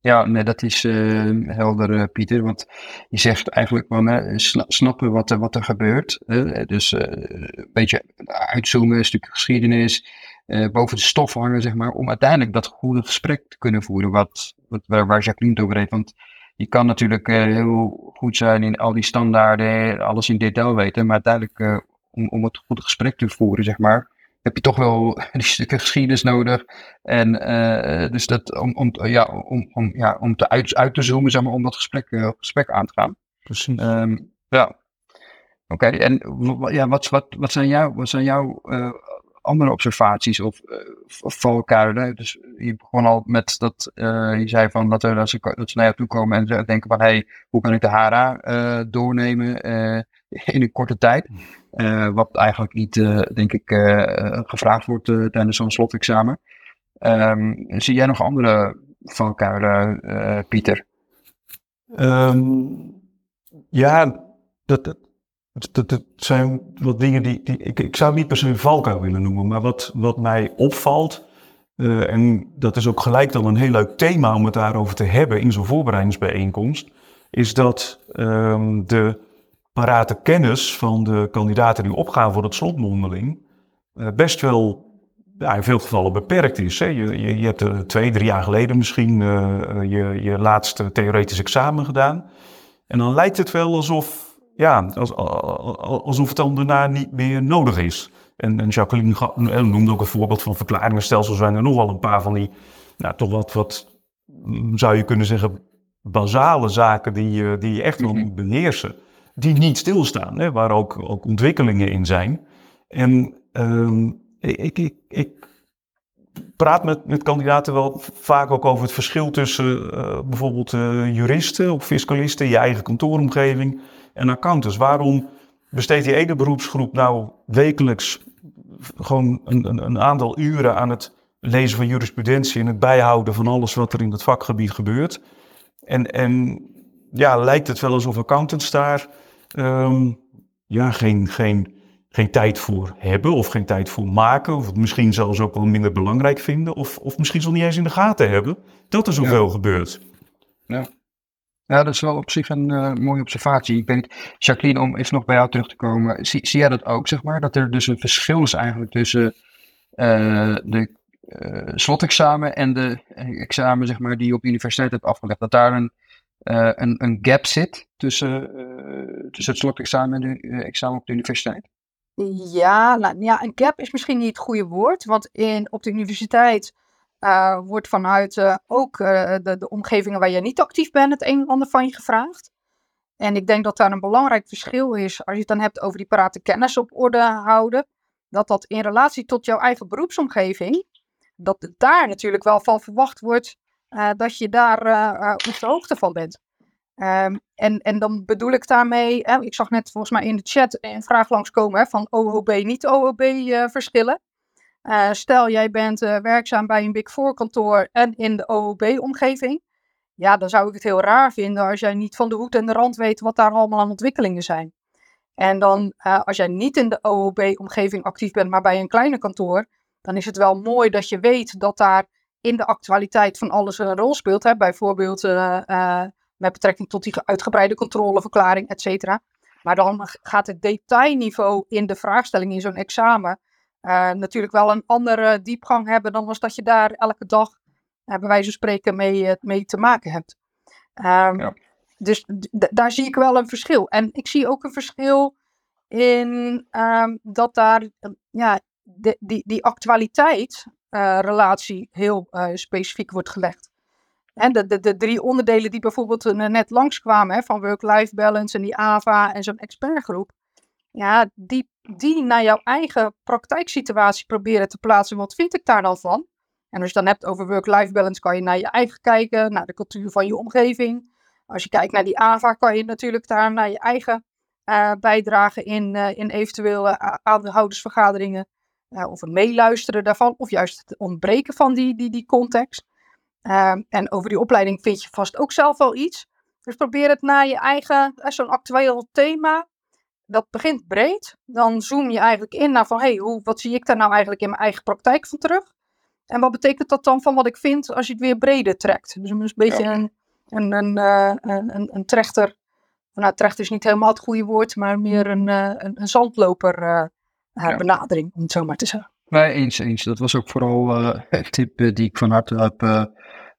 Ja, 0.00 0.24
nee, 0.26 0.44
dat 0.44 0.62
is 0.62 0.84
eh, 0.84 1.30
helder, 1.46 1.94
eh, 1.94 2.04
Pieter. 2.12 2.42
Want 2.42 2.66
je 3.08 3.18
zegt 3.18 3.48
eigenlijk 3.48 3.86
van 3.88 4.32
snappen 4.68 5.10
wat 5.12 5.30
er, 5.30 5.38
wat 5.38 5.54
er 5.54 5.64
gebeurt. 5.64 6.18
dus 6.66 6.92
eh, 6.92 7.02
een 7.10 7.70
beetje 7.72 8.02
uitzoomen, 8.26 8.98
een 8.98 9.04
stukje 9.04 9.30
geschiedenis, 9.30 10.06
boven 10.72 10.96
de 10.96 11.02
stof 11.02 11.34
hangen, 11.34 11.62
zeg 11.62 11.74
maar, 11.74 11.90
om 11.90 12.08
uiteindelijk 12.08 12.52
dat 12.52 12.66
goede 12.66 13.02
gesprek 13.02 13.44
te 13.48 13.58
kunnen 13.58 13.82
voeren, 13.82 14.10
wat, 14.10 14.54
wat, 14.68 14.80
waar, 14.86 15.06
waar 15.06 15.22
Jacqueline 15.22 15.56
het 15.56 15.64
over 15.66 15.78
heeft. 15.78 15.90
Want 15.90 16.14
je 16.56 16.66
kan 16.66 16.86
natuurlijk 16.86 17.26
heel 17.26 18.10
goed 18.14 18.36
zijn 18.36 18.62
in 18.62 18.76
al 18.76 18.92
die 18.92 19.02
standaarden, 19.04 20.00
alles 20.00 20.28
in 20.28 20.38
detail 20.38 20.74
weten, 20.74 21.06
maar 21.06 21.20
uiteindelijk 21.24 21.84
om, 22.10 22.28
om 22.28 22.44
het 22.44 22.62
goede 22.66 22.82
gesprek 22.82 23.16
te 23.16 23.28
voeren, 23.28 23.64
zeg 23.64 23.78
maar, 23.78 24.10
heb 24.42 24.56
je 24.56 24.62
toch 24.62 24.76
wel 24.76 25.18
die 25.32 25.42
stukken 25.42 25.80
geschiedenis 25.80 26.22
nodig. 26.22 26.64
En 27.02 27.40
eh, 27.40 28.10
dus 28.10 28.26
dat 28.26 28.58
om, 28.60 28.74
om, 28.76 29.06
ja, 29.06 29.24
om, 29.24 29.70
om, 29.72 29.90
ja, 29.96 30.16
om 30.20 30.36
te 30.36 30.48
uit, 30.48 30.74
uit 30.74 30.94
te 30.94 31.02
zoomen, 31.02 31.30
zeg 31.30 31.42
maar, 31.42 31.52
om 31.52 31.62
dat 31.62 31.74
gesprek, 31.74 32.10
eh, 32.10 32.30
gesprek 32.36 32.70
aan 32.70 32.86
te 32.86 32.92
gaan. 32.92 33.16
Precies. 33.42 33.76
Ehm, 33.76 34.16
ja. 34.48 34.76
Oké, 35.66 35.86
en 35.86 36.20
ja, 36.72 36.88
wat, 36.88 37.08
wat, 37.08 37.26
wat 37.38 37.52
zijn 37.52 37.68
jouw, 37.68 37.94
wat 37.94 38.08
zijn 38.08 38.24
jouw 38.24 38.60
eh, 38.62 38.92
andere 39.40 39.70
observaties 39.70 40.40
of 40.40 40.60
uh, 40.64 40.76
valkuilen? 41.16 42.14
Dus 42.14 42.38
je 42.56 42.76
begon 42.76 43.06
al 43.06 43.22
met 43.26 43.54
dat 43.58 43.90
je 43.94 44.42
zei 44.44 44.70
van 44.70 44.88
dat, 44.88 45.02
er, 45.02 45.14
dat, 45.14 45.28
ze, 45.28 45.38
dat 45.40 45.70
ze 45.70 45.76
naar 45.76 45.84
jou 45.84 45.96
toe 45.96 46.06
komen 46.06 46.38
en 46.38 46.64
denken 46.64 46.88
van 46.90 47.00
hey, 47.00 47.26
hoe 47.48 47.60
kan 47.60 47.72
ik 47.72 47.80
de 47.80 47.86
eh, 47.86 48.80
doornemen 48.88 49.60
in 50.28 50.62
een 50.62 50.72
korte 50.72 50.98
tijd? 50.98 51.28
Eh, 51.70 52.08
wat 52.08 52.36
eigenlijk 52.36 52.72
niet, 52.72 52.96
eh, 52.96 53.20
denk 53.34 53.52
ik, 53.52 53.70
eh, 53.70 54.40
gevraagd 54.42 54.86
wordt 54.86 55.04
tijdens 55.04 55.56
zo'n 55.56 55.70
slotexamen. 55.70 56.38
Ehm, 56.98 57.54
zie 57.66 57.94
jij 57.94 58.06
nog 58.06 58.22
andere 58.22 58.76
valkuilen, 59.02 60.46
Pieter? 60.48 60.84
Ehm, 61.96 62.64
ja, 63.70 64.24
dat, 64.64 64.96
dat, 65.72 66.02
zijn 66.16 66.60
wat 66.80 67.00
dingen 67.00 67.22
die, 67.22 67.40
die 67.44 67.56
ik, 67.56 67.80
ik 67.80 67.96
zou 67.96 68.14
niet 68.14 68.26
per 68.26 68.36
se 68.36 68.48
een 68.48 68.58
valkuil 68.58 69.00
willen 69.00 69.22
noemen, 69.22 69.46
maar 69.46 69.60
wat, 69.60 69.90
wat 69.94 70.16
mij 70.16 70.52
opvalt, 70.56 71.26
en 71.76 72.52
dat 72.56 72.76
is 72.76 72.86
ook 72.86 73.00
gelijk 73.00 73.32
dan 73.32 73.46
een 73.46 73.56
heel 73.56 73.70
leuk 73.70 73.96
thema 73.96 74.34
om 74.34 74.44
het 74.44 74.54
daarover 74.54 74.94
te 74.94 75.04
hebben 75.04 75.40
in 75.40 75.52
zo'n 75.52 75.64
voorbereidingsbijeenkomst, 75.64 76.90
is 77.30 77.54
dat 77.54 78.00
ehm, 78.12 78.84
de 78.84 79.26
parate 79.80 80.18
kennis 80.22 80.76
van 80.76 81.04
de 81.04 81.28
kandidaten 81.30 81.84
die 81.84 81.94
opgaan 81.94 82.32
voor 82.32 82.42
het 82.42 82.54
slotmondeling 82.54 83.38
eh, 83.94 84.08
best 84.16 84.40
wel 84.40 84.86
ja, 85.38 85.54
in 85.54 85.62
veel 85.62 85.78
gevallen 85.78 86.12
beperkt 86.12 86.58
is. 86.58 86.78
Hè. 86.78 86.86
Je, 86.86 87.18
je, 87.20 87.38
je 87.38 87.44
hebt 87.44 87.60
er 87.60 87.86
twee, 87.86 88.10
drie 88.10 88.24
jaar 88.24 88.42
geleden 88.42 88.76
misschien 88.76 89.22
eh, 89.22 89.82
je, 89.82 90.18
je 90.22 90.38
laatste 90.38 90.92
theoretisch 90.92 91.38
examen 91.38 91.84
gedaan. 91.84 92.24
En 92.86 92.98
dan 92.98 93.14
lijkt 93.14 93.36
het 93.36 93.50
wel 93.50 93.74
alsof, 93.74 94.36
ja, 94.56 94.90
als, 94.94 95.14
alsof 96.04 96.28
het 96.28 96.36
dan 96.36 96.54
daarna 96.54 96.86
niet 96.86 97.12
meer 97.12 97.42
nodig 97.42 97.78
is. 97.78 98.10
En, 98.36 98.60
en 98.60 98.68
Jacqueline 98.68 99.32
noemde 99.62 99.92
ook 99.92 100.00
een 100.00 100.06
voorbeeld 100.06 100.42
van 100.42 100.54
verklaringenstelsels. 100.54 101.38
zijn 101.38 101.54
er 101.54 101.62
nog 101.62 101.76
wel 101.76 101.88
een 101.88 101.98
paar 101.98 102.22
van 102.22 102.34
die, 102.34 102.50
nou, 102.96 103.16
toch 103.16 103.30
wat, 103.30 103.52
wat 103.52 103.86
mm, 104.26 104.78
zou 104.78 104.96
je 104.96 105.02
kunnen 105.02 105.26
zeggen, 105.26 105.60
basale 106.02 106.68
zaken 106.68 107.12
die 107.12 107.30
je, 107.30 107.56
die 107.58 107.74
je 107.74 107.82
echt 107.82 108.00
wel 108.00 108.12
Mhm. 108.12 108.20
moet 108.22 108.34
beheersen. 108.34 108.94
Die 109.38 109.54
niet 109.54 109.78
stilstaan, 109.78 110.38
hè, 110.38 110.52
waar 110.52 110.70
ook, 110.70 111.02
ook 111.02 111.24
ontwikkelingen 111.24 111.88
in 111.88 112.06
zijn. 112.06 112.46
En 112.88 113.34
ehm, 113.52 114.10
ik, 114.40 114.78
ik, 114.78 114.94
ik 115.08 115.48
praat 116.56 116.84
met, 116.84 117.06
met 117.06 117.22
kandidaten 117.22 117.72
wel 117.74 118.02
vaak 118.12 118.50
ook 118.50 118.64
over 118.64 118.82
het 118.82 118.92
verschil 118.92 119.30
tussen 119.30 119.92
eh, 119.92 120.20
bijvoorbeeld 120.24 120.72
eh, 120.72 121.14
juristen 121.14 121.72
of 121.72 121.84
fiscalisten, 121.84 122.48
je 122.48 122.56
eigen 122.56 122.82
kantooromgeving 122.82 123.80
en 124.14 124.28
accountants. 124.28 124.76
Waarom 124.76 125.28
besteedt 125.70 126.04
die 126.04 126.14
ene 126.14 126.36
beroepsgroep 126.36 126.92
nou 126.92 127.28
wekelijks 127.46 128.20
gewoon 128.96 129.40
een, 129.44 129.84
een, 129.84 130.00
aantal 130.00 130.38
uren 130.38 130.76
aan 130.76 130.90
het 130.90 131.14
lezen 131.40 131.76
van 131.76 131.86
jurisprudentie 131.86 132.60
en 132.60 132.66
het 132.66 132.78
bijhouden 132.78 133.34
van 133.34 133.46
alles 133.46 133.74
wat 133.74 133.92
er 133.92 134.02
in 134.02 134.12
het 134.12 134.22
vakgebied 134.22 134.70
gebeurt? 134.70 135.20
En, 135.80 136.10
en 136.10 136.60
ja, 137.12 137.36
lijkt 137.36 137.68
het 137.68 137.80
wel 137.80 137.92
alsof 137.92 138.18
accountants 138.18 138.70
daar 138.70 139.08
ehm, 139.48 140.12
ja, 140.66 140.90
geen, 140.90 141.28
geen, 141.28 141.74
geen 142.08 142.30
tijd 142.30 142.58
voor 142.58 142.94
hebben 142.98 143.32
of 143.34 143.46
geen 143.46 143.66
tijd 143.66 143.88
voor 143.88 144.08
maken. 144.08 144.56
Of 144.56 144.66
het 144.66 144.76
misschien 144.76 145.12
zelfs 145.12 145.40
ook 145.40 145.54
wel 145.54 145.66
minder 145.66 145.92
belangrijk 145.92 146.38
vinden. 146.38 146.74
Of, 146.74 146.98
of 146.98 147.18
misschien 147.18 147.40
zelfs 147.40 147.56
niet 147.56 147.64
eens 147.64 147.76
in 147.76 147.84
de 147.84 147.90
gaten 147.90 148.30
hebben 148.30 148.58
dat 148.88 149.06
er 149.06 149.12
zoveel 149.12 149.48
gebeurt. 149.48 150.00
Ja, 151.68 151.82
dat 151.82 151.94
is 151.94 152.00
wel 152.00 152.16
op 152.16 152.30
zich 152.30 152.48
een 152.48 152.70
eh, 152.70 152.92
mooie 152.92 153.20
observatie. 153.20 153.78
Ik 153.78 153.94
niet, 153.94 154.34
Jacqueline, 154.38 154.80
om 154.80 154.96
even 154.96 155.14
nog 155.14 155.24
bij 155.24 155.36
jou 155.36 155.50
terug 155.50 155.66
te 155.66 155.76
komen. 155.76 156.26
Zie, 156.26 156.46
zie 156.46 156.60
jij 156.60 156.68
dat 156.68 156.84
ook, 156.84 157.08
zeg 157.08 157.22
maar? 157.22 157.40
Dat 157.40 157.56
er 157.56 157.70
dus 157.70 157.86
een 157.86 157.98
verschil 157.98 158.42
is 158.42 158.52
eigenlijk 158.52 158.90
tussen 158.90 159.34
eh, 159.90 160.56
de 160.64 160.90
eh, 161.20 161.72
slotexamen 161.74 162.54
en 162.54 162.72
de 162.72 162.98
examen, 163.14 163.86
zeg 163.86 163.98
maar, 163.98 164.16
die 164.16 164.26
je 164.26 164.34
op 164.34 164.40
de 164.40 164.48
universiteit 164.48 164.90
hebt 164.90 165.04
afgelegd. 165.04 165.40
Dat 165.40 165.50
daar 165.50 165.72
een, 165.72 165.92
eh, 166.38 166.70
een, 166.74 167.02
een 167.02 167.18
gap 167.22 167.46
zit 167.46 167.88
tussen, 167.96 168.56
eh, 168.56 169.30
tussen 169.30 169.52
het 169.52 169.62
slotexamen 169.62 170.22
en 170.22 170.56
het 170.56 170.64
examen 170.64 170.98
op 170.98 171.06
de 171.06 171.12
universiteit. 171.12 171.68
Ja, 172.52 172.96
nou, 172.96 173.16
ja, 173.18 173.42
een 173.42 173.52
gap 173.54 173.80
is 173.80 173.90
misschien 173.90 174.18
niet 174.18 174.28
het 174.28 174.38
goede 174.38 174.64
woord, 174.64 175.04
want 175.04 175.28
in, 175.32 175.72
op 175.72 175.82
de 175.82 175.90
universiteit 175.90 176.72
eh, 177.18 177.60
wordt 177.64 177.88
vanuit 177.88 178.36
eh, 178.36 178.56
ook 178.66 179.00
eh, 179.00 179.36
de, 179.42 179.56
de 179.58 179.68
omgevingen 179.68 180.20
waar 180.20 180.30
je 180.30 180.40
niet 180.40 180.60
actief 180.60 180.90
bent 180.90 181.12
het 181.12 181.26
een 181.26 181.40
en 181.40 181.46
ander 181.46 181.68
van 181.68 181.86
je 181.86 181.94
gevraagd. 181.94 182.50
En 183.16 183.36
ik 183.36 183.46
denk 183.46 183.64
dat 183.64 183.76
daar 183.76 183.92
een 183.92 184.00
belangrijk 184.00 184.48
verschil 184.48 184.94
is 184.94 185.24
als 185.24 185.34
je 185.34 185.40
het 185.40 185.48
dan 185.48 185.60
hebt 185.60 185.80
over 185.80 185.98
die 185.98 186.06
parate 186.06 186.40
kennis 186.40 186.76
op 186.76 186.90
orde 186.92 187.22
houden, 187.22 187.86
dat 188.28 188.48
dat 188.48 188.64
in 188.64 188.80
relatie 188.80 189.24
tot 189.24 189.44
jouw 189.44 189.58
eigen 189.58 189.88
beroepsomgeving, 189.88 190.84
dat 191.36 191.70
daar 191.76 192.08
natuurlijk 192.08 192.44
wel 192.44 192.60
van 192.60 192.80
verwacht 192.80 193.20
wordt 193.20 193.56
eh, 193.88 194.10
dat 194.16 194.38
je 194.38 194.48
daar 194.48 194.82
eh, 194.86 195.30
eh, 195.30 195.32
op 195.32 195.58
de 195.60 195.66
hoogte 195.66 195.96
van 195.96 196.12
bent. 196.12 196.38
Ehm, 196.94 197.36
en, 197.54 197.78
en 197.78 197.98
dan 197.98 198.24
bedoel 198.24 198.52
ik 198.52 198.66
daarmee, 198.66 199.22
ik 199.40 199.54
zag 199.54 199.70
net 199.70 199.90
volgens 199.90 200.12
mij 200.12 200.28
in 200.28 200.36
de 200.36 200.42
chat 200.44 200.78
een 200.80 201.02
vraag 201.02 201.30
langskomen 201.30 201.80
hè, 201.80 201.86
van 201.86 202.06
OOB, 202.10 202.48
niet 202.48 202.86
OOB 202.86 203.22
verschillen. 203.70 204.20
Stel 205.12 205.48
jij 205.50 205.70
bent 205.70 205.98
werkzaam 206.00 206.66
bij 206.66 206.84
een 206.84 206.92
Big 206.92 207.10
Four 207.10 207.34
kantoor 207.34 207.88
en 207.92 208.14
in 208.14 208.36
de 208.36 208.48
OOB-omgeving. 208.48 209.62
Ja, 210.14 210.36
dan 210.36 210.48
zou 210.48 210.68
ik 210.68 210.74
het 210.74 210.82
heel 210.82 211.00
raar 211.00 211.32
vinden 211.32 211.62
als 211.62 211.80
jij 211.80 211.94
niet 211.94 212.16
van 212.16 212.28
de 212.28 212.34
hoed 212.34 212.54
en 212.54 212.66
de 212.66 212.72
rand 212.72 212.96
weet 212.96 213.20
wat 213.20 213.36
daar 213.36 213.50
allemaal 213.50 213.80
aan 213.80 213.90
ontwikkelingen 213.90 214.42
zijn. 214.42 214.72
En 215.34 215.58
dan 215.58 215.92
als 215.98 216.36
jij 216.36 216.48
niet 216.48 216.76
in 216.76 216.88
de 216.88 216.98
OOB-omgeving 217.02 218.04
actief 218.04 218.30
bent, 218.30 218.50
maar 218.50 218.62
bij 218.62 218.80
een 218.80 218.88
kleine 218.88 219.18
kantoor, 219.18 219.66
dan 220.00 220.16
is 220.16 220.24
het 220.24 220.36
wel 220.36 220.54
mooi 220.54 220.90
dat 220.90 221.08
je 221.08 221.18
weet 221.18 221.60
dat 221.60 221.76
daar 221.76 222.06
in 222.40 222.56
de 222.56 222.64
actualiteit 222.64 223.38
van 223.38 223.50
alles 223.50 223.78
een 223.78 223.96
rol 223.96 224.14
speelt. 224.14 224.42
Hè? 224.42 224.56
Bijvoorbeeld 224.56 225.24
eh, 225.24 225.68
eh, 225.68 226.08
met 226.36 226.52
betrekking 226.52 226.88
tot 226.88 227.02
die 227.02 227.14
uitgebreide 227.24 227.74
controleverklaring, 227.74 228.68
et 228.68 228.80
cetera. 228.80 229.20
Maar 229.62 229.74
dan 229.74 230.08
gaat 230.22 230.46
het 230.46 230.62
detailniveau 230.62 231.64
in 231.68 231.86
de 231.86 231.96
vraagstelling 231.96 232.52
in 232.52 232.60
zo'n 232.60 232.74
examen 232.74 233.40
eh, 233.80 234.10
natuurlijk 234.10 234.52
wel 234.52 234.70
een 234.70 234.82
andere 234.86 235.42
diepgang 235.42 235.88
hebben 235.88 236.12
dan 236.12 236.26
als 236.26 236.38
dat 236.38 236.54
je 236.54 236.62
daar 236.62 236.90
elke 236.90 237.26
dag, 237.26 237.50
bij 238.04 238.18
wijze 238.18 238.42
van 238.44 238.52
spreken, 238.52 238.96
mee, 238.96 239.36
mee 239.40 239.64
te 239.64 239.76
maken 239.76 240.10
hebt. 240.10 240.36
Ehm, 240.94 241.40
Ja. 241.40 241.54
Dus 241.98 242.24
daar 242.50 242.92
zie 242.92 243.06
ik 243.06 243.14
wel 243.14 243.36
een 243.36 243.48
verschil. 243.48 243.88
En 243.88 244.08
ik 244.12 244.28
zie 244.28 244.48
ook 244.48 244.64
een 244.64 244.72
verschil 244.72 245.36
in 245.88 246.66
ehm, 246.70 247.16
dat 247.22 247.54
daar 247.54 247.88
ja, 248.30 248.60
de, 248.96 249.16
die, 249.20 249.42
die 249.46 249.64
actualiteit-relatie 249.64 251.88
heel 251.92 252.26
eh, 252.30 252.48
specifiek 252.54 253.10
wordt 253.10 253.28
gelegd. 253.28 253.70
En 254.34 254.52
de, 254.52 254.66
de, 254.66 254.80
de 254.80 254.96
drie 254.96 255.22
onderdelen 255.22 255.70
die 255.70 255.80
bijvoorbeeld 255.80 256.26
eh, 256.26 256.34
net 256.34 256.70
langskwamen, 256.70 257.36
hè, 257.36 257.42
van 257.42 257.60
work-life 257.60 258.14
balance 258.14 258.56
en 258.56 258.62
die 258.62 258.76
AVA 258.76 259.34
en 259.34 259.42
zo'n 259.42 259.58
expertgroep, 259.58 260.30
ja, 260.90 261.30
die, 261.34 261.70
die 261.96 262.22
naar 262.22 262.42
jouw 262.42 262.60
eigen 262.62 263.14
praktijksituatie 263.24 264.26
proberen 264.26 264.68
te 264.68 264.78
plaatsen. 264.78 265.16
Wat 265.16 265.34
vind 265.34 265.54
ik 265.54 265.64
daar 265.64 265.82
dan 265.82 265.98
van? 265.98 266.26
En 266.70 266.82
als 266.82 266.92
je 266.92 266.98
het 266.98 267.06
dan 267.06 267.06
hebt 267.06 267.26
over 267.26 267.46
work-life 267.46 267.92
balance, 267.92 268.20
kan 268.20 268.36
je 268.36 268.42
naar 268.42 268.58
je 268.58 268.70
eigen 268.70 269.00
kijken, 269.00 269.52
naar 269.52 269.66
de 269.66 269.74
cultuur 269.74 270.10
van 270.10 270.26
je 270.26 270.36
omgeving. 270.36 271.16
Als 271.46 271.62
je 271.62 271.68
kijkt 271.68 271.92
naar 271.92 272.04
die 272.04 272.18
AVA, 272.18 272.52
kan 272.52 272.76
je 272.76 272.84
natuurlijk 272.84 273.26
daar 273.26 273.52
naar 273.52 273.70
je 273.70 273.78
eigen 273.78 274.24
uh, 274.64 274.92
bijdragen 275.00 275.64
in, 275.64 275.94
uh, 275.94 276.18
in 276.18 276.30
eventuele 276.30 276.98
aandeelhoudersvergaderingen. 277.22 278.46
Uh, 278.90 279.10
of 279.10 279.20
het 279.20 279.30
meeluisteren 279.30 280.04
daarvan, 280.04 280.34
of 280.36 280.50
juist 280.50 280.78
het 280.78 280.98
ontbreken 280.98 281.54
van 281.54 281.74
die, 281.74 281.96
die, 281.96 282.10
die 282.10 282.26
context. 282.26 282.84
Uh, 283.42 283.74
en 283.88 284.12
over 284.12 284.28
die 284.28 284.40
opleiding 284.40 284.82
vind 284.82 285.02
je 285.02 285.08
vast 285.10 285.38
ook 285.38 285.52
zelf 285.52 285.78
wel 285.78 285.96
iets. 285.96 286.26
Dus 286.62 286.76
probeer 286.76 287.08
het 287.08 287.22
naar 287.22 287.46
je 287.46 287.58
eigen, 287.58 288.12
uh, 288.16 288.30
zo'n 288.30 288.48
actueel 288.48 289.08
thema. 289.12 289.66
Dat 290.26 290.46
begint 290.50 290.86
breed. 290.88 291.36
Dan 291.44 291.82
zoom 291.82 292.10
je 292.10 292.18
eigenlijk 292.18 292.54
in 292.54 292.72
naar 292.72 292.86
van, 292.86 293.00
hé, 293.00 293.06
hey, 293.06 293.16
hoe, 293.16 293.40
wat 293.42 293.60
zie 293.60 293.74
ik 293.74 293.86
daar 293.86 293.96
nou 293.96 294.10
eigenlijk 294.10 294.40
in 294.40 294.48
mijn 294.48 294.62
eigen 294.62 294.82
praktijk 294.82 295.26
van 295.26 295.38
terug? 295.38 295.74
En 296.26 296.40
wat 296.40 296.50
betekent 296.50 296.88
dat 296.88 297.04
dan 297.04 297.22
van 297.22 297.34
wat 297.34 297.46
ik 297.46 297.56
vind 297.56 297.94
als 297.94 298.06
je 298.06 298.12
het 298.12 298.22
weer 298.22 298.38
breder 298.38 298.76
trekt? 298.76 299.16
Dus 299.20 299.30
een 299.30 299.50
beetje 299.54 299.84
een, 299.84 300.12
een, 300.48 300.72
een, 300.72 300.96
uh, 300.96 301.32
een, 301.40 301.96
een 301.96 302.04
trechter. 302.04 302.56
Nou, 303.14 303.34
trechter 303.34 303.64
is 303.64 303.70
niet 303.70 303.84
helemaal 303.84 304.08
het 304.08 304.18
goede 304.18 304.44
woord, 304.44 304.76
maar 304.76 305.00
meer 305.00 305.26
een, 305.26 305.48
uh, 305.48 305.72
een, 305.76 306.00
een 306.00 306.08
zandloper 306.08 307.10
uh, 307.58 307.68
ja. 307.68 307.76
benadering, 307.76 308.30
om 308.34 308.42
het 308.42 308.52
zo 308.52 308.64
maar 308.64 308.76
te 308.76 308.86
zeggen. 308.86 309.10
Nee, 309.28 309.52
eens, 309.52 309.78
eens. 309.78 310.04
Dat 310.04 310.18
was 310.18 310.36
ook 310.36 310.48
vooral 310.48 311.06
een 311.30 311.50
tip 311.50 311.76
die 311.76 312.06
ik 312.06 312.18
van 312.18 312.30
harte 312.30 312.54
heb, 312.54 313.08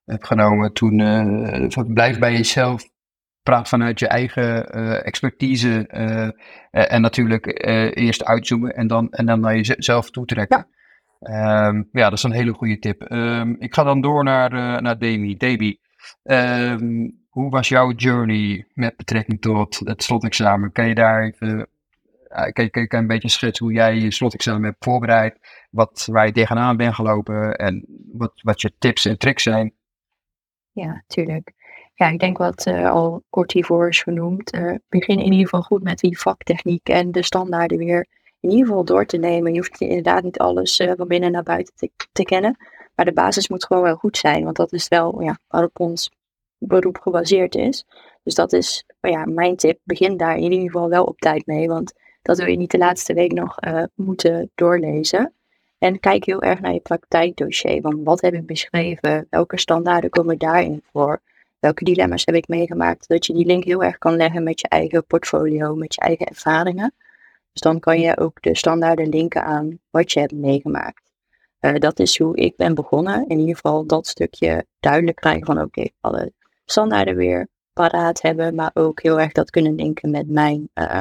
heb 0.06 0.24
genomen. 0.24 0.74
Toen 0.74 0.98
blijf 1.94 2.20
bij 2.20 2.32
jezelf, 2.32 2.84
praat 3.44 3.70
vanuit 3.70 4.00
je 4.00 4.08
eigen 4.08 4.70
expertise 5.04 5.88
en 6.72 7.02
natuurlijk 7.02 7.46
eerst 7.96 8.26
uitzoomen 8.26 8.76
en 8.76 8.88
dan, 8.88 9.10
en 9.10 9.26
dan 9.26 9.40
naar 9.40 9.56
jezelf 9.56 10.10
toetrekken. 10.10 10.58
Ja. 10.58 11.68
Um, 11.68 11.90
ja, 11.92 12.04
dat 12.04 12.18
is 12.18 12.24
een 12.24 12.32
hele 12.32 12.54
goede 12.54 12.80
tip. 12.80 13.12
Um, 13.12 13.56
ik 13.60 13.74
ga 13.74 13.84
dan 13.84 14.02
door 14.02 14.24
naar, 14.24 14.54
uh, 14.54 14.78
naar 14.78 15.00
Demi. 15.00 15.38
Demi, 15.38 15.80
um, 16.24 17.18
hoe 17.30 17.50
was 17.50 17.68
jouw 17.68 17.92
journey 17.92 18.68
met 18.74 18.98
betrekking 18.98 19.42
tot 19.42 19.82
het 19.84 20.04
slotexamen? 20.04 20.72
Kan 20.72 20.88
je 20.88 20.96
daar 20.96 21.24
even 21.24 21.68
uh, 22.30 22.42
kan, 22.42 22.70
kan 22.70 22.82
je 22.82 22.88
een 22.90 23.08
beetje 23.08 23.30
schetsen 23.30 23.66
hoe 23.66 23.74
jij 23.74 23.96
je 23.96 24.12
slotexamen 24.12 24.64
hebt 24.64 24.84
voorbereid? 24.84 25.40
Wat, 25.72 26.08
waar 26.12 26.26
je 26.26 26.32
tegenaan 26.32 26.78
bent 26.78 26.96
gelopen 26.96 27.56
en 27.56 27.86
wat, 28.12 28.32
wat 28.42 28.62
je 28.62 28.74
tips 28.80 29.06
en 29.06 29.18
tricks 29.18 29.44
zijn? 29.44 29.74
Ja, 30.72 31.04
tuurlijk. 31.08 31.52
Ja, 31.94 32.08
ik 32.08 32.20
denk 32.20 32.38
wat 32.38 32.66
uh, 32.66 32.92
al 32.92 33.24
kort 33.30 33.52
hiervoor 33.52 33.88
is 33.88 34.02
genoemd. 34.02 34.52
begin 34.90 35.18
in 35.18 35.32
ieder 35.32 35.40
geval 35.40 35.62
goed 35.62 35.84
met 35.84 36.00
die 36.00 36.20
vaktechniek 36.20 36.90
en 36.90 37.12
de 37.12 37.24
standaarden 37.24 37.78
weer 37.78 38.08
in 38.40 38.50
ieder 38.50 38.66
geval 38.66 38.84
door 38.84 39.06
te 39.06 39.18
nemen. 39.18 39.54
Je 39.54 39.58
hoeft 39.58 39.82
inderdaad 39.82 40.24
niet 40.24 40.40
alles 40.40 40.82
van 40.98 41.08
binnen 41.08 41.32
naar 41.32 41.44
buiten 41.44 41.74
te, 41.76 41.90
te, 42.12 42.24
kennen. 42.24 42.58
Maar 42.96 43.06
de 43.06 43.14
basis 43.14 43.50
moet 43.50 43.66
gewoon 43.66 43.84
wel 43.84 43.96
goed 43.96 44.18
zijn. 44.18 44.44
Want 44.44 44.56
dat 44.56 44.74
is 44.74 44.88
wel 44.88 45.22
ja, 45.22 45.40
waarop 45.48 45.80
ons 45.80 46.12
beroep 46.58 46.98
gebaseerd 46.98 47.56
is. 47.56 47.86
Dus 48.24 48.34
dat 48.34 48.54
is 48.54 48.86
ja, 49.02 49.26
mijn 49.26 49.56
tip. 49.56 49.80
Begin 49.84 50.18
daar 50.18 50.38
in 50.38 50.52
ieder 50.52 50.72
geval 50.72 50.90
wel 50.90 51.04
op 51.04 51.20
tijd 51.20 51.46
mee. 51.46 51.68
Want 51.68 51.94
dat 52.30 52.38
wil 52.38 52.48
je 52.48 52.58
niet 52.58 52.72
de 52.72 52.78
laatste 52.78 53.14
week 53.14 53.32
nog 53.32 53.58
uh, 53.68 53.84
moeten 53.96 54.52
doorlezen. 54.56 55.34
En 55.78 56.00
kijk 56.00 56.26
heel 56.26 56.42
erg 56.42 56.60
naar 56.60 56.74
je 56.74 56.80
praktijkdossier. 56.80 57.82
Want 57.82 58.04
wat 58.04 58.22
heb 58.22 58.34
ik 58.34 58.46
beschreven? 58.46 59.28
Welke 59.30 59.60
standaarden 59.60 60.10
komen 60.10 60.38
daarin 60.38 60.84
voor? 60.92 61.22
Welke 61.60 61.84
dilemma's 61.84 62.26
heb 62.26 62.36
ik 62.36 62.48
meegemaakt? 62.48 63.08
Dat 63.08 63.26
je 63.26 63.34
die 63.34 63.46
link 63.46 63.64
heel 63.64 63.84
erg 63.84 63.98
kan 63.98 64.16
leggen 64.16 64.44
met 64.44 64.60
je 64.60 64.68
eigen 64.68 65.06
portfolio, 65.06 65.76
met 65.76 65.96
je 65.96 66.02
eigen 66.02 66.26
ervaringen. 66.26 66.94
Dus 67.52 67.62
dan 67.62 67.80
kan 67.80 68.00
je 68.00 68.18
ook 68.18 68.42
de 68.42 68.56
standaarden 68.56 69.10
linken 69.10 69.44
aan 69.44 69.80
wat 69.90 70.12
je 70.12 70.20
hebt 70.20 70.34
meegemaakt. 70.34 71.12
Uh, 71.62 71.76
dat 71.76 72.00
is 72.00 72.18
hoe 72.18 72.38
ik 72.38 72.56
ben 72.56 72.76
begonnen. 72.76 73.28
In 73.28 73.40
ieder 73.40 73.56
geval 73.56 73.86
dat 73.86 74.08
stukje 74.08 74.66
duidelijk 74.80 75.18
krijgen 75.18 75.46
van 75.46 75.62
oké, 75.62 75.88
alle 76.02 76.32
standaarden 76.66 77.16
weer 77.16 77.48
paraat 77.74 78.22
hebben, 78.22 78.56
maar 78.56 78.72
ook 78.74 79.02
heel 79.02 79.20
erg 79.20 79.32
dat 79.32 79.50
kunnen 79.50 79.76
linken 79.76 80.12
met 80.12 80.30
mijn 80.30 80.70
uh, 80.76 81.00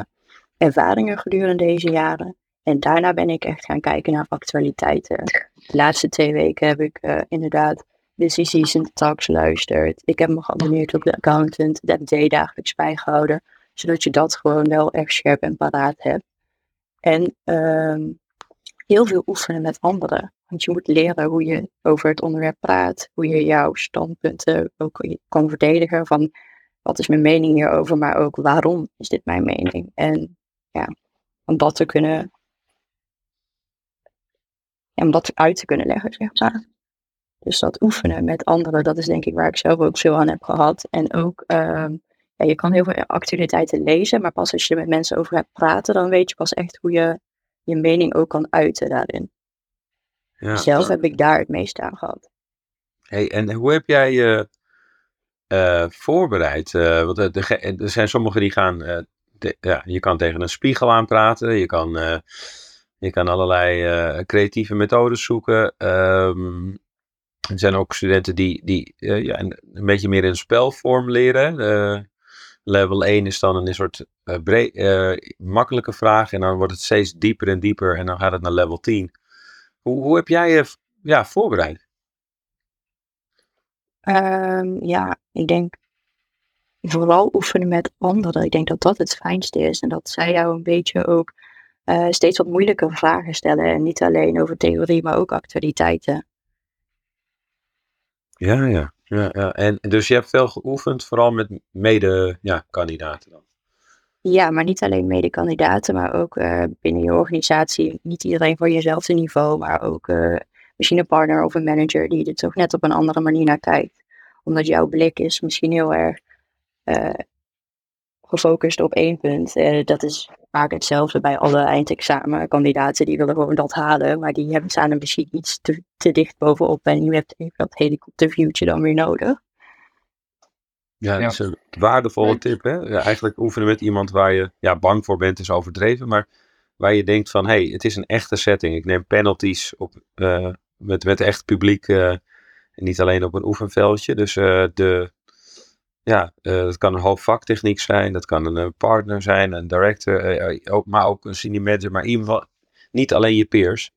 ervaringen 0.59 1.17
gedurende 1.17 1.65
deze 1.65 1.89
jaren. 1.89 2.35
En 2.63 2.79
daarna 2.79 3.13
ben 3.13 3.29
ik 3.29 3.45
echt 3.45 3.65
gaan 3.65 3.79
kijken 3.79 4.13
naar 4.13 4.25
actualiteiten. 4.29 5.23
De 5.25 5.49
laatste 5.67 6.09
twee 6.09 6.33
weken 6.33 6.67
heb 6.67 6.79
ik 6.79 6.97
uh, 7.01 7.21
inderdaad 7.27 7.85
Busy 8.13 8.43
Season 8.43 8.89
Talks 8.93 9.25
geluisterd. 9.25 10.01
Ik 10.05 10.19
heb 10.19 10.29
me 10.29 10.43
geabonneerd 10.43 10.93
op 10.93 11.03
de 11.03 11.11
Accountant, 11.11 11.79
de 11.83 11.99
FD 12.03 12.29
dagelijks 12.29 12.75
bijgehouden. 12.75 13.41
Zodat 13.73 14.03
je 14.03 14.09
dat 14.09 14.35
gewoon 14.35 14.63
wel 14.63 14.91
echt 14.91 15.13
scherp 15.13 15.41
en 15.41 15.57
paraat 15.57 15.95
hebt. 15.97 16.23
En 16.99 17.35
um, 17.43 18.19
heel 18.85 19.05
veel 19.05 19.23
oefenen 19.25 19.61
met 19.61 19.81
anderen. 19.81 20.33
Want 20.47 20.63
je 20.63 20.71
moet 20.71 20.87
leren 20.87 21.25
hoe 21.25 21.45
je 21.45 21.69
over 21.81 22.09
het 22.09 22.21
onderwerp 22.21 22.57
praat, 22.59 23.09
hoe 23.13 23.27
je 23.27 23.45
jouw 23.45 23.73
standpunten 23.73 24.71
ook 24.77 25.05
kan 25.27 25.49
verdedigen 25.49 26.07
van 26.07 26.31
wat 26.81 26.99
is 26.99 27.07
mijn 27.07 27.21
mening 27.21 27.53
hierover, 27.53 27.97
maar 27.97 28.15
ook 28.15 28.35
waarom 28.35 28.89
is 28.97 29.09
dit 29.09 29.25
mijn 29.25 29.43
mening. 29.43 29.91
En 29.93 30.37
ja, 30.71 30.87
om 31.45 31.57
dat 31.57 31.75
te 31.75 31.85
kunnen, 31.85 32.31
ja, 34.93 35.03
om 35.03 35.11
dat 35.11 35.31
uit 35.35 35.55
te 35.55 35.65
kunnen 35.65 35.87
leggen, 35.87 36.13
zeg 36.13 36.29
maar. 36.33 36.67
Dus 37.39 37.59
dat 37.59 37.81
oefenen 37.81 38.23
met 38.23 38.45
anderen, 38.45 38.83
dat 38.83 38.97
is 38.97 39.05
denk 39.05 39.25
ik 39.25 39.33
waar 39.33 39.47
ik 39.47 39.57
zelf 39.57 39.79
ook 39.79 39.97
veel 39.97 40.15
aan 40.15 40.29
heb 40.29 40.43
gehad. 40.43 40.87
En 40.89 41.13
ook 41.13 41.43
um, 41.47 42.01
ja, 42.35 42.45
je 42.45 42.55
kan 42.55 42.73
heel 42.73 42.83
veel 42.83 42.93
actualiteiten 42.93 43.83
lezen, 43.83 44.21
maar 44.21 44.31
pas 44.31 44.53
als 44.53 44.67
je 44.67 44.73
er 44.73 44.79
met 44.79 44.89
mensen 44.89 45.17
over 45.17 45.37
gaat 45.37 45.51
praten, 45.51 45.93
dan 45.93 46.09
weet 46.09 46.29
je 46.29 46.35
pas 46.35 46.53
echt 46.53 46.77
hoe 46.81 46.91
je 46.91 47.19
je 47.63 47.75
mening 47.75 48.13
ook 48.13 48.29
kan 48.29 48.47
uiten 48.49 48.89
daarin. 48.89 49.31
Ja. 50.33 50.55
Zelf 50.55 50.87
heb 50.87 51.03
ik 51.03 51.17
daar 51.17 51.39
het 51.39 51.47
meest 51.47 51.79
aan 51.79 51.97
gehad. 51.97 52.29
Hey, 53.01 53.31
en 53.31 53.53
hoe 53.53 53.71
heb 53.71 53.83
jij 53.85 54.11
je 54.11 54.49
uh, 55.47 55.89
voorbereid? 55.89 56.73
Uh, 56.73 57.03
want 57.03 57.17
er, 57.17 57.51
er, 57.81 57.89
zijn 57.89 58.09
sommigen 58.09 58.41
die 58.41 58.51
gaan, 58.51 59.05
ja, 59.59 59.81
je 59.85 59.99
kan 59.99 60.17
tegen 60.17 60.41
een 60.41 60.49
spiegel 60.49 60.91
aanpraten, 60.91 61.53
je 61.53 61.65
kan, 61.65 61.89
je 62.97 63.11
kan 63.11 63.27
allerlei 63.27 64.25
creatieve 64.25 64.75
methodes 64.75 65.23
zoeken. 65.23 65.73
Um, 65.77 66.79
er 67.49 67.59
zijn 67.59 67.75
ook 67.75 67.93
studenten 67.93 68.35
die, 68.35 68.61
die 68.65 68.93
ja, 68.97 69.39
een, 69.39 69.85
beetje 69.85 70.09
meer 70.09 70.23
in 70.23 70.35
spelvorm 70.35 71.11
leren. 71.11 72.09
Level 72.63 73.03
1 73.03 73.25
is 73.25 73.39
dan 73.39 73.55
een 73.55 73.73
soort 73.73 74.05
makkelijke 75.37 75.93
vraag. 75.93 76.33
En 76.33 76.39
dan 76.39 76.57
wordt 76.57 76.71
het 76.71 76.81
steeds 76.81 77.13
dieper 77.13 77.47
en 77.47 77.59
dieper. 77.59 77.97
En 77.97 78.05
dan 78.05 78.17
gaat 78.17 78.31
het 78.31 78.41
naar 78.41 78.51
level 78.51 78.79
10. 78.79 79.11
Hoe, 79.81 80.03
hoe 80.03 80.15
heb 80.15 80.27
jij 80.27 80.51
je 80.51 80.75
ja, 81.01 81.25
voorbereid? 81.25 81.87
Um, 84.01 84.85
ja, 84.85 85.17
ik 85.31 85.47
denk 85.47 85.75
vooral 86.81 87.29
oefenen 87.33 87.67
met 87.67 87.91
anderen. 87.97 88.43
Ik 88.43 88.51
denk 88.51 88.67
dat 88.67 88.81
dat 88.81 88.97
het 88.97 89.15
fijnste 89.15 89.59
is. 89.59 89.79
En 89.79 89.89
dat 89.89 90.09
zij 90.09 90.31
jou 90.31 90.55
een 90.55 90.63
beetje 90.63 91.07
ook 91.07 91.33
uh, 91.85 92.07
steeds 92.09 92.37
wat 92.37 92.47
moeilijke 92.47 92.89
vragen 92.89 93.33
stellen. 93.33 93.65
En 93.65 93.83
niet 93.83 94.01
alleen 94.01 94.41
over 94.41 94.57
theorie, 94.57 95.03
maar 95.03 95.17
ook 95.17 95.31
actualiteiten. 95.31 96.25
Ja, 98.29 98.65
ja. 98.65 98.93
Ja, 99.03 99.29
ja. 99.33 99.51
En 99.51 99.77
dus 99.81 100.07
je 100.07 100.13
hebt 100.13 100.29
veel 100.29 100.47
geoefend, 100.47 101.05
vooral 101.05 101.31
met 101.31 101.59
mede-kandidaten 101.71 103.31
ja, 103.31 103.37
dan? 103.37 103.43
Ja, 104.33 104.51
maar 104.51 104.63
niet 104.63 104.83
alleen 104.83 105.07
mede-kandidaten, 105.07 105.93
maar 105.93 106.13
ook 106.13 106.35
uh, 106.35 106.63
binnen 106.81 107.03
je 107.03 107.13
organisatie. 107.13 107.99
Niet 108.03 108.23
iedereen 108.23 108.57
voor 108.57 108.69
jezelfde 108.69 109.13
niveau, 109.13 109.57
maar 109.57 109.81
ook 109.81 110.07
uh, 110.07 110.35
misschien 110.75 110.99
een 110.99 111.05
partner 111.05 111.43
of 111.43 111.53
een 111.53 111.63
manager 111.63 112.09
die 112.09 112.25
er 112.25 112.33
toch 112.33 112.55
net 112.55 112.73
op 112.73 112.83
een 112.83 112.91
andere 112.91 113.21
manier 113.21 113.45
naar 113.45 113.59
kijkt. 113.59 114.03
Omdat 114.43 114.67
jouw 114.67 114.87
blik 114.87 115.19
is 115.19 115.41
misschien 115.41 115.71
heel 115.71 115.93
erg 115.93 116.19
gefocust 118.21 118.79
op 118.79 118.93
één 118.93 119.17
punt. 119.17 119.53
dat 119.87 120.03
is 120.03 120.29
vaak 120.51 120.71
hetzelfde 120.71 121.19
bij 121.19 121.37
alle 121.37 121.59
eindexamenkandidaten. 121.59 123.05
Die 123.05 123.17
willen 123.17 123.35
gewoon 123.35 123.55
dat 123.55 123.73
halen, 123.73 124.19
maar 124.19 124.33
die 124.33 124.51
hebben 124.51 124.69
staan 124.69 124.91
er 124.91 124.97
misschien 124.97 125.27
iets 125.31 125.59
te, 125.61 125.83
te 125.97 126.11
dicht 126.11 126.37
bovenop. 126.37 126.79
En 126.83 127.03
je 127.03 127.13
hebt 127.13 127.33
even 127.37 127.53
dat 127.55 127.77
helikopterviewtje 127.77 128.65
dan 128.65 128.81
weer 128.81 128.93
nodig. 128.93 129.39
Ja, 130.97 131.19
dat 131.19 131.31
is 131.31 131.39
een 131.39 131.57
waardevolle 131.79 132.37
tip. 132.37 132.63
Hè? 132.63 132.75
Ja, 132.75 133.01
eigenlijk 133.01 133.37
oefenen 133.37 133.67
met 133.67 133.81
iemand 133.81 134.11
waar 134.11 134.33
je 134.33 134.51
ja, 134.59 134.75
bang 134.75 135.05
voor 135.05 135.17
bent 135.17 135.39
is 135.39 135.51
overdreven. 135.51 136.07
Maar 136.07 136.27
waar 136.75 136.93
je 136.93 137.03
denkt 137.03 137.29
van, 137.29 137.45
hé, 137.47 137.51
hey, 137.51 137.65
het 137.65 137.83
is 137.83 137.95
een 137.95 138.05
echte 138.05 138.35
setting. 138.35 138.75
Ik 138.75 138.85
neem 138.85 139.05
penalties 139.05 139.75
op, 139.75 139.93
uh, 140.15 140.49
met, 140.77 141.03
met 141.03 141.21
echt 141.21 141.45
publiek. 141.45 141.87
Uh, 141.87 142.09
en 142.09 142.85
niet 142.85 143.01
alleen 143.01 143.23
op 143.23 143.33
een 143.33 143.45
oefenveldje. 143.45 144.15
Dus 144.15 144.35
uh, 144.35 144.65
de, 144.73 145.11
ja, 146.03 146.31
uh, 146.41 146.53
dat 146.53 146.77
kan 146.77 146.93
een 146.93 147.01
hoop 147.01 147.19
vaktechniek 147.19 147.79
zijn, 147.79 148.13
dat 148.13 148.25
kan 148.25 148.45
een 148.45 148.57
eh, 148.57 148.67
partner 148.77 149.21
zijn, 149.21 149.53
een 149.53 149.67
director, 149.67 150.51
uh, 150.51 150.73
ook, 150.73 150.85
maar 150.85 151.05
ook 151.05 151.25
een 151.25 151.35
senior 151.35 151.63
manager, 151.63 151.91
maar 151.91 152.03
in 152.03 152.09
ieder 152.09 152.25
geval 152.25 152.45
niet 152.91 153.13
alleen 153.13 153.35
je 153.35 153.45
peers. 153.45 153.91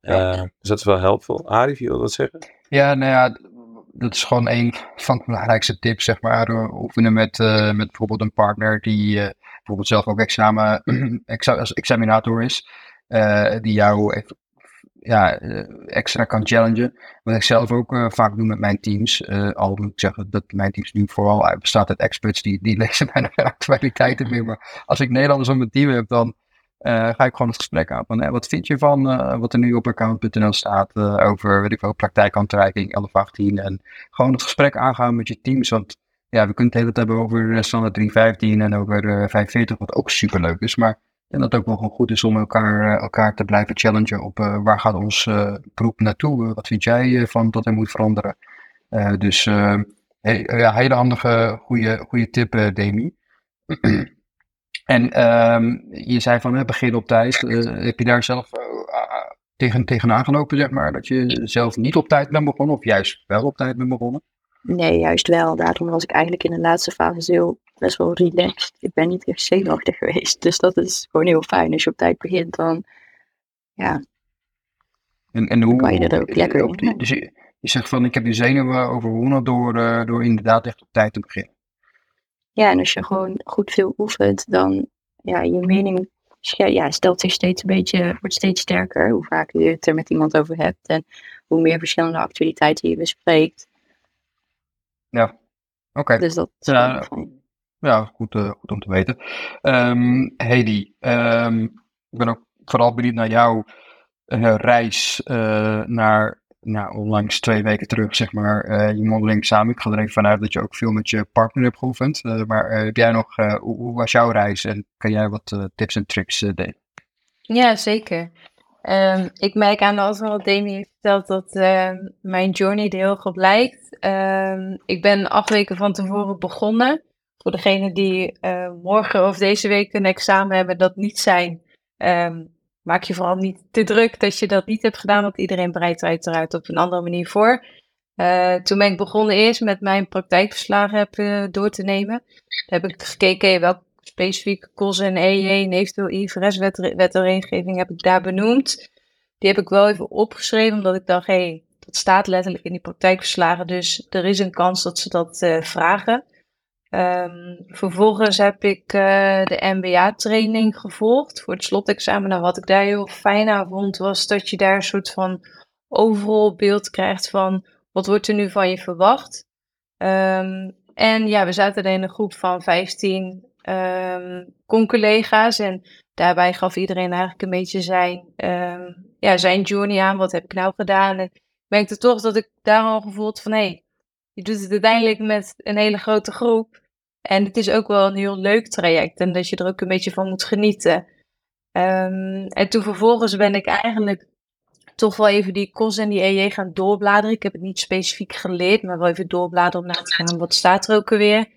Ja. 0.00 0.36
dus 0.36 0.68
dat 0.68 0.78
is 0.78 0.84
wel 0.84 0.98
helpvol. 0.98 1.50
Arif, 1.50 1.78
je 1.78 1.88
wil 1.88 1.98
dat 1.98 2.12
zeggen? 2.12 2.38
Ja, 2.68 2.94
nou 2.94 3.10
ja, 3.10 3.38
dat 3.92 4.14
is 4.14 4.24
gewoon 4.24 4.48
een 4.48 4.74
van 4.96 5.18
de 5.18 5.24
belangrijkste 5.26 5.78
tips, 5.78 6.04
zeg 6.04 6.20
maar. 6.20 6.70
Oefenen 6.72 7.12
met, 7.12 7.38
met 7.38 7.86
bijvoorbeeld 7.86 8.20
een 8.20 8.32
partner 8.32 8.80
die 8.80 9.14
bijvoorbeeld 9.56 9.86
zelf 9.86 10.06
ook 10.06 10.20
examen, 10.20 10.82
als 11.58 11.72
examinator 11.72 12.42
is, 12.42 12.68
die 13.60 13.72
jou 13.72 14.24
ja, 15.02 15.38
eh, 15.38 15.64
extra 15.86 16.24
kan 16.24 16.46
challengen. 16.46 16.94
Wat 17.22 17.34
ik 17.34 17.42
zelf 17.42 17.72
ook 17.72 17.92
uh, 17.92 18.10
vaak 18.10 18.36
doe 18.36 18.46
met 18.46 18.58
mijn 18.58 18.80
teams. 18.80 19.20
Uh, 19.20 19.50
al 19.50 19.76
moet 19.76 19.92
ik 19.92 20.00
zeggen 20.00 20.30
dat 20.30 20.44
mijn 20.46 20.70
teams 20.70 20.92
nu 20.92 21.02
vooral 21.06 21.56
bestaat 21.58 21.88
uit 21.88 21.98
experts 21.98 22.42
die, 22.42 22.58
die 22.62 22.76
lezen 22.86 23.10
bijna 23.12 23.30
geen 23.34 23.44
actualiteiten 23.44 24.30
meer. 24.30 24.44
Maar 24.44 24.82
als 24.86 25.00
ik 25.00 25.10
Nederlanders 25.10 25.48
op 25.48 25.56
mijn 25.56 25.70
team 25.70 25.90
heb, 25.90 26.08
dan 26.08 26.34
ga 26.82 27.24
ik 27.24 27.32
gewoon 27.32 27.48
het 27.48 27.56
gesprek 27.56 27.90
aan. 27.90 28.04
Van, 28.06 28.30
wat 28.30 28.46
vind 28.46 28.66
je 28.66 28.78
van 28.78 29.02
wat 29.40 29.52
er 29.52 29.58
nu 29.58 29.72
op 29.72 29.86
account.nl 29.86 30.52
staat 30.52 30.94
over 31.20 31.60
weet 31.60 31.72
ik 31.72 31.80
wel, 31.80 31.94
praktijkaantreiking 31.94 32.92
1118. 32.92 33.58
En 33.58 33.80
gewoon 34.10 34.32
het 34.32 34.42
gesprek 34.42 34.76
aangaan 34.76 35.16
met 35.16 35.28
je 35.28 35.40
teams. 35.40 35.68
Want 35.68 35.96
ja, 36.28 36.46
we 36.46 36.54
kunnen 36.54 36.72
het 36.72 36.82
hele 36.82 36.92
tijd 36.92 37.06
hebben 37.06 37.24
over 37.24 37.64
standaard 37.64 37.94
315 37.94 38.60
en 38.60 38.74
over 38.74 39.00
540, 39.02 39.78
wat 39.78 39.94
ook 39.94 40.10
super 40.10 40.40
leuk 40.40 40.60
is. 40.60 40.76
Maar 40.76 40.98
En 41.30 41.40
dat 41.40 41.52
het 41.52 41.60
ook 41.60 41.66
wel 41.66 41.76
gewoon 41.76 41.90
goed 41.90 42.10
is 42.10 42.24
om 42.24 42.36
elkaar, 42.36 42.96
eh, 42.96 43.02
elkaar 43.02 43.34
te 43.34 43.44
blijven 43.44 43.78
challengen 43.78 44.22
op 44.22 44.38
eh, 44.38 44.62
waar 44.62 44.80
gaat 44.80 44.94
ons 44.94 45.26
eh, 45.26 45.54
beroep 45.74 46.00
naartoe? 46.00 46.46
Uh, 46.46 46.54
wat 46.54 46.66
vind 46.66 46.84
jij 46.84 47.26
van 47.26 47.50
dat 47.50 47.66
er 47.66 47.72
moet 47.72 47.90
veranderen? 47.90 48.36
Dus 49.18 49.44
ja, 49.44 50.74
hele 50.74 50.94
handige, 50.94 51.58
goede, 51.62 52.04
goede 52.08 52.30
tip, 52.30 52.70
Demi. 52.74 53.14
en 54.84 55.10
ehm, 55.10 55.78
je 55.90 56.20
zei 56.20 56.40
van 56.40 56.64
begin 56.66 56.94
op 56.94 57.06
tijd. 57.06 57.40
Heb 57.40 57.98
je 57.98 58.04
daar 58.04 58.22
zelf 58.22 58.50
tegen, 59.56 59.84
tegenaan 59.84 60.24
gelopen, 60.24 60.58
zeg 60.58 60.70
maar? 60.70 60.92
Dat 60.92 61.06
je 61.06 61.40
zelf 61.44 61.76
niet 61.76 61.96
op 61.96 62.08
tijd 62.08 62.28
bent 62.28 62.44
begonnen 62.44 62.76
of 62.76 62.84
juist 62.84 63.24
wel 63.26 63.42
op 63.42 63.56
tijd 63.56 63.76
bent 63.76 63.88
begonnen? 63.88 64.22
Nee, 64.62 64.98
juist 64.98 65.26
wel. 65.28 65.56
Daarom 65.56 65.88
was 65.88 66.02
ik 66.02 66.10
eigenlijk 66.10 66.44
in 66.44 66.50
de 66.50 66.58
laatste 66.60 66.90
fase 66.90 67.32
heel 67.32 67.58
best 67.78 67.96
wel 67.96 68.12
relaxed. 68.14 68.72
Ik 68.78 68.90
ben 68.94 69.08
niet 69.08 69.24
echt 69.24 69.40
zenuwachtig 69.42 69.96
geweest. 69.98 70.42
Dus 70.42 70.58
dat 70.58 70.76
is 70.76 71.06
gewoon 71.10 71.26
heel 71.26 71.42
fijn. 71.42 71.72
Als 71.72 71.84
je 71.84 71.90
op 71.90 71.96
tijd 71.96 72.18
begint, 72.18 72.56
dan 72.56 72.84
ja, 73.72 74.02
En, 75.32 75.46
en 75.46 75.62
hoe, 75.62 75.76
kan 75.76 75.94
je 75.94 76.08
er 76.08 76.20
ook 76.20 76.34
lekker 76.34 76.64
op 76.64 76.78
die- 76.78 76.96
dus 76.96 77.08
je, 77.08 77.32
je 77.60 77.68
zegt 77.68 77.88
van 77.88 78.04
ik 78.04 78.14
heb 78.14 78.24
die 78.24 78.32
zenuwen 78.32 78.88
overwonnen 78.88 79.44
door, 79.44 79.76
eh, 79.76 80.04
door 80.06 80.24
inderdaad 80.24 80.66
echt 80.66 80.82
op 80.82 80.88
tijd 80.90 81.12
te 81.12 81.20
beginnen. 81.20 81.52
Ja, 82.52 82.70
en 82.70 82.78
als 82.78 82.92
je 82.92 83.04
gewoon 83.04 83.40
goed 83.44 83.70
veel 83.70 83.94
oefent, 83.96 84.50
dan 84.50 84.86
ja, 85.22 85.40
je 85.42 85.66
mening 85.66 86.08
ja, 86.40 86.90
stelt 86.90 87.20
zich 87.20 87.32
steeds 87.32 87.62
een 87.62 87.74
beetje, 87.74 88.16
wordt 88.20 88.34
steeds 88.34 88.60
sterker. 88.60 89.10
Hoe 89.10 89.24
vaak 89.24 89.52
je 89.52 89.64
het 89.68 89.86
er 89.86 89.94
met 89.94 90.10
iemand 90.10 90.36
over 90.36 90.56
hebt 90.56 90.86
en 90.88 91.04
hoe 91.46 91.60
meer 91.60 91.78
verschillende 91.78 92.18
actualiteiten 92.18 92.88
je 92.90 92.96
bespreekt. 92.96 93.66
Ja, 95.10 95.38
oké. 95.92 96.18
Dus 96.18 96.34
dat 96.34 96.50
is 96.58 96.66
Ja, 96.72 97.02
fijn. 97.02 97.42
Ja, 97.78 98.04
goed, 98.14 98.34
eh, 98.34 98.50
goed 98.50 98.70
om 98.70 98.80
te 98.80 98.90
weten. 98.90 99.16
Ehm 99.60 100.28
Hedy, 100.36 100.92
ehm, 100.98 101.62
ik 102.10 102.18
ben 102.18 102.28
ook 102.28 102.46
vooral 102.64 102.94
benieuwd 102.94 103.14
naar 103.14 103.28
jouw 103.28 103.64
eh, 104.24 104.54
reis 104.56 105.22
eh, 105.22 105.84
naar, 105.84 106.42
nou, 106.60 106.96
onlangs 106.96 107.40
twee 107.40 107.62
weken 107.62 107.86
terug, 107.86 108.16
zeg 108.16 108.32
maar, 108.32 108.64
eh, 108.64 108.96
je 108.96 109.04
mondeling 109.04 109.44
samen. 109.46 109.72
Ik 109.74 109.80
ga 109.80 109.90
er 109.90 109.98
even 109.98 110.12
vanuit 110.12 110.40
dat 110.40 110.52
je 110.52 110.60
ook 110.60 110.74
veel 110.74 110.90
met 110.92 111.10
je 111.10 111.24
partner 111.32 111.64
hebt 111.64 111.78
geoefend. 111.78 112.22
Maar 112.46 112.70
eh, 112.70 112.84
heb 112.84 112.96
jij 112.96 113.10
nog, 113.10 113.36
eh, 113.36 113.54
hoe, 113.54 113.76
hoe 113.76 113.94
was 113.94 114.12
jouw 114.12 114.30
reis 114.30 114.64
en 114.64 114.86
kan 114.96 115.10
jij 115.10 115.28
wat 115.28 115.52
eh, 115.52 115.64
tips 115.74 115.96
en 115.96 116.06
tricks 116.06 116.38
delen? 116.38 116.76
Ja, 117.42 117.76
zeker. 117.76 118.30
Ehm, 118.82 119.28
ik 119.34 119.54
merk 119.54 119.80
aan 119.80 119.98
alles 119.98 120.20
wat 120.20 120.44
Demi 120.44 120.72
heeft 120.72 120.90
verteld 120.92 121.26
dat 121.26 121.54
ehm, 121.54 121.96
mijn 122.20 122.50
journey 122.50 122.88
er 122.88 122.98
heel 122.98 123.16
goed 123.16 123.36
lijkt. 123.36 123.98
Ehm, 123.98 124.76
ik 124.86 125.02
ben 125.02 125.28
acht 125.30 125.50
weken 125.50 125.76
van 125.76 125.92
tevoren 125.92 126.38
begonnen. 126.38 127.02
Voor 127.38 127.50
degenen 127.50 127.94
die 127.94 128.38
eh, 128.40 128.70
morgen 128.82 129.26
of 129.26 129.38
deze 129.38 129.68
week 129.68 129.92
een 129.92 130.04
examen 130.04 130.56
hebben 130.56 130.78
dat 130.78 130.96
niet 130.96 131.18
zijn, 131.18 131.62
maak 132.82 133.02
je 133.02 133.14
vooral 133.14 133.36
niet 133.36 133.62
te 133.70 133.84
druk 133.84 134.20
dat 134.20 134.38
je 134.38 134.46
dat 134.46 134.66
niet 134.66 134.82
hebt 134.82 134.98
gedaan, 134.98 135.22
want 135.22 135.38
iedereen 135.38 135.72
bereidt 135.72 136.02
er 136.02 136.08
uiteraard 136.08 136.54
op 136.54 136.68
een 136.68 136.76
andere 136.76 137.02
manier 137.02 137.28
voor. 137.28 137.64
Eh, 138.20 138.54
toen 138.54 138.78
ben 138.78 138.90
ik 138.90 138.96
begonnen 138.96 139.36
eerst 139.36 139.60
met 139.60 139.80
mijn 139.80 140.08
praktijkverslagen 140.08 140.98
heb, 140.98 141.18
eh, 141.18 141.44
door 141.50 141.70
te 141.70 141.82
nemen. 141.82 142.22
Heb 142.66 142.84
ik 142.84 143.02
gekeken 143.02 143.60
welke 143.60 143.82
specifieke 144.10 144.70
COS 144.74 144.98
en 144.98 145.16
EJ 145.16 145.64
en 145.64 145.72
eventueel 145.72 146.08
IFRS-wet 146.08 146.76
heb 146.76 147.90
ik 147.90 148.02
daar 148.02 148.22
benoemd. 148.22 148.90
Die 149.38 149.48
heb 149.48 149.58
ik 149.58 149.68
wel 149.68 149.88
even 149.88 150.10
opgeschreven, 150.10 150.76
omdat 150.76 150.94
ik 150.94 151.06
dacht, 151.06 151.26
hé, 151.26 151.34
hey, 151.34 151.64
dat 151.78 151.96
staat 151.96 152.26
letterlijk 152.26 152.64
in 152.64 152.72
die 152.72 152.80
praktijkverslagen, 152.80 153.66
dus 153.66 154.06
er 154.08 154.24
is 154.24 154.38
een 154.38 154.50
kans 154.50 154.82
dat 154.82 154.98
ze 154.98 155.08
dat 155.08 155.42
eh, 155.42 155.62
vragen. 155.62 156.24
Ehm, 156.90 157.56
vervolgens 157.66 158.38
heb 158.38 158.64
ik 158.64 158.92
eh, 158.92 159.44
de 159.44 159.58
MBA-training 159.74 160.76
gevolgd 160.76 161.40
voor 161.40 161.54
het 161.54 161.64
slotexamen. 161.64 162.32
En 162.32 162.40
wat 162.40 162.56
ik 162.56 162.66
daar 162.66 162.84
heel 162.84 163.06
fijn 163.06 163.48
aan 163.48 163.68
vond, 163.68 163.96
was 163.96 164.26
dat 164.26 164.48
je 164.48 164.56
daar 164.56 164.74
een 164.74 164.82
soort 164.82 165.10
van 165.10 165.40
overal 165.88 166.54
beeld 166.54 166.90
krijgt 166.90 167.30
van 167.30 167.66
wat 167.92 168.06
wordt 168.06 168.28
er 168.28 168.34
nu 168.34 168.50
van 168.50 168.70
je 168.70 168.78
verwacht. 168.78 169.44
Ehm, 169.96 170.70
en 170.94 171.26
ja, 171.26 171.44
we 171.44 171.52
zaten 171.52 171.84
in 171.84 172.02
een 172.02 172.08
groep 172.08 172.34
van 172.34 172.62
15 172.62 173.49
ehm 173.62 174.44
con-collega's 174.66 175.58
en 175.58 175.82
daarbij 176.14 176.52
gaf 176.52 176.76
iedereen 176.76 177.10
eigenlijk 177.10 177.42
een 177.42 177.50
beetje 177.50 177.80
zijn, 177.80 178.24
ehm, 178.36 178.92
ja, 179.18 179.36
zijn 179.36 179.62
journey 179.62 180.00
aan. 180.00 180.16
Wat 180.16 180.32
heb 180.32 180.44
ik 180.44 180.52
nou 180.52 180.72
gedaan? 180.76 181.18
En 181.18 181.24
ik 181.24 181.40
merkte 181.68 181.96
toch 181.98 182.20
dat 182.20 182.36
ik 182.36 182.50
daar 182.62 182.82
al 182.82 183.00
gevoeld 183.00 183.40
van, 183.40 183.52
hé, 183.52 183.58
hey, 183.58 183.84
je 184.32 184.42
doet 184.42 184.60
het 184.60 184.70
uiteindelijk 184.70 185.18
met 185.18 185.54
een 185.56 185.76
hele 185.76 185.98
grote 185.98 186.32
groep. 186.32 186.80
En 187.20 187.44
het 187.44 187.56
is 187.56 187.70
ook 187.70 187.86
wel 187.88 188.06
een 188.06 188.16
heel 188.16 188.36
leuk 188.36 188.68
traject 188.68 189.20
en 189.20 189.32
dat 189.32 189.48
je 189.48 189.56
er 189.56 189.66
ook 189.66 189.80
een 189.80 189.88
beetje 189.88 190.10
van 190.10 190.28
moet 190.28 190.44
genieten. 190.44 191.06
Ehm, 191.72 192.46
en 192.46 192.68
toen 192.68 192.82
vervolgens 192.82 193.36
ben 193.36 193.54
ik 193.54 193.66
eigenlijk 193.66 194.26
toch 194.94 195.16
wel 195.16 195.28
even 195.28 195.52
die 195.52 195.70
COS 195.70 195.98
en 195.98 196.08
die 196.08 196.20
EJ 196.20 196.50
gaan 196.50 196.70
doorbladeren. 196.72 197.30
Ik 197.30 197.42
heb 197.42 197.52
het 197.52 197.62
niet 197.62 197.78
specifiek 197.78 198.32
geleerd, 198.32 198.82
maar 198.82 198.98
wel 198.98 199.08
even 199.08 199.28
doorbladeren 199.28 199.80
om 199.80 199.86
na 199.86 200.02
te 200.02 200.14
gaan 200.14 200.38
wat 200.38 200.54
staat 200.54 200.88
er 200.88 200.96
ook 200.96 201.12
alweer. 201.12 201.48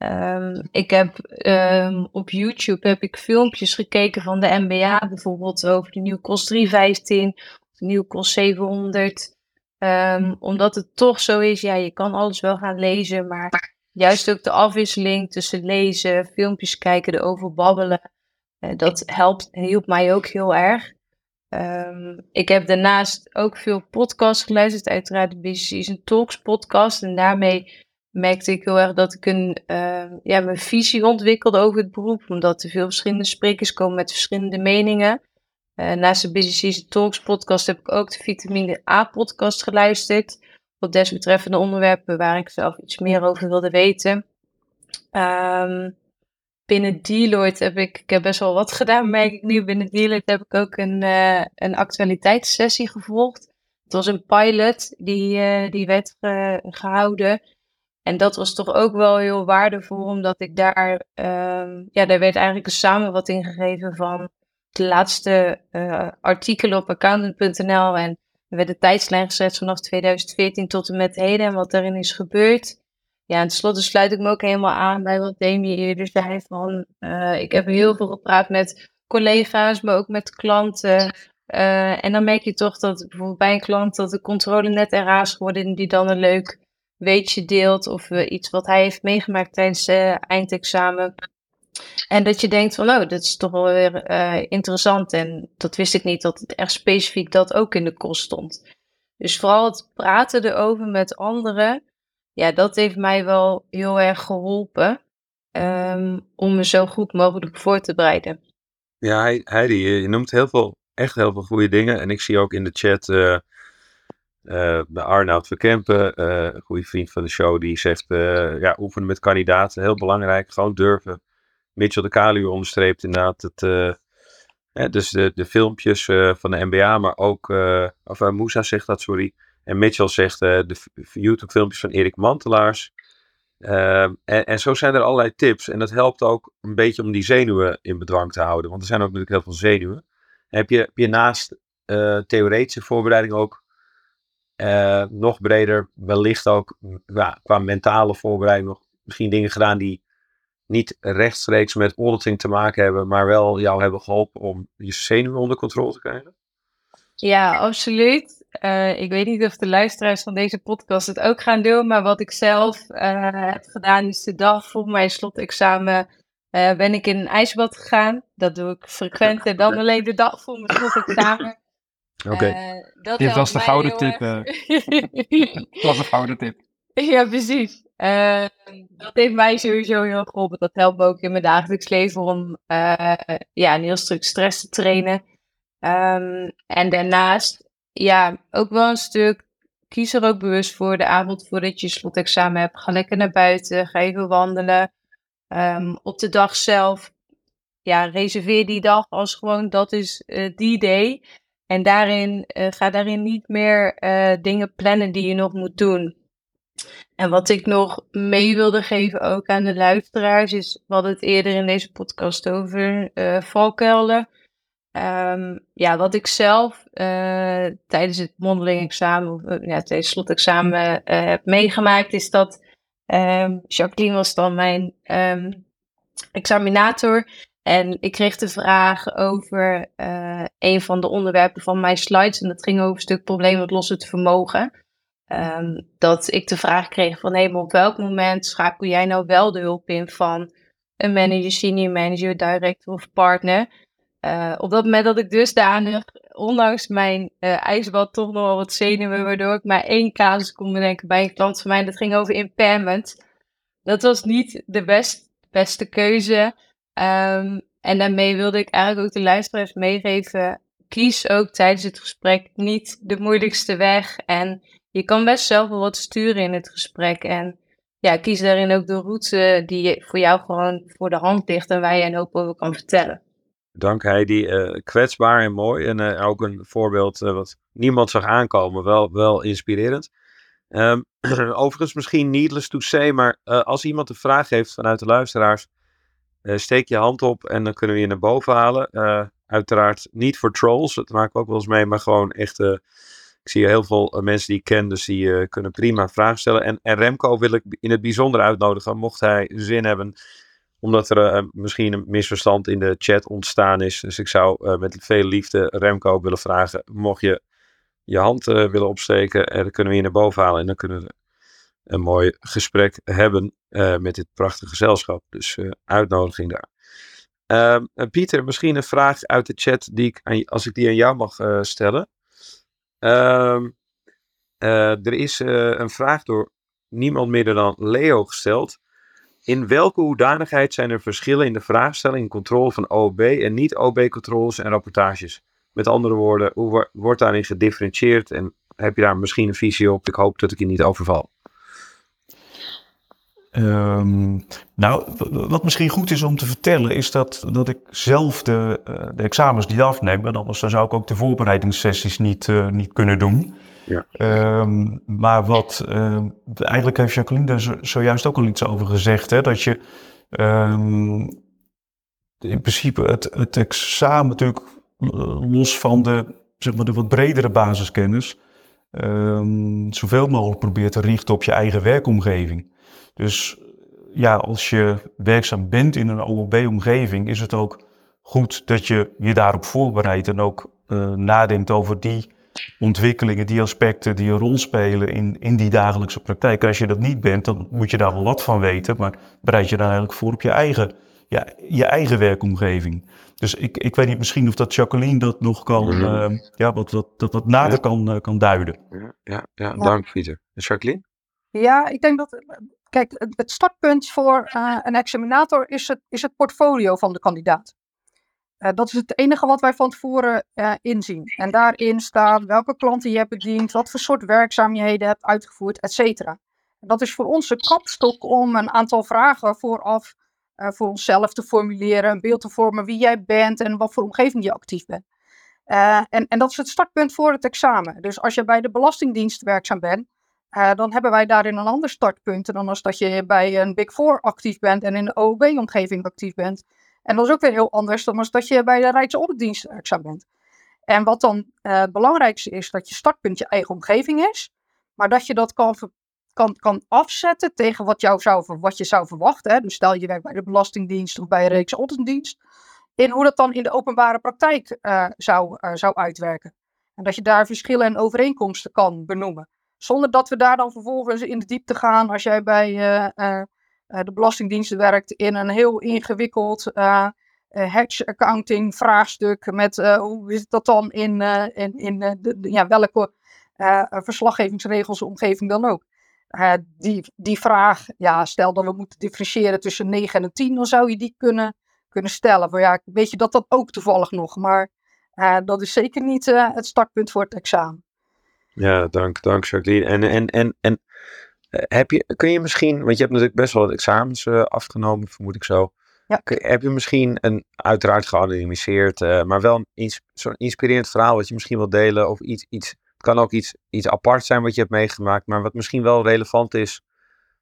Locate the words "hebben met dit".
313.04-314.26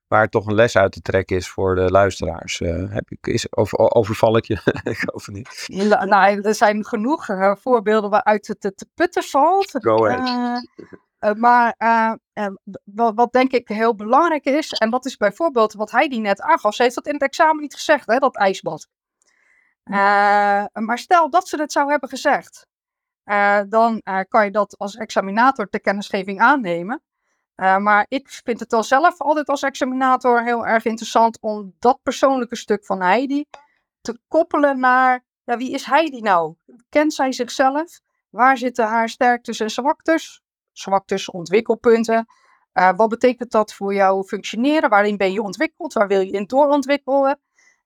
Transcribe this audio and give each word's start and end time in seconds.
waar 0.09 0.28
toch 0.28 0.46
een 0.46 0.54
les 0.54 0.76
uit 0.76 0.92
te 0.92 1.00
trekken 1.00 1.36
is 1.36 1.48
voor 1.48 1.74
de 1.74 1.90
luisteraars. 1.90 2.61
Uh, 2.61 2.92
heb 2.92 3.11
ik, 3.11 3.26
is, 3.26 3.48
of, 3.48 3.78
overval 3.78 4.36
ik 4.36 4.44
je? 4.44 4.54
ik 4.94 5.02
hoop 5.04 5.26
niet. 5.26 5.64
Ja, 5.66 6.04
nou, 6.04 6.40
er 6.40 6.54
zijn 6.54 6.84
genoeg 6.86 7.26
voorbeelden 7.61 8.11
waaruit 8.11 8.46
het 8.46 8.61
te 8.61 8.86
putten 8.94 9.22
valt. 9.22 9.70
Go 9.70 10.06
ahead. 10.06 10.62
Uh, 11.20 11.32
maar 11.32 11.74
wat, 12.84 13.14
wat, 13.14 13.32
denk 13.32 13.52
ik 13.52 13.68
heel 13.68 13.94
belangrijk 13.94 14.44
is, 14.44 14.72
en 14.72 14.90
dat 14.90 15.06
is 15.06 15.16
bijvoorbeeld 15.16 15.72
wat 15.72 15.90
hij 15.90 16.09
die 16.09 16.20
net 16.20 16.40
aangaf, 16.40 16.74
ze 16.74 16.82
heeft 16.82 16.94
dat 16.94 17.06
in 17.06 17.12
het 17.12 17.22
examen 17.22 17.62
niet 17.62 17.74
gezegd, 17.74 18.06
hè, 18.06 18.18
dat 18.18 18.36
ijsbad. 18.36 18.88
maar 20.72 20.98
stel 20.98 21.30
dat 21.30 21.48
ze 21.48 21.61
het 21.61 21.72
zou 21.72 21.90
hebben 21.90 22.09
gezegd, 22.09 22.66
dan 23.68 24.02
kan 24.28 24.44
je 24.44 24.50
dat 24.50 24.78
als 24.78 24.96
examinator 24.96 25.68
ter 25.68 25.80
kennisgeving 25.80 26.40
aannemen. 26.40 27.02
Maar 27.59 28.06
ik 28.09 28.28
vind 28.28 28.61
het 28.61 28.72
wel 28.72 28.82
zelf 28.82 29.20
altijd 29.20 29.48
als 29.48 29.62
examinator 29.62 30.44
heel 30.44 30.66
erg 30.66 30.84
interessant 30.84 31.38
om 31.40 31.74
dat 31.78 32.02
persoonlijke 32.02 32.56
stuk 32.56 32.84
van 32.84 33.02
Heidi 33.02 33.44
te 34.00 34.18
koppelen 34.28 34.78
naar, 34.78 35.24
ja, 35.44 35.56
wie 35.56 35.70
is 35.70 35.84
Heidi 35.84 36.20
nou? 36.20 36.54
Kent 36.88 37.14
zij 37.14 37.32
zichzelf? 37.32 38.00
Waar 38.30 38.56
zitten 38.56 38.86
haar 38.86 39.09
sterktes 39.09 39.61
en 39.61 39.70
zwaktes? 39.70 40.42
zwaktes, 40.78 41.30
ontwikkelpunten. 41.30 42.26
Uh, 42.74 42.90
wat 42.96 43.09
betekent 43.09 43.50
dat 43.50 43.74
voor 43.74 43.94
jouw 43.94 44.22
functioneren? 44.22 44.90
Waarin 44.90 45.16
ben 45.16 45.32
je 45.32 45.42
ontwikkeld? 45.42 45.92
Waar 45.92 46.09
wil 46.09 46.20
je 46.20 46.30
in 46.30 46.46
doorontwikkelen? 46.46 47.40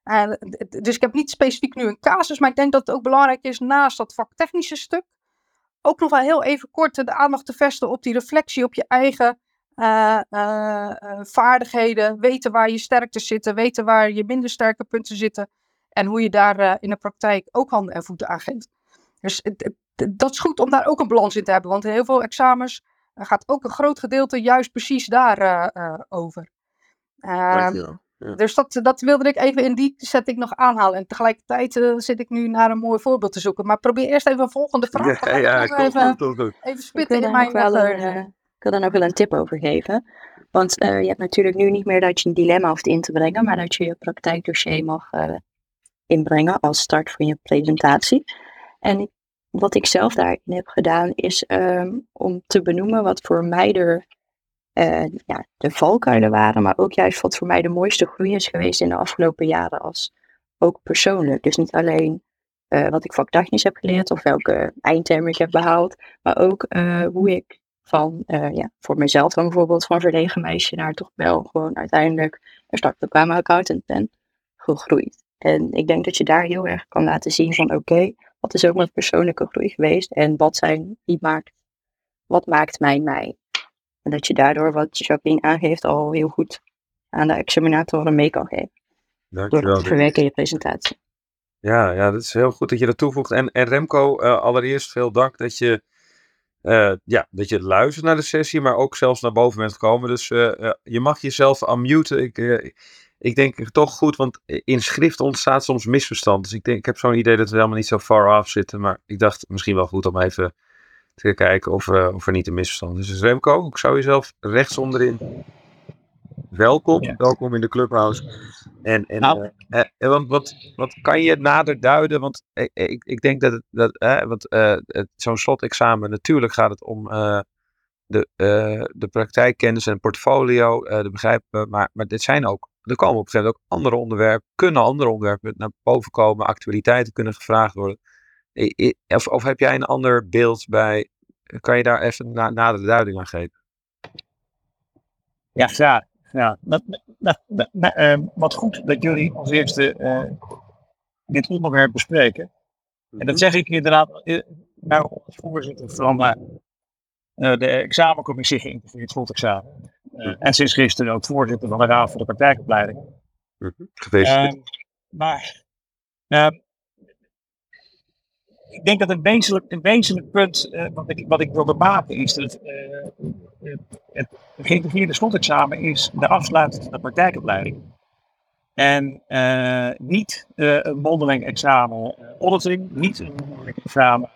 Uh, 0.05 0.33
dus 0.69 0.95
ik 0.95 1.01
heb 1.01 1.13
niet 1.13 1.31
specifiek 1.31 1.75
nu 1.75 1.85
een 1.85 2.01
casus, 2.01 2.39
maar 2.39 2.51
ik 2.51 2.57
denk 2.57 2.73
dat 2.73 2.87
het 2.87 2.97
ook 2.97 3.03
belangrijk 3.03 3.43
is 3.43 3.59
naast 3.59 3.97
dat 3.97 4.15
vaktechnische 4.15 4.77
stuk, 4.77 5.05
ook 5.83 6.01
nog 6.01 6.11
wel 6.11 6.21
heel 6.21 6.43
even 6.43 6.71
kort 6.71 6.95
de 6.95 7.15
aandacht 7.15 7.47
te 7.47 7.53
vestigen 7.53 7.95
op 7.95 8.03
die 8.03 8.13
reflectie 8.13 8.65
op 8.65 8.75
je 8.75 8.85
eigen 8.89 9.41
uh, 9.77 10.21
vaardigheden. 11.23 12.21
Weten 12.21 12.53
waar 12.53 12.71
je 12.71 12.79
sterktes 12.79 13.27
zitten, 13.27 13.55
weten 13.55 13.85
waar 13.85 14.11
je 14.11 14.25
minder 14.25 14.51
sterke 14.51 14.85
punten 14.85 15.17
zitten 15.17 15.51
en 15.89 16.07
hoe 16.07 16.23
je 16.23 16.31
daar 16.31 16.77
in 16.81 16.91
de 16.91 16.97
praktijk 16.97 17.49
ook 17.51 17.71
handen 17.71 17.95
en 17.95 18.05
voeten 18.05 18.29
aan 18.29 18.41
geeft. 18.41 18.69
Dus 19.21 19.43
dat 20.11 20.31
is 20.31 20.39
goed 20.39 20.61
om 20.61 20.71
daar 20.71 20.87
ook 20.87 21.01
een 21.01 21.09
balans 21.09 21.37
in 21.37 21.45
te 21.45 21.51
hebben. 21.51 21.71
Want 21.71 21.85
in 21.85 21.93
heel 21.93 22.05
veel 22.05 22.23
examens 22.23 22.83
uh, 23.15 23.25
gaat 23.25 23.49
ook 23.49 23.65
een 23.65 23.71
groot 23.71 23.99
gedeelte 23.99 24.41
juist 24.41 24.73
precies 24.73 25.07
daarover. 25.07 25.71
Uh, 25.75 26.01
over. 26.09 26.51
ja. 27.21 28.01
Dus 28.37 28.55
dat, 28.55 28.81
dat 28.83 29.01
wilde 29.01 29.29
ik 29.29 29.37
even 29.37 29.65
in 29.65 29.75
die 29.75 29.95
setting 29.97 30.39
nog 30.39 30.55
aanhalen. 30.55 30.99
En 30.99 31.07
tegelijkertijd 31.07 31.77
uh, 31.77 31.95
zit 31.97 32.21
ik 32.21 32.29
nu 32.29 32.49
naar 32.49 32.71
een 32.71 32.79
mooi 32.79 33.01
voorbeeld 33.01 33.33
te 33.33 33.41
zoeken. 33.41 33.67
Maar 33.67 33.79
probeer 33.79 34.09
eerst 34.09 34.27
even 34.27 34.43
een 34.43 34.51
volgende 34.51 34.87
vraag. 34.87 35.25
Ja, 35.25 35.37
ja, 35.37 35.63
ja 35.63 35.79
even, 35.79 36.17
goed, 36.19 36.37
goed. 36.37 36.55
even 36.61 36.83
spitten 36.83 37.23
in 37.23 37.31
mijn 37.31 37.53
wel 37.53 37.77
een, 37.77 38.35
Ik 38.63 38.71
wil 38.71 38.81
daar 38.81 38.91
nog 38.91 38.99
wel 38.99 39.09
een 39.09 39.15
tip 39.15 39.33
over 39.33 39.59
geven. 39.59 40.05
Want 40.51 40.75
je 40.79 41.07
hebt 41.07 41.19
natuurlijk 41.19 41.57
nu 41.57 41.71
niet 41.71 41.85
meer 41.85 42.01
dat 42.01 42.21
je 42.21 42.29
een 42.29 42.35
dilemma 42.35 42.69
hoeft 42.69 42.87
in 42.87 43.01
te 43.01 43.13
brengen. 43.13 43.45
Maar 43.45 43.57
dat 43.57 43.75
je 43.75 43.85
je 43.85 43.95
praktijkdossier 43.95 44.85
mag 44.85 45.11
inbrengen 46.07 46.61
als 46.61 46.81
start 46.81 47.11
van 47.11 47.27
je 47.27 47.39
presentatie. 47.43 48.25
En 48.79 49.11
wat 49.51 49.75
ik 49.75 49.87
zelf 49.87 50.15
daarin 50.15 50.41
heb 50.45 50.69
gedaan, 50.69 51.13
is 51.15 51.45
um, 51.49 52.09
om 52.13 52.43
te 52.47 52.63
benoemen 52.63 53.03
wat 53.03 53.21
voor 53.21 53.45
mij 53.45 53.73
er, 53.73 54.07
uh, 54.73 55.07
ja, 55.27 55.47
de 55.57 55.71
valkuilen 55.71 56.31
waren, 56.31 56.63
maar 56.63 56.79
ook 56.79 56.93
juist 56.93 57.21
wat 57.21 57.37
voor 57.37 57.47
mij 57.47 57.63
de 57.63 57.69
mooiste 57.69 58.07
groei 58.07 58.35
is 58.35 58.49
geweest 58.49 58.81
in 58.81 58.89
de 58.89 58.97
afgelopen 58.97 59.47
jaren, 59.47 59.81
als 59.81 60.13
ook 60.59 60.81
persoonlijk. 60.83 61.43
Dus 61.43 61.57
niet 61.57 61.73
alleen 61.73 62.23
wat 62.69 63.05
ik 63.05 63.13
vaktechnisch 63.13 63.63
heb 63.63 63.77
geleerd 63.77 64.11
of 64.11 64.23
welke 64.23 64.73
eindtermen 64.81 65.31
ik 65.31 65.39
heb 65.39 65.51
behaald, 65.51 65.97
maar 66.23 66.37
ook 66.37 66.67
hoe 67.13 67.31
ik 67.31 67.61
van, 67.83 68.23
ja, 68.53 68.71
voor 68.81 68.97
mezelf 68.97 69.33
dan 69.33 69.45
bijvoorbeeld, 69.45 69.87
van 69.87 70.01
verlegen 70.01 70.41
meisje 70.41 70.75
naar 70.75 70.93
toch 70.93 71.11
wel 71.15 71.43
gewoon 71.43 71.77
uiteindelijk 71.77 72.63
een 72.69 72.79
startbekwamen 72.79 73.37
accountant 73.37 73.87
ben 73.87 74.11
gegroeid. 74.57 75.25
En 75.39 75.73
ik 75.73 75.87
denk 75.87 76.05
dat 76.05 76.17
je 76.17 76.25
daar 76.25 76.43
heel 76.43 76.67
erg 76.67 76.89
kan 76.89 77.05
laten 77.05 77.31
zien 77.31 77.55
van 77.55 77.65
oké, 77.65 77.77
okay, 77.77 78.17
wat 78.41 78.55
is 78.55 78.67
ook 78.67 78.75
mijn 78.75 78.93
persoonlijke 78.93 79.47
groei 79.51 79.69
geweest 79.69 80.13
en 80.13 80.37
wat 80.37 80.57
zijn, 80.57 80.97
wie 81.05 81.19
maakt, 81.21 81.53
wat 82.27 82.47
maakt 82.47 82.81
mij 82.81 83.01
mij. 83.01 83.37
En 84.03 84.11
dat 84.11 84.27
je 84.27 84.35
daardoor, 84.35 84.73
wat 84.73 84.99
Jacqueline 84.99 85.43
aangeeft, 85.43 85.85
al 85.85 86.13
heel 86.13 86.29
goed 86.29 86.61
aan 87.09 87.29
de 87.29 87.35
examinatoren 87.35 88.15
mee 88.15 88.31
kan 88.31 88.47
geven. 88.47 88.73
Dankjewel. 89.29 89.67
Door 89.67 89.77
het 89.77 89.87
verwerken 89.87 90.19
in 90.19 90.25
je 90.25 90.31
presentatie. 90.31 90.97
Ja, 91.59 91.93
ja, 91.93 92.11
dat 92.11 92.21
is 92.23 92.33
heel 92.33 92.51
goed 92.51 92.69
dat 92.69 92.79
je 92.79 92.87
dat 92.87 92.99
toevoegt. 92.99 93.31
En, 93.31 93.51
en 93.51 93.65
Remco, 93.65 94.23
uh, 94.23 94.41
allereerst 94.41 94.91
veel 94.91 95.13
dank 95.13 95.37
dat 95.37 95.59
je, 95.59 95.83
uh, 96.63 96.93
ja, 97.05 97.27
dat 97.31 97.49
je 97.49 97.63
luistert 97.63 98.05
naar 98.05 98.17
de 98.17 98.23
sessie, 98.23 98.61
maar 98.61 98.77
ook 98.77 98.97
zelfs 98.97 99.21
naar 99.21 99.33
boven 99.33 99.59
bent 99.59 99.73
gekomen. 99.73 100.09
Dus 100.09 100.31
uh, 100.31 100.71
je 100.83 101.01
mag 101.01 101.21
jezelf 101.21 101.69
unmuten. 101.69 102.23
Ik, 102.23 102.39
ik 103.19 103.35
denk 103.35 103.71
toch 103.71 103.93
goed, 103.93 104.17
want 104.17 104.39
in 104.47 104.83
schrift 104.83 105.21
ontstaat 105.21 105.65
soms 105.65 105.87
misverstand. 105.87 106.43
Dus 106.43 106.53
ik, 106.53 106.63
denk, 106.63 106.79
ik 106.79 106.87
heb 106.87 106.99
zo'n 106.99 107.19
idee 107.19 107.37
dat 107.37 107.51
we 107.51 107.57
helemaal 107.57 107.77
niet 107.77 107.87
zo 107.87 107.99
far 107.99 108.39
off 108.39 108.49
zitten. 108.49 108.81
Maar 108.81 108.99
ik 109.07 109.19
dacht 109.19 109.45
misschien 109.49 109.75
wel 109.75 109.87
goed 109.87 110.07
om 110.07 110.21
even 110.21 110.55
te 111.15 111.35
kijken 111.35 111.73
of, 111.73 111.89
of 111.89 112.27
er 112.27 112.33
niet 112.33 112.47
een 112.47 112.55
misverstand 112.55 112.99
is. 112.99 113.07
Dus 113.07 113.21
Remco, 113.21 113.67
ik 113.67 113.79
zou 113.79 113.95
jezelf 113.95 114.33
rechts 114.41 114.79
onderin. 114.79 115.19
Welkom, 116.51 117.03
ja. 117.03 117.15
welkom 117.17 117.55
in 117.55 117.61
de 117.61 117.69
clubhouse. 117.69 118.31
En, 118.83 119.07
en 119.07 119.21
nou. 119.21 119.51
uh, 119.69 119.81
uh, 119.99 120.09
want 120.09 120.29
wat, 120.29 120.55
wat 120.77 121.01
kan 121.01 121.23
je 121.23 121.37
nader 121.37 121.81
duiden? 121.81 122.21
Want 122.21 122.45
ik, 122.53 122.71
ik, 122.73 123.05
ik 123.05 123.21
denk 123.21 123.41
dat, 123.41 123.53
het, 123.53 123.63
dat 123.71 123.99
want, 124.29 124.47
zo'n 125.15 125.37
slotexamen, 125.37 126.11
natuurlijk 126.11 126.53
gaat 126.53 126.71
het 126.71 126.85
om 126.85 127.05
de, 128.07 128.29
de 128.95 129.09
praktijkkennis 129.11 129.87
en 129.87 130.01
portfolio, 130.01 130.81
de 130.81 131.11
begrijpen. 131.11 131.69
Maar, 131.69 131.91
maar 131.93 132.07
dit 132.07 132.23
zijn 132.23 132.47
ook 132.47 132.71
er 132.83 132.97
komen 132.97 133.19
op 133.19 133.25
een 133.25 133.31
gegeven 133.31 133.55
moment 133.55 133.57
ook 133.57 133.79
andere 133.79 133.97
onderwerpen, 133.97 134.49
kunnen 134.55 134.83
andere 134.83 135.11
onderwerpen 135.11 135.55
naar 135.57 135.71
boven 135.83 136.11
komen, 136.11 136.47
actualiteiten 136.47 137.13
kunnen 137.13 137.35
gevraagd 137.35 137.75
worden. 137.75 137.99
Of, 139.07 139.27
of 139.27 139.43
heb 139.43 139.59
jij 139.61 139.75
een 139.75 139.85
ander 139.85 140.29
beeld 140.29 140.67
bij, 140.69 141.09
kan 141.61 141.77
je 141.77 141.83
daar 141.83 142.01
even 142.01 142.33
na, 142.33 142.51
nader 142.51 142.87
duiding 142.87 143.19
aan 143.19 143.27
geven? 143.27 143.61
Ja, 145.53 145.67
graag. 145.67 146.05
Ja, 146.33 146.59
dat, 146.61 146.83
dat, 147.19 147.43
dat, 147.49 147.97
uh, 147.97 148.19
wat 148.35 148.55
goed 148.55 148.87
dat 148.87 149.03
jullie 149.03 149.33
als 149.33 149.51
eerste 149.51 149.95
uh, 149.99 150.31
dit 151.27 151.49
onderwerp 151.49 151.93
bespreken. 151.93 152.51
En 153.19 153.27
dat 153.27 153.39
zeg 153.39 153.55
ik 153.55 153.69
inderdaad 153.69 154.23
nou, 154.75 155.21
als 155.27 155.37
voorzitter 155.37 155.91
van 155.91 156.21
uh, 156.21 157.57
de 157.57 157.67
examencommissie 157.67 158.61
geïntegreerd 158.61 159.11
slotexamen. 159.11 159.91
Uh, 160.13 160.37
en 160.39 160.53
sinds 160.53 160.75
gisteren 160.75 161.13
ook 161.13 161.25
voorzitter 161.25 161.69
van 161.69 161.79
de 161.79 161.87
Raad 161.87 162.11
voor 162.11 162.19
de 162.19 162.25
Praktijkopleiding. 162.25 162.99
-hmm. 163.59 163.91
Gefeliciteerd. 163.95 164.55
Uh, 164.55 164.63
maar 165.09 165.65
uh, 166.29 166.49
ik 168.73 168.85
denk 168.85 168.99
dat 168.99 169.11
een 169.11 169.23
wezenlijk, 169.23 169.65
een 169.69 169.81
wezenlijk 169.81 170.31
punt 170.31 170.69
uh, 170.71 170.87
wat, 170.95 171.11
ik, 171.11 171.25
wat 171.29 171.41
ik 171.41 171.53
wilde 171.53 171.75
maken 171.75 172.17
is 172.17 172.35
dat 172.35 172.59
uh, 172.63 173.75
het 174.13 174.29
geïntegreerde 174.63 175.15
slotexamen 175.15 175.79
is 175.79 176.11
de 176.15 176.29
afsluiting 176.29 176.83
van 176.83 176.93
de 176.93 176.99
praktijkopleiding. 176.99 177.81
En 178.75 179.23
niet 179.99 180.47
een 180.55 180.99
mondeling 180.99 181.45
examen 181.45 182.15
auditing, 182.41 182.91
niet 182.91 183.19
een 183.19 183.33
mondeling 183.49 183.77
examen 183.85 184.29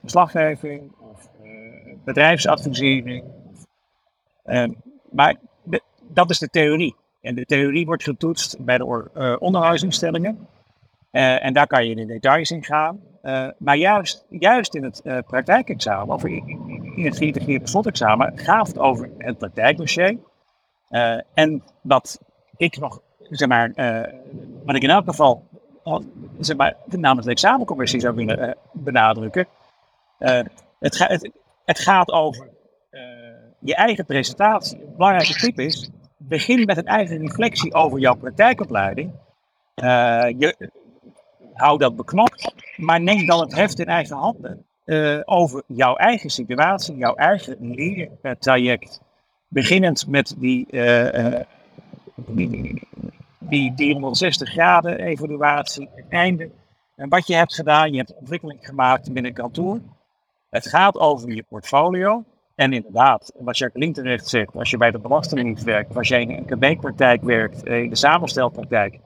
verslaggeving 0.00 0.92
of 0.98 1.30
bedrijfsadvisering. 2.04 3.24
maar 5.10 5.36
dat 6.08 6.30
is 6.30 6.38
de 6.38 6.48
theorie. 6.48 6.94
En 7.20 7.34
de 7.34 7.44
theorie 7.44 7.86
wordt 7.86 8.02
getoetst 8.02 8.56
bij 8.64 8.78
de 8.78 9.38
onderwijsinstellingen. 9.38 10.46
En 11.10 11.52
daar 11.52 11.66
kan 11.66 11.84
je 11.84 11.90
in 11.90 12.06
de 12.06 12.12
details 12.12 12.50
in 12.50 12.64
gaan. 12.64 13.00
Uh, 13.22 13.48
maar 13.58 13.76
juist, 13.76 14.26
juist 14.28 14.74
in 14.74 14.84
het 14.84 15.00
uh, 15.04 15.18
praktijkexamen, 15.26 16.14
of 16.14 16.24
in, 16.24 17.04
het 17.04 17.16
geïntegreerde 17.16 17.66
slotexamen, 17.66 18.38
gaat 18.38 18.66
het 18.66 18.78
over 18.78 19.10
het 19.18 19.38
praktijkdossier. 19.38 20.16
En 21.34 21.62
wat 21.80 22.20
ik 22.56 22.78
nog, 22.78 23.00
zeg 23.30 23.48
maar, 23.48 23.72
wat 24.64 24.74
ik 24.74 24.82
in 24.82 24.90
elk 24.90 25.04
geval, 25.04 25.48
zeg 26.38 26.56
maar, 26.56 26.76
namens 26.86 27.26
de 27.26 27.32
examencommissie 27.32 28.00
zou 28.00 28.14
willen 28.14 28.56
benadrukken. 28.72 29.46
Het, 30.18 31.30
het, 31.64 31.78
gaat 31.78 32.12
over 32.12 32.48
je 33.58 33.74
eigen 33.74 34.04
presentatie. 34.04 34.80
Een 34.80 34.94
belangrijke 34.96 35.34
tip 35.34 35.58
is, 35.58 35.90
begin 36.16 36.64
met 36.64 36.76
een 36.76 36.86
eigen 36.86 37.18
reflectie 37.18 37.74
over 37.74 37.98
jouw 37.98 38.14
praktijkopleiding. 38.14 39.12
je, 39.74 40.70
hou 41.58 41.78
dat 41.78 41.96
beknopt, 41.96 42.54
maar 42.76 43.00
neem 43.00 43.26
dan 43.26 43.40
het 43.40 43.54
heft 43.54 43.78
in 43.78 43.86
eigen 43.86 44.16
handen 44.16 44.66
uh, 44.88 45.20
over 45.24 45.62
jouw 45.66 45.94
eigen 45.94 46.30
situatie, 46.30 46.96
jouw 46.96 47.14
eigen 47.14 47.56
leertraject. 47.60 49.00
Beginnend 49.48 50.06
met 50.06 50.34
die, 50.38 50.66
uh, 50.70 51.40
die, 52.14 52.82
die 53.38 53.74
360 53.74 54.50
graden 54.50 54.98
evaluatie, 54.98 55.88
het 55.94 56.08
einde. 56.08 56.50
En 56.96 57.08
wat 57.08 57.26
je 57.26 57.34
hebt 57.34 57.54
gedaan, 57.54 57.90
je 57.90 57.96
hebt 57.96 58.14
ontwikkeling 58.14 58.66
gemaakt 58.66 59.12
binnen 59.12 59.32
kantoor. 59.32 59.80
Het 60.50 60.68
gaat 60.68 60.98
over 60.98 61.32
je 61.32 61.44
portfolio. 61.48 62.24
En 62.54 62.72
inderdaad, 62.72 63.32
wat 63.38 63.58
Jacqueline 63.58 63.92
terecht 63.92 64.28
zegt, 64.28 64.56
als 64.56 64.70
je 64.70 64.76
bij 64.76 64.90
de 64.90 64.98
Belastingdienst 64.98 65.64
werkt, 65.64 65.96
als 65.96 66.08
jij 66.08 66.22
in 66.22 66.30
een 66.30 66.44
KB-praktijk 66.44 67.22
werkt, 67.22 67.64
in 67.64 67.88
de 67.88 67.96
samenstelpraktijk, 67.96 68.98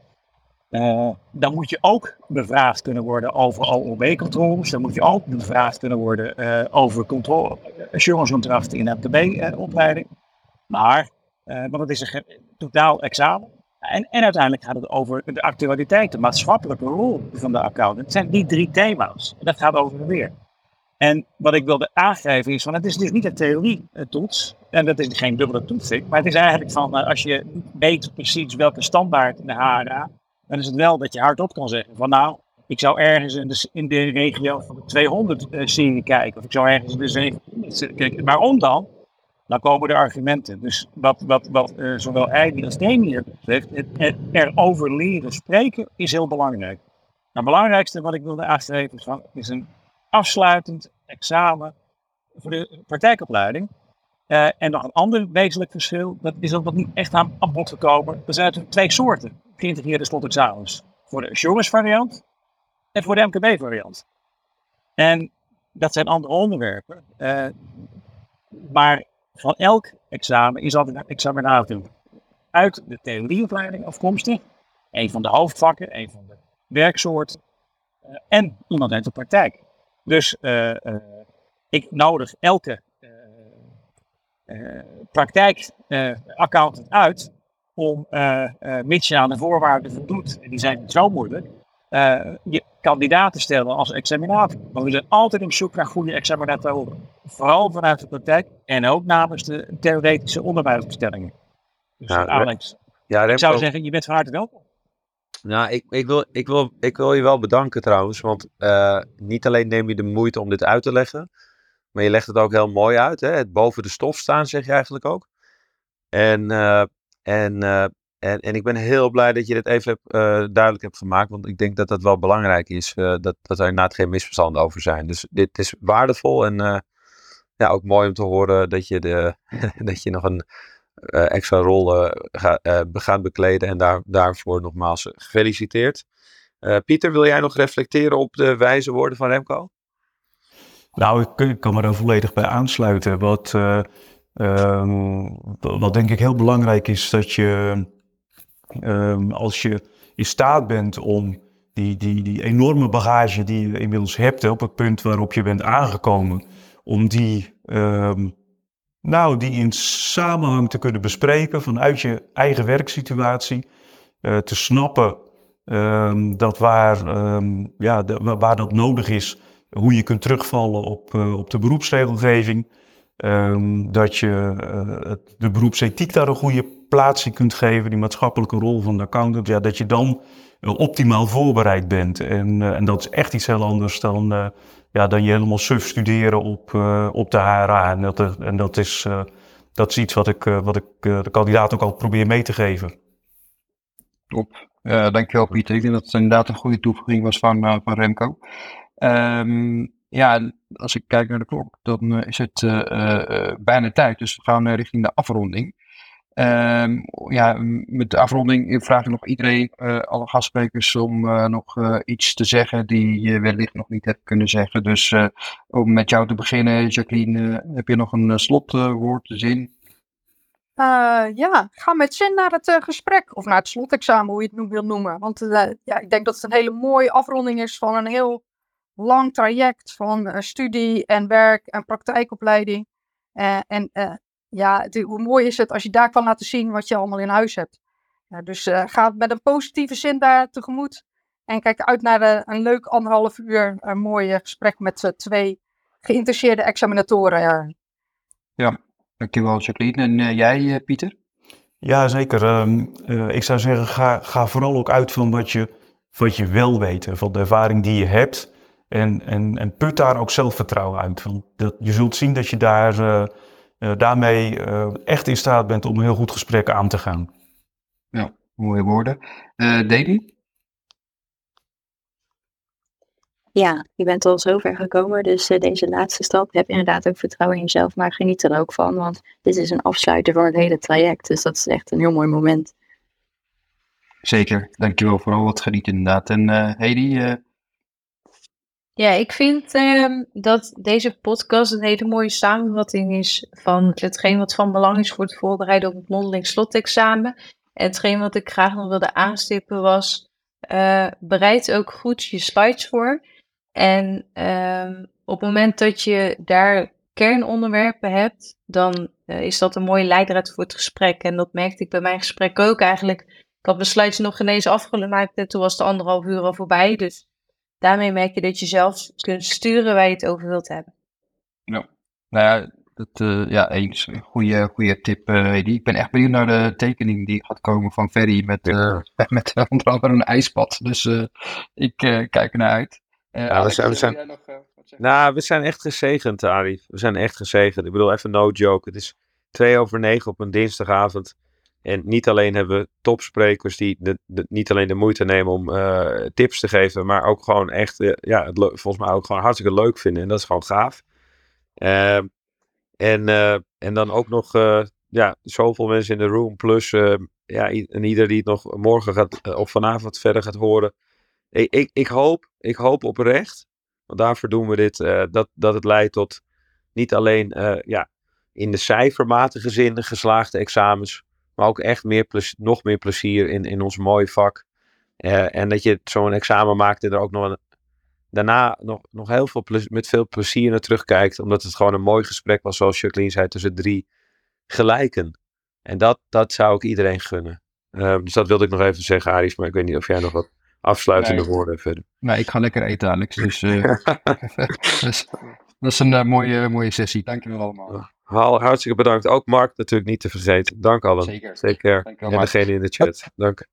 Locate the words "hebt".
120.83-120.97, 154.17-154.49, 214.05-214.21, 237.55-237.81, 258.07-258.52, 308.13-308.57, 391.71-391.83